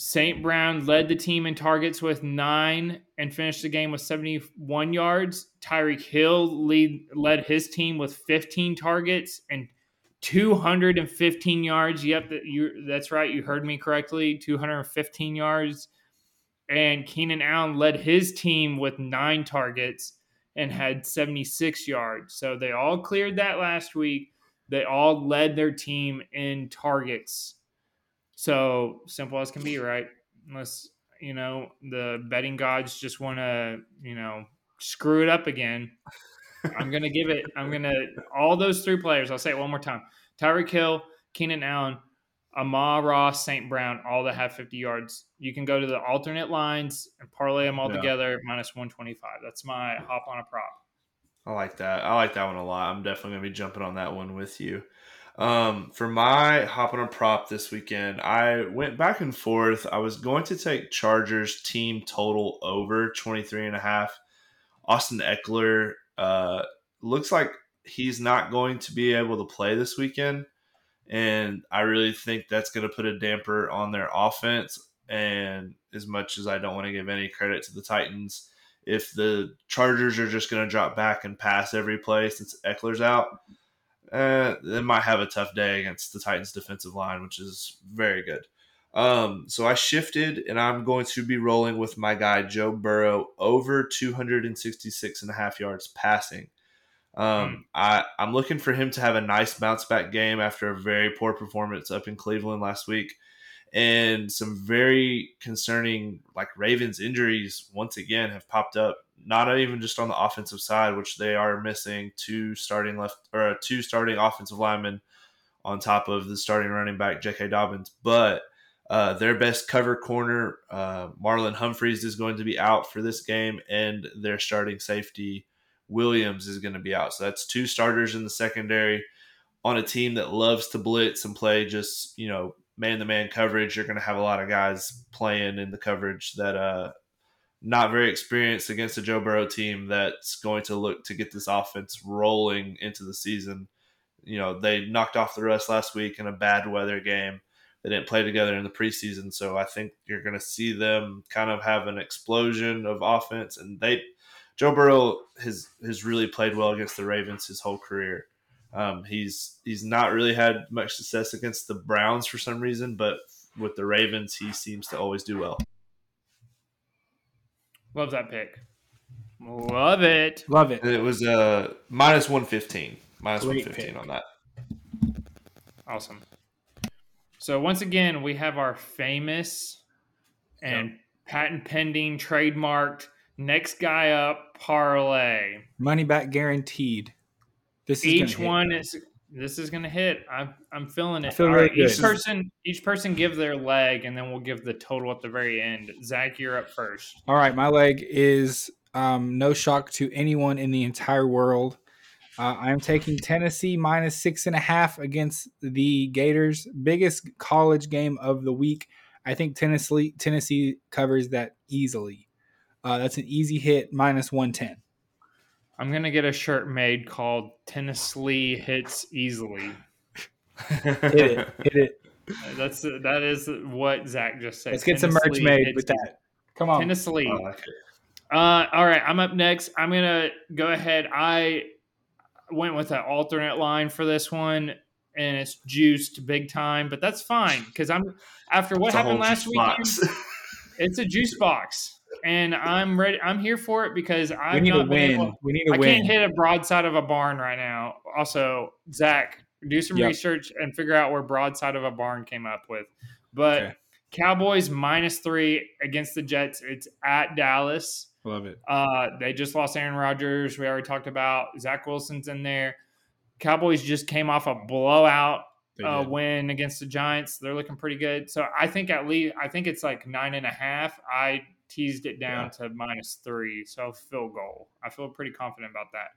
St. 0.00 0.42
Brown 0.42 0.86
led 0.86 1.08
the 1.08 1.14
team 1.14 1.44
in 1.44 1.54
targets 1.54 2.00
with 2.00 2.22
nine 2.22 3.02
and 3.18 3.34
finished 3.34 3.60
the 3.60 3.68
game 3.68 3.90
with 3.90 4.00
71 4.00 4.94
yards. 4.94 5.48
Tyreek 5.60 6.00
Hill 6.00 6.66
lead, 6.66 7.06
led 7.14 7.44
his 7.44 7.68
team 7.68 7.98
with 7.98 8.16
15 8.26 8.76
targets 8.76 9.42
and 9.50 9.68
215 10.22 11.62
yards. 11.62 12.02
Yep, 12.02 12.30
that 12.30 12.46
you 12.46 12.86
that's 12.88 13.12
right. 13.12 13.30
You 13.30 13.42
heard 13.42 13.66
me 13.66 13.76
correctly. 13.76 14.38
215 14.38 15.36
yards. 15.36 15.88
And 16.70 17.04
Keenan 17.04 17.42
Allen 17.42 17.76
led 17.76 18.00
his 18.00 18.32
team 18.32 18.78
with 18.78 18.98
nine 18.98 19.44
targets 19.44 20.14
and 20.56 20.72
had 20.72 21.06
76 21.06 21.86
yards. 21.86 22.34
So 22.34 22.56
they 22.58 22.72
all 22.72 22.98
cleared 22.98 23.36
that 23.36 23.58
last 23.58 23.94
week. 23.94 24.32
They 24.68 24.84
all 24.84 25.26
led 25.26 25.56
their 25.56 25.72
team 25.72 26.22
in 26.32 26.68
targets. 26.68 27.56
So 28.36 29.00
simple 29.06 29.38
as 29.38 29.50
can 29.50 29.62
be, 29.62 29.78
right? 29.78 30.06
Unless, 30.48 30.88
you 31.20 31.34
know, 31.34 31.68
the 31.82 32.24
betting 32.30 32.56
gods 32.56 32.98
just 32.98 33.20
want 33.20 33.38
to, 33.38 33.80
you 34.02 34.14
know, 34.14 34.44
screw 34.78 35.22
it 35.22 35.28
up 35.28 35.46
again. 35.46 35.90
I'm 36.78 36.90
going 36.90 37.02
to 37.02 37.10
give 37.10 37.30
it, 37.30 37.44
I'm 37.56 37.70
going 37.70 37.82
to, 37.82 38.06
all 38.36 38.56
those 38.56 38.84
three 38.84 39.00
players, 39.00 39.30
I'll 39.30 39.38
say 39.38 39.50
it 39.50 39.58
one 39.58 39.70
more 39.70 39.78
time 39.78 40.02
Tyreek 40.40 40.68
Hill, 40.68 41.02
Keenan 41.32 41.62
Allen, 41.62 41.98
Amon-Ra, 42.56 43.30
St. 43.30 43.68
Brown, 43.68 44.00
all 44.08 44.24
that 44.24 44.34
have 44.34 44.52
50 44.54 44.76
yards. 44.76 45.26
You 45.38 45.54
can 45.54 45.64
go 45.64 45.78
to 45.78 45.86
the 45.86 46.00
alternate 46.00 46.50
lines 46.50 47.08
and 47.20 47.30
parlay 47.30 47.64
them 47.64 47.78
all 47.78 47.90
yeah. 47.90 47.96
together, 47.96 48.40
minus 48.44 48.74
125. 48.74 49.30
That's 49.42 49.64
my 49.64 49.96
hop 50.06 50.26
on 50.28 50.38
a 50.38 50.44
prop. 50.44 50.72
I 51.46 51.52
like 51.52 51.76
that. 51.78 52.04
I 52.04 52.14
like 52.14 52.34
that 52.34 52.44
one 52.44 52.56
a 52.56 52.64
lot. 52.64 52.94
I'm 52.94 53.02
definitely 53.02 53.32
going 53.32 53.42
to 53.42 53.48
be 53.48 53.54
jumping 53.54 53.82
on 53.82 53.94
that 53.94 54.14
one 54.14 54.34
with 54.34 54.60
you. 54.60 54.82
Um, 55.38 55.90
for 55.94 56.06
my 56.06 56.64
hop 56.66 56.92
on 56.92 57.00
a 57.00 57.06
prop 57.06 57.48
this 57.48 57.70
weekend, 57.70 58.20
I 58.20 58.66
went 58.66 58.98
back 58.98 59.20
and 59.20 59.34
forth. 59.34 59.86
I 59.90 59.98
was 59.98 60.16
going 60.16 60.44
to 60.44 60.56
take 60.56 60.90
Chargers 60.90 61.62
team 61.62 62.02
total 62.04 62.58
over 62.62 63.10
23 63.12 63.66
and 63.66 63.76
a 63.76 63.80
half. 63.80 64.18
Austin 64.84 65.20
Ekeler 65.20 65.92
uh, 66.18 66.62
looks 67.00 67.32
like 67.32 67.52
he's 67.84 68.20
not 68.20 68.50
going 68.50 68.78
to 68.80 68.92
be 68.92 69.14
able 69.14 69.38
to 69.38 69.54
play 69.54 69.74
this 69.74 69.96
weekend. 69.96 70.44
And 71.10 71.64
I 71.72 71.80
really 71.80 72.12
think 72.12 72.46
that's 72.48 72.70
going 72.70 72.88
to 72.88 72.94
put 72.94 73.04
a 73.04 73.18
damper 73.18 73.68
on 73.68 73.90
their 73.90 74.08
offense. 74.14 74.78
And 75.08 75.74
as 75.92 76.06
much 76.06 76.38
as 76.38 76.46
I 76.46 76.58
don't 76.58 76.76
want 76.76 76.86
to 76.86 76.92
give 76.92 77.08
any 77.08 77.28
credit 77.28 77.64
to 77.64 77.74
the 77.74 77.82
Titans, 77.82 78.48
if 78.86 79.12
the 79.12 79.54
Chargers 79.66 80.20
are 80.20 80.28
just 80.28 80.50
going 80.50 80.62
to 80.62 80.70
drop 80.70 80.94
back 80.94 81.24
and 81.24 81.36
pass 81.36 81.74
every 81.74 81.98
play 81.98 82.30
since 82.30 82.56
Ekeler's 82.64 83.00
out, 83.00 83.26
uh, 84.12 84.54
they 84.62 84.80
might 84.80 85.02
have 85.02 85.18
a 85.18 85.26
tough 85.26 85.52
day 85.52 85.80
against 85.80 86.12
the 86.12 86.20
Titans 86.20 86.52
defensive 86.52 86.94
line, 86.94 87.22
which 87.22 87.40
is 87.40 87.78
very 87.92 88.22
good. 88.22 88.46
Um, 88.94 89.44
so 89.48 89.66
I 89.66 89.74
shifted 89.74 90.44
and 90.48 90.58
I'm 90.58 90.84
going 90.84 91.06
to 91.06 91.24
be 91.24 91.36
rolling 91.38 91.78
with 91.78 91.98
my 91.98 92.14
guy 92.14 92.42
Joe 92.42 92.72
Burrow 92.72 93.28
over 93.38 93.84
266 93.84 95.22
and 95.22 95.30
a 95.30 95.34
half 95.34 95.60
yards 95.60 95.88
passing. 95.88 96.48
Um, 97.16 97.26
mm. 97.26 97.56
I, 97.74 98.04
I'm 98.18 98.32
looking 98.32 98.58
for 98.58 98.72
him 98.72 98.90
to 98.92 99.00
have 99.00 99.16
a 99.16 99.20
nice 99.20 99.58
bounce 99.58 99.84
back 99.84 100.12
game 100.12 100.40
after 100.40 100.70
a 100.70 100.78
very 100.78 101.10
poor 101.10 101.32
performance 101.32 101.90
up 101.90 102.08
in 102.08 102.16
Cleveland 102.16 102.62
last 102.62 102.86
week. 102.86 103.14
And 103.72 104.30
some 104.30 104.60
very 104.64 105.30
concerning, 105.40 106.20
like 106.34 106.48
Ravens 106.56 106.98
injuries, 106.98 107.70
once 107.72 107.96
again 107.96 108.30
have 108.30 108.48
popped 108.48 108.76
up. 108.76 108.98
Not 109.24 109.58
even 109.58 109.80
just 109.80 109.98
on 109.98 110.08
the 110.08 110.18
offensive 110.18 110.60
side, 110.60 110.96
which 110.96 111.18
they 111.18 111.34
are 111.34 111.60
missing 111.60 112.10
two 112.16 112.54
starting 112.54 112.96
left 112.96 113.28
or 113.34 113.56
two 113.62 113.82
starting 113.82 114.16
offensive 114.16 114.58
linemen 114.58 115.02
on 115.64 115.78
top 115.78 116.08
of 116.08 116.28
the 116.28 116.36
starting 116.36 116.70
running 116.70 116.96
back 116.96 117.20
J.K. 117.20 117.48
Dobbins, 117.48 117.92
but 118.02 118.42
uh, 118.88 119.14
their 119.14 119.36
best 119.36 119.68
cover 119.68 119.94
corner, 119.94 120.58
uh, 120.70 121.08
Marlon 121.22 121.54
Humphreys, 121.54 122.02
is 122.02 122.16
going 122.16 122.36
to 122.38 122.44
be 122.44 122.58
out 122.58 122.90
for 122.90 123.02
this 123.02 123.22
game, 123.22 123.60
and 123.70 124.08
their 124.20 124.38
starting 124.38 124.80
safety, 124.80 125.46
Williams 125.90 126.46
is 126.46 126.58
going 126.58 126.74
to 126.74 126.80
be 126.80 126.94
out. 126.94 127.12
So 127.12 127.24
that's 127.24 127.46
two 127.46 127.66
starters 127.66 128.14
in 128.14 128.24
the 128.24 128.30
secondary 128.30 129.04
on 129.64 129.76
a 129.76 129.82
team 129.82 130.14
that 130.14 130.32
loves 130.32 130.68
to 130.68 130.78
blitz 130.78 131.24
and 131.24 131.36
play 131.36 131.66
just, 131.66 132.16
you 132.16 132.28
know, 132.28 132.54
man 132.78 132.98
to 133.00 133.04
man 133.04 133.28
coverage. 133.28 133.76
You're 133.76 133.84
going 133.84 133.98
to 133.98 134.02
have 134.02 134.16
a 134.16 134.22
lot 134.22 134.40
of 134.40 134.48
guys 134.48 135.04
playing 135.12 135.58
in 135.58 135.70
the 135.70 135.78
coverage 135.78 136.32
that 136.34 136.56
uh 136.56 136.92
not 137.62 137.90
very 137.90 138.08
experienced 138.08 138.70
against 138.70 138.96
a 138.96 139.02
Joe 139.02 139.20
Burrow 139.20 139.46
team 139.46 139.88
that's 139.88 140.36
going 140.36 140.62
to 140.62 140.76
look 140.76 141.04
to 141.04 141.14
get 141.14 141.30
this 141.30 141.46
offense 141.46 142.00
rolling 142.06 142.78
into 142.80 143.04
the 143.04 143.12
season. 143.12 143.68
You 144.24 144.38
know, 144.38 144.58
they 144.58 144.86
knocked 144.86 145.16
off 145.16 145.34
the 145.34 145.42
rest 145.42 145.68
last 145.68 145.94
week 145.94 146.18
in 146.18 146.26
a 146.26 146.32
bad 146.32 146.70
weather 146.70 147.00
game. 147.00 147.42
They 147.82 147.90
didn't 147.90 148.08
play 148.08 148.22
together 148.22 148.56
in 148.56 148.64
the 148.64 148.70
preseason, 148.70 149.32
so 149.32 149.58
I 149.58 149.64
think 149.64 149.92
you're 150.06 150.22
going 150.22 150.38
to 150.38 150.44
see 150.44 150.72
them 150.72 151.22
kind 151.28 151.50
of 151.50 151.62
have 151.62 151.86
an 151.86 151.98
explosion 151.98 152.86
of 152.86 152.98
offense 153.02 153.58
and 153.58 153.78
they 153.80 154.02
Joe 154.60 154.74
Burrow 154.74 155.16
has 155.42 155.68
has 155.86 156.04
really 156.04 156.26
played 156.26 156.54
well 156.54 156.72
against 156.72 156.94
the 156.98 157.06
Ravens 157.06 157.46
his 157.46 157.62
whole 157.62 157.78
career. 157.78 158.26
Um, 158.74 159.04
he's 159.04 159.56
he's 159.64 159.82
not 159.82 160.12
really 160.12 160.34
had 160.34 160.66
much 160.70 160.92
success 160.92 161.32
against 161.32 161.66
the 161.66 161.76
Browns 161.76 162.26
for 162.26 162.36
some 162.36 162.60
reason, 162.60 162.94
but 162.94 163.16
with 163.58 163.74
the 163.74 163.86
Ravens, 163.86 164.34
he 164.34 164.52
seems 164.52 164.86
to 164.88 164.98
always 164.98 165.22
do 165.22 165.38
well. 165.38 165.56
Love 167.94 168.10
that 168.10 168.30
pick. 168.30 168.58
Love 169.40 170.02
it. 170.02 170.44
Love 170.46 170.72
it. 170.72 170.84
It 170.84 171.00
was 171.00 171.26
uh 171.26 171.72
minus 171.88 172.28
one 172.28 172.44
fifteen. 172.44 172.98
Minus 173.22 173.46
one 173.46 173.62
fifteen 173.62 173.96
on 173.96 174.08
that. 174.08 174.24
Awesome. 175.86 176.20
So 177.38 177.58
once 177.58 177.80
again, 177.80 178.20
we 178.20 178.34
have 178.34 178.58
our 178.58 178.74
famous 178.74 179.84
and 180.60 180.90
yep. 180.90 180.98
patent 181.24 181.64
pending, 181.64 182.18
trademarked 182.18 183.06
next 183.40 183.80
guy 183.80 184.10
up 184.10 184.54
parlay. 184.58 185.62
Money 185.78 186.04
back 186.04 186.30
guaranteed. 186.30 187.12
This 187.86 188.04
each 188.04 188.38
one 188.38 188.70
is 188.70 188.96
this 189.32 189.58
is 189.58 189.70
going 189.70 189.82
to 189.82 189.88
hit. 189.88 190.24
I'm 190.30 190.54
I'm 190.72 190.88
feeling 190.88 191.24
it. 191.24 191.34
Feel 191.34 191.46
All 191.46 191.54
right, 191.54 191.74
each 191.76 192.00
person 192.00 192.50
each 192.64 192.84
person 192.84 193.14
give 193.14 193.36
their 193.36 193.56
leg, 193.56 194.04
and 194.04 194.16
then 194.16 194.30
we'll 194.30 194.40
give 194.40 194.64
the 194.64 194.74
total 194.74 195.10
at 195.10 195.20
the 195.22 195.28
very 195.28 195.60
end. 195.60 195.90
Zach, 196.04 196.38
you're 196.38 196.58
up 196.58 196.70
first. 196.70 197.22
All 197.26 197.34
right, 197.34 197.54
my 197.54 197.68
leg 197.68 198.04
is 198.08 198.70
um, 198.94 199.38
no 199.38 199.52
shock 199.54 199.90
to 199.92 200.12
anyone 200.12 200.58
in 200.58 200.70
the 200.70 200.84
entire 200.84 201.26
world. 201.26 201.78
Uh, 202.38 202.56
I 202.58 202.70
am 202.70 202.80
taking 202.80 203.18
Tennessee 203.18 203.76
minus 203.76 204.16
six 204.16 204.46
and 204.46 204.56
a 204.56 204.60
half 204.60 204.98
against 204.98 205.48
the 205.60 206.06
Gators. 206.08 206.66
Biggest 206.82 207.28
college 207.38 207.90
game 207.90 208.18
of 208.18 208.44
the 208.44 208.52
week. 208.52 208.88
I 209.26 209.34
think 209.34 209.56
Tennessee 209.56 210.14
Tennessee 210.18 210.76
covers 210.90 211.30
that 211.30 211.56
easily. 211.68 212.28
Uh, 212.82 212.98
that's 212.98 213.18
an 213.18 213.24
easy 213.26 213.58
hit, 213.58 213.92
minus 213.92 214.32
110. 214.32 214.76
I'm 215.78 215.90
going 215.90 216.02
to 216.02 216.10
get 216.10 216.24
a 216.24 216.32
shirt 216.32 216.68
made 216.68 217.06
called 217.06 217.52
Tennessee 217.66 218.56
Hits 218.56 219.06
Easily. 219.12 219.70
hit 220.68 221.14
it. 221.14 221.48
Hit 221.62 221.74
it. 221.74 222.00
That's 222.56 222.82
that 222.82 223.22
is 223.22 223.48
what 223.64 224.06
Zach 224.06 224.40
just 224.40 224.62
said. 224.62 224.72
Let's 224.72 224.84
get 224.84 225.00
some 225.00 225.10
merch 225.10 225.40
made 225.40 225.72
with 225.74 225.86
that. 225.88 226.20
Come 226.54 226.70
on, 226.70 226.80
Tennessee. 226.80 227.28
uh, 228.32 228.66
all 228.72 228.86
right, 228.86 229.02
I'm 229.04 229.18
up 229.18 229.34
next. 229.34 229.70
I'm 229.76 229.90
gonna 229.90 230.28
go 230.54 230.68
ahead. 230.68 231.08
I 231.12 231.64
went 232.52 232.76
with 232.76 232.92
an 232.92 233.00
alternate 233.00 233.58
line 233.58 233.88
for 233.88 234.04
this 234.04 234.30
one, 234.30 234.72
and 235.16 235.36
it's 235.38 235.56
juiced 235.66 236.24
big 236.26 236.52
time, 236.52 236.88
but 236.88 237.00
that's 237.00 237.22
fine 237.22 237.64
because 237.64 237.90
I'm 237.90 238.14
after 238.52 238.76
what 238.76 238.88
it's 238.88 238.96
happened 238.96 239.18
last 239.18 239.48
week. 239.48 239.60
it's 240.78 240.98
a 240.98 241.04
juice 241.04 241.36
box 241.36 241.99
and 242.24 242.54
I'm 242.54 242.98
ready. 242.98 243.20
I'm 243.22 243.38
here 243.38 243.56
for 243.56 243.84
it 243.86 243.94
because 243.94 244.32
I 244.32 244.54
we 244.54 244.60
need 244.60 244.72
to 244.72 244.84
win. 244.84 245.10
Able, 245.12 245.38
we 245.42 245.52
need 245.52 245.64
to 245.66 245.74
I 245.74 245.78
win. 245.78 245.96
can't 245.96 246.06
hit 246.06 246.22
a 246.22 246.32
broadside 246.34 246.84
of 246.84 246.94
a 246.94 247.02
barn 247.02 247.38
right 247.38 247.56
now. 247.56 247.96
Also, 248.16 248.74
Zach, 248.92 249.38
do 249.68 249.80
some 249.82 249.96
yep. 249.96 250.08
research 250.08 250.52
and 250.58 250.74
figure 250.74 250.94
out 250.94 251.12
where 251.12 251.22
broadside 251.22 251.76
of 251.76 251.84
a 251.84 251.90
barn 251.90 252.24
came 252.24 252.46
up 252.46 252.62
with. 252.68 252.86
But 253.32 253.62
okay. 253.62 253.74
Cowboys 254.12 254.70
minus 254.70 255.18
three 255.18 255.70
against 255.82 256.14
the 256.14 256.22
Jets. 256.22 256.62
It's 256.64 256.88
at 257.04 257.36
Dallas. 257.36 258.08
Love 258.24 258.46
it. 258.46 258.58
Uh, 258.68 259.08
they 259.18 259.32
just 259.32 259.54
lost 259.54 259.76
Aaron 259.76 259.94
Rodgers. 259.94 260.58
We 260.58 260.66
already 260.66 260.86
talked 260.86 261.06
about 261.06 261.48
Zach 261.58 261.86
Wilson's 261.86 262.28
in 262.28 262.42
there. 262.42 262.76
Cowboys 263.38 263.82
just 263.82 264.06
came 264.06 264.28
off 264.28 264.46
a 264.46 264.54
blowout 264.54 265.44
uh, 265.84 266.04
win 266.06 266.50
against 266.50 266.80
the 266.80 266.86
Giants. 266.86 267.38
They're 267.38 267.54
looking 267.54 267.76
pretty 267.76 267.96
good. 267.96 268.30
So 268.30 268.46
I 268.58 268.66
think 268.66 268.90
at 268.90 269.08
least 269.08 269.34
I 269.40 269.48
think 269.48 269.66
it's 269.66 269.82
like 269.82 270.06
nine 270.06 270.34
and 270.34 270.46
a 270.46 270.50
half. 270.50 271.00
I 271.10 271.42
teased 271.70 272.06
it 272.06 272.20
down 272.20 272.50
yeah. 272.60 272.68
to 272.68 272.74
minus 272.74 273.18
three, 273.22 273.64
so 273.64 273.92
field 273.92 274.34
goal. 274.34 274.68
I 274.84 274.90
feel 274.90 275.08
pretty 275.08 275.30
confident 275.30 275.70
about 275.70 275.92
that. 275.92 276.08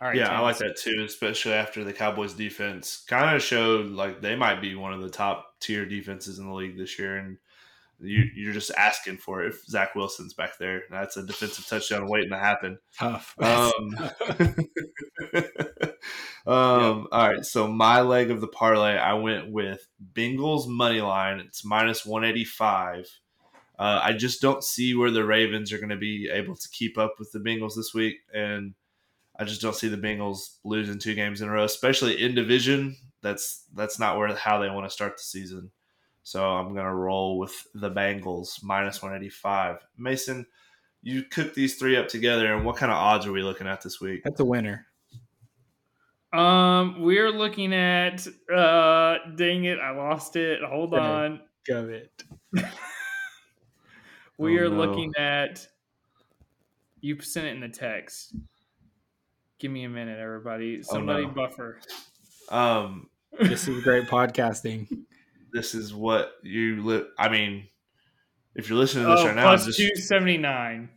All 0.00 0.08
right, 0.08 0.16
yeah, 0.16 0.30
I 0.30 0.40
like 0.40 0.58
that 0.58 0.76
too, 0.76 1.02
especially 1.04 1.54
after 1.54 1.82
the 1.82 1.92
Cowboys 1.92 2.32
defense 2.32 3.04
kind 3.08 3.34
of 3.34 3.42
showed 3.42 3.86
like 3.86 4.20
they 4.20 4.36
might 4.36 4.60
be 4.60 4.76
one 4.76 4.92
of 4.92 5.00
the 5.00 5.10
top 5.10 5.58
tier 5.60 5.84
defenses 5.86 6.38
in 6.38 6.46
the 6.46 6.54
league 6.54 6.78
this 6.78 7.00
year, 7.00 7.16
and 7.16 7.36
you, 8.00 8.48
are 8.48 8.52
just 8.52 8.70
asking 8.76 9.16
for 9.16 9.42
it 9.42 9.48
if 9.48 9.64
Zach 9.66 9.96
Wilson's 9.96 10.34
back 10.34 10.56
there. 10.58 10.82
That's 10.88 11.16
a 11.16 11.26
defensive 11.26 11.66
touchdown 11.66 12.06
waiting 12.06 12.30
to 12.30 12.38
happen. 12.38 12.78
Tough. 12.96 13.34
Um, 13.40 13.96
um, 16.46 17.08
All 17.10 17.28
right, 17.28 17.44
so 17.44 17.66
my 17.66 18.00
leg 18.02 18.30
of 18.30 18.40
the 18.40 18.46
parlay, 18.46 18.96
I 18.96 19.14
went 19.14 19.50
with 19.50 19.84
Bengals 20.12 20.68
money 20.68 21.00
line. 21.00 21.40
It's 21.40 21.64
minus 21.64 22.06
one 22.06 22.24
eighty 22.24 22.44
five. 22.44 23.08
Uh, 23.78 24.00
I 24.02 24.12
just 24.12 24.40
don't 24.40 24.64
see 24.64 24.94
where 24.94 25.10
the 25.10 25.24
Ravens 25.24 25.72
are 25.72 25.78
going 25.78 25.88
to 25.90 25.96
be 25.96 26.28
able 26.32 26.56
to 26.56 26.68
keep 26.70 26.98
up 26.98 27.14
with 27.18 27.30
the 27.30 27.38
Bengals 27.38 27.76
this 27.76 27.94
week, 27.94 28.16
and 28.34 28.74
I 29.38 29.44
just 29.44 29.62
don't 29.62 29.74
see 29.74 29.86
the 29.86 29.96
Bengals 29.96 30.56
losing 30.64 30.98
two 30.98 31.14
games 31.14 31.40
in 31.40 31.48
a 31.48 31.52
row, 31.52 31.64
especially 31.64 32.20
in 32.20 32.34
division. 32.34 32.96
That's 33.22 33.64
that's 33.74 33.98
not 33.98 34.18
where 34.18 34.34
how 34.34 34.58
they 34.58 34.68
want 34.68 34.86
to 34.86 34.90
start 34.90 35.16
the 35.16 35.22
season. 35.22 35.70
So 36.24 36.44
I'm 36.44 36.74
gonna 36.74 36.94
roll 36.94 37.38
with 37.38 37.54
the 37.72 37.90
Bengals 37.90 38.62
minus 38.64 39.00
185. 39.00 39.86
Mason, 39.96 40.44
you 41.02 41.22
cook 41.22 41.54
these 41.54 41.76
three 41.76 41.96
up 41.96 42.08
together, 42.08 42.52
and 42.52 42.64
what 42.64 42.76
kind 42.76 42.90
of 42.90 42.98
odds 42.98 43.26
are 43.26 43.32
we 43.32 43.42
looking 43.42 43.68
at 43.68 43.80
this 43.80 44.00
week? 44.00 44.22
That's 44.24 44.40
a 44.40 44.44
winner. 44.44 44.86
Um, 46.32 47.00
we're 47.00 47.30
looking 47.30 47.72
at 47.72 48.26
uh 48.52 49.18
dang 49.36 49.64
it, 49.64 49.78
I 49.78 49.92
lost 49.92 50.34
it. 50.34 50.62
Hold 50.62 50.94
on. 50.94 51.40
Go 51.64 51.88
it. 51.88 52.24
We 54.38 54.58
Oh, 54.58 54.64
are 54.66 54.68
no. 54.70 54.76
looking 54.76 55.12
at 55.18 55.66
you 57.00 57.20
sent 57.20 57.46
it 57.46 57.50
in 57.54 57.60
the 57.60 57.68
text. 57.68 58.34
Give 59.58 59.70
me 59.70 59.84
a 59.84 59.88
minute, 59.88 60.18
everybody. 60.18 60.82
Somebody 60.82 61.24
Oh, 61.24 61.28
no. 61.28 61.32
buffer. 61.34 61.80
Um, 62.50 63.10
This 63.40 63.68
is 63.68 63.82
great 63.84 64.06
podcasting. 64.08 64.88
this 65.52 65.74
is 65.74 65.92
what 65.94 66.34
you 66.42 66.82
li- 66.82 67.06
I 67.18 67.28
mean, 67.28 67.68
if 68.54 68.68
you're 68.68 68.78
listening 68.78 69.04
to 69.04 69.10
this 69.10 69.20
Oh, 69.20 69.26
right 69.26 69.36
now, 69.36 69.42
plus 69.42 69.66
it's 69.68 69.76
two 69.76 69.88
just 69.90 70.08
seventy 70.08 70.38
nine. 70.38 70.88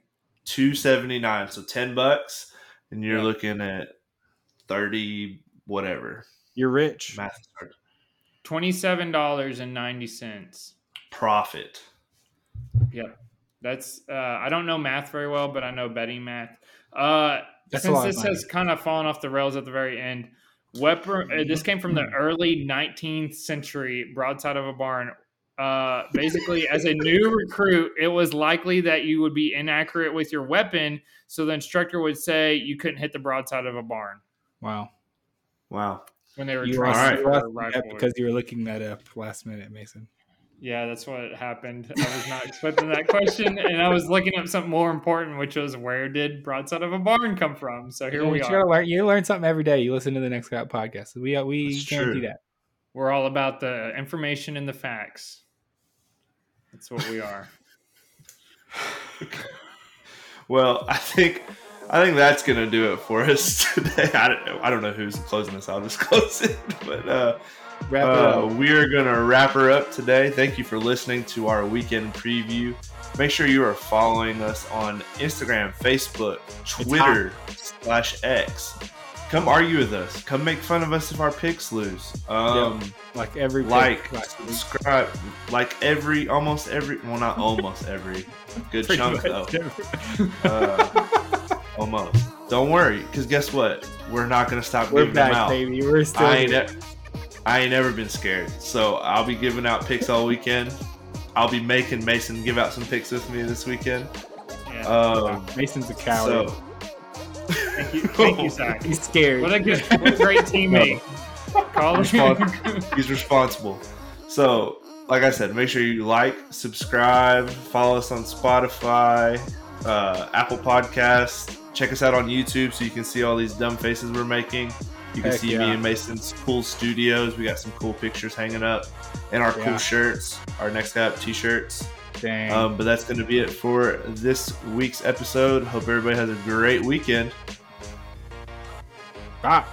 two 0.45 0.73
seventy 0.75 1.19
nine, 1.19 1.49
so 1.49 1.61
ten 1.63 1.93
bucks, 1.93 2.53
and 2.91 3.03
you're 3.03 3.17
Yeah. 3.17 3.23
looking 3.23 3.61
at 3.61 3.89
thirty 4.67 5.43
whatever. 5.65 6.25
You're 6.55 6.69
rich. 6.69 7.15
Math 7.17 7.37
is. 7.61 7.73
Twenty 8.43 8.71
seven 8.71 9.11
dollars 9.11 9.59
and 9.59 9.73
ninety 9.73 10.07
cents. 10.07 10.75
profit. 11.11 11.83
Yep. 12.91 13.20
That's 13.61 14.01
uh 14.09 14.13
I 14.13 14.49
don't 14.49 14.65
know 14.65 14.77
math 14.77 15.11
very 15.11 15.27
well, 15.27 15.47
but 15.49 15.63
I 15.63 15.71
know 15.71 15.89
betting 15.89 16.23
math. 16.23 16.57
Uh 16.93 17.39
since 17.71 17.85
lot 17.85 18.07
of 18.07 18.13
this 18.15 18.23
has 18.23 18.45
kind 18.45 18.69
of 18.69 18.81
fallen 18.81 19.05
off 19.05 19.21
the 19.21 19.29
rails 19.29 19.55
at 19.55 19.63
the 19.65 19.71
very 19.71 19.99
end, 20.01 20.29
weapon 20.79 21.29
uh, 21.31 21.43
this 21.47 21.63
came 21.63 21.79
from 21.79 21.93
the 21.93 22.05
early 22.17 22.65
19th 22.67 23.35
century 23.35 24.11
broadside 24.13 24.57
of 24.57 24.65
a 24.67 24.73
barn. 24.73 25.11
Uh, 25.57 26.03
basically, 26.13 26.67
as 26.67 26.85
a 26.85 26.93
new 26.93 27.29
recruit, 27.29 27.91
it 27.99 28.07
was 28.07 28.33
likely 28.33 28.81
that 28.81 29.03
you 29.03 29.21
would 29.21 29.33
be 29.35 29.53
inaccurate 29.53 30.11
with 30.13 30.31
your 30.31 30.41
weapon, 30.43 30.99
so 31.27 31.45
the 31.45 31.53
instructor 31.53 31.99
would 32.01 32.17
say 32.17 32.55
you 32.55 32.75
couldn't 32.77 32.97
hit 32.97 33.13
the 33.13 33.19
broadside 33.19 33.65
of 33.67 33.75
a 33.75 33.83
barn 33.83 34.19
Wow. 34.59 34.89
Wow. 35.69 36.03
when 36.35 36.47
they 36.47 36.57
were 36.57 36.65
You 36.65 36.73
trying 36.73 36.93
lost- 36.93 37.21
to 37.21 37.29
lost, 37.29 37.41
for 37.41 37.47
you 37.49 37.51
a 37.51 37.53
lost 37.53 37.73
that 37.73 37.79
rifle. 37.83 37.93
because 37.93 38.13
you 38.17 38.25
were 38.25 38.31
looking 38.31 38.63
that 38.63 38.81
up 38.81 39.01
last 39.15 39.45
minute, 39.45 39.71
Mason. 39.71 40.07
Yeah, 40.63 40.85
that's 40.85 41.07
what 41.07 41.33
happened. 41.33 41.91
I 41.97 42.15
was 42.15 42.27
not 42.27 42.45
expecting 42.45 42.87
that 42.89 43.07
question, 43.07 43.57
and 43.57 43.81
I 43.81 43.89
was 43.89 44.07
looking 44.07 44.37
up 44.37 44.47
something 44.47 44.69
more 44.69 44.91
important, 44.91 45.39
which 45.39 45.55
was 45.55 45.75
where 45.75 46.07
did 46.07 46.43
broadside 46.43 46.83
of 46.83 46.93
a 46.93 46.99
barn 46.99 47.35
come 47.35 47.55
from? 47.55 47.89
So 47.89 48.11
here 48.11 48.23
you 48.23 48.29
we 48.29 48.37
you 48.37 48.45
are. 48.45 48.69
learn. 48.69 48.85
You 48.85 49.05
learn 49.07 49.23
something 49.23 49.43
every 49.49 49.63
day. 49.63 49.81
You 49.81 49.91
listen 49.91 50.13
to 50.13 50.19
the 50.19 50.29
Next 50.29 50.45
Scout 50.47 50.69
podcast. 50.69 51.17
We 51.17 51.35
uh, 51.35 51.43
we 51.43 51.73
That's 51.73 51.85
guarantee 51.85 52.19
true. 52.19 52.27
that. 52.27 52.41
We're 52.93 53.09
all 53.09 53.25
about 53.25 53.59
the 53.59 53.91
information 53.97 54.55
and 54.55 54.69
the 54.69 54.73
facts. 54.73 55.41
That's 56.71 56.91
what 56.91 57.09
we 57.09 57.19
are. 57.19 57.49
Well, 60.47 60.83
I 60.89 60.97
think 60.97 61.43
I 61.89 62.03
think 62.03 62.17
that's 62.17 62.43
gonna 62.43 62.69
do 62.69 62.91
it 62.91 62.99
for 62.99 63.23
us 63.23 63.65
today. 63.73 64.11
I 64.13 64.27
don't, 64.27 64.61
I 64.61 64.69
don't 64.69 64.81
know 64.81 64.91
who's 64.91 65.15
closing 65.15 65.53
this. 65.53 65.69
I'll 65.69 65.79
just 65.79 65.97
close 66.01 66.41
it. 66.41 66.57
But 66.85 67.07
uh, 67.07 67.37
Wrap 67.37 67.37
it 67.37 67.41
uh, 67.91 67.95
up. 67.97 68.53
we 68.53 68.69
are 68.71 68.87
gonna 68.87 69.21
wrap 69.23 69.51
her 69.51 69.69
up 69.71 69.91
today. 69.91 70.29
Thank 70.29 70.57
you 70.57 70.63
for 70.63 70.77
listening 70.77 71.23
to 71.25 71.47
our 71.47 71.65
weekend 71.65 72.13
preview. 72.13 72.75
Make 73.17 73.31
sure 73.31 73.47
you 73.47 73.63
are 73.63 73.73
following 73.73 74.41
us 74.41 74.69
on 74.71 75.01
Instagram, 75.15 75.73
Facebook, 75.73 76.39
Twitter 76.65 77.33
slash 77.49 78.23
X. 78.23 78.77
Come 79.29 79.47
argue 79.47 79.77
with 79.77 79.93
us. 79.93 80.23
Come 80.23 80.43
make 80.43 80.57
fun 80.57 80.83
of 80.83 80.91
us 80.91 81.11
if 81.11 81.19
our 81.21 81.31
picks 81.31 81.71
lose. 81.71 82.13
Um, 82.27 82.81
Like 83.15 83.35
every 83.37 83.63
like, 83.63 84.11
week. 84.11 84.23
subscribe, 84.25 85.07
like 85.51 85.73
every, 85.81 86.27
almost 86.27 86.67
every, 86.69 86.97
well, 86.99 87.17
not 87.17 87.37
almost 87.37 87.87
every, 87.87 88.25
good 88.71 88.87
chunk 88.87 89.21
though. 89.21 89.47
Uh, 90.43 91.07
almost. 91.77 92.25
Don't 92.49 92.69
worry, 92.69 92.99
because 93.03 93.25
guess 93.25 93.53
what? 93.53 93.89
We're 94.09 94.27
not 94.27 94.49
gonna 94.49 94.63
stop 94.63 94.91
We're 94.91 95.01
giving 95.05 95.15
them 95.15 95.31
back, 95.31 95.37
out. 95.37 95.49
baby. 95.49 95.81
We're 95.81 96.03
still. 96.03 96.27
I 97.45 97.59
ain't, 97.59 97.71
here. 97.71 97.79
e- 97.79 97.81
I 97.81 97.81
ain't 97.81 97.85
never 97.85 97.91
been 97.91 98.09
scared. 98.09 98.49
So 98.61 98.95
I'll 98.95 99.25
be 99.25 99.35
giving 99.35 99.65
out 99.65 99.85
picks 99.85 100.09
all 100.09 100.25
weekend. 100.25 100.73
I'll 101.35 101.49
be 101.49 101.61
making 101.61 102.03
Mason 102.03 102.43
give 102.43 102.57
out 102.57 102.73
some 102.73 102.85
picks 102.85 103.11
with 103.11 103.29
me 103.29 103.41
this 103.43 103.65
weekend. 103.65 104.07
Yeah. 104.69 104.87
Um, 104.87 105.45
Mason's 105.55 105.89
a 105.89 105.93
coward. 105.93 106.49
so 106.49 106.55
thank 107.47 107.93
you, 107.93 108.01
thank 108.01 108.39
you, 108.41 108.49
Zach. 108.49 108.83
He's 108.85 109.01
scared. 109.01 109.41
What 109.41 109.53
a 109.53 109.59
good, 109.59 109.79
what 109.81 110.13
a 110.13 110.17
great 110.17 110.41
teammate. 110.41 111.01
Call 111.73 112.01
him. 112.03 112.81
he's 112.95 113.09
responsible. 113.09 113.79
So, 114.27 114.81
like 115.09 115.23
I 115.23 115.29
said, 115.31 115.53
make 115.55 115.67
sure 115.67 115.81
you 115.81 116.05
like, 116.05 116.35
subscribe, 116.49 117.49
follow 117.49 117.97
us 117.97 118.11
on 118.11 118.23
Spotify, 118.23 119.39
uh, 119.85 120.29
Apple 120.33 120.57
Podcasts. 120.57 121.57
Check 121.73 121.91
us 121.91 122.01
out 122.01 122.13
on 122.13 122.27
YouTube 122.27 122.73
so 122.73 122.85
you 122.85 122.91
can 122.91 123.03
see 123.03 123.23
all 123.23 123.35
these 123.35 123.53
dumb 123.53 123.75
faces 123.75 124.11
we're 124.11 124.23
making. 124.23 124.71
You 125.13 125.21
can 125.21 125.31
Heck 125.31 125.39
see 125.41 125.51
yeah. 125.51 125.59
me 125.59 125.71
and 125.71 125.83
Mason's 125.83 126.33
cool 126.45 126.63
studios. 126.63 127.37
We 127.37 127.43
got 127.43 127.59
some 127.59 127.71
cool 127.73 127.93
pictures 127.93 128.33
hanging 128.33 128.63
up, 128.63 128.85
and 129.31 129.43
our 129.43 129.57
Yeah. 129.57 129.65
cool 129.65 129.77
shirts, 129.77 130.39
our 130.59 130.71
next 130.71 130.93
guy 130.93 131.03
up 131.07 131.19
t-shirts. 131.19 131.85
Um, 132.23 132.77
but 132.77 132.83
that's 132.83 133.03
going 133.03 133.17
to 133.17 133.23
be 133.25 133.39
it 133.39 133.49
for 133.49 133.99
this 134.07 134.53
week's 134.75 135.03
episode. 135.03 135.63
Hope 135.63 135.83
everybody 135.83 136.15
has 136.15 136.29
a 136.29 136.35
great 136.43 136.83
weekend. 136.85 137.31
Bye. 139.41 139.65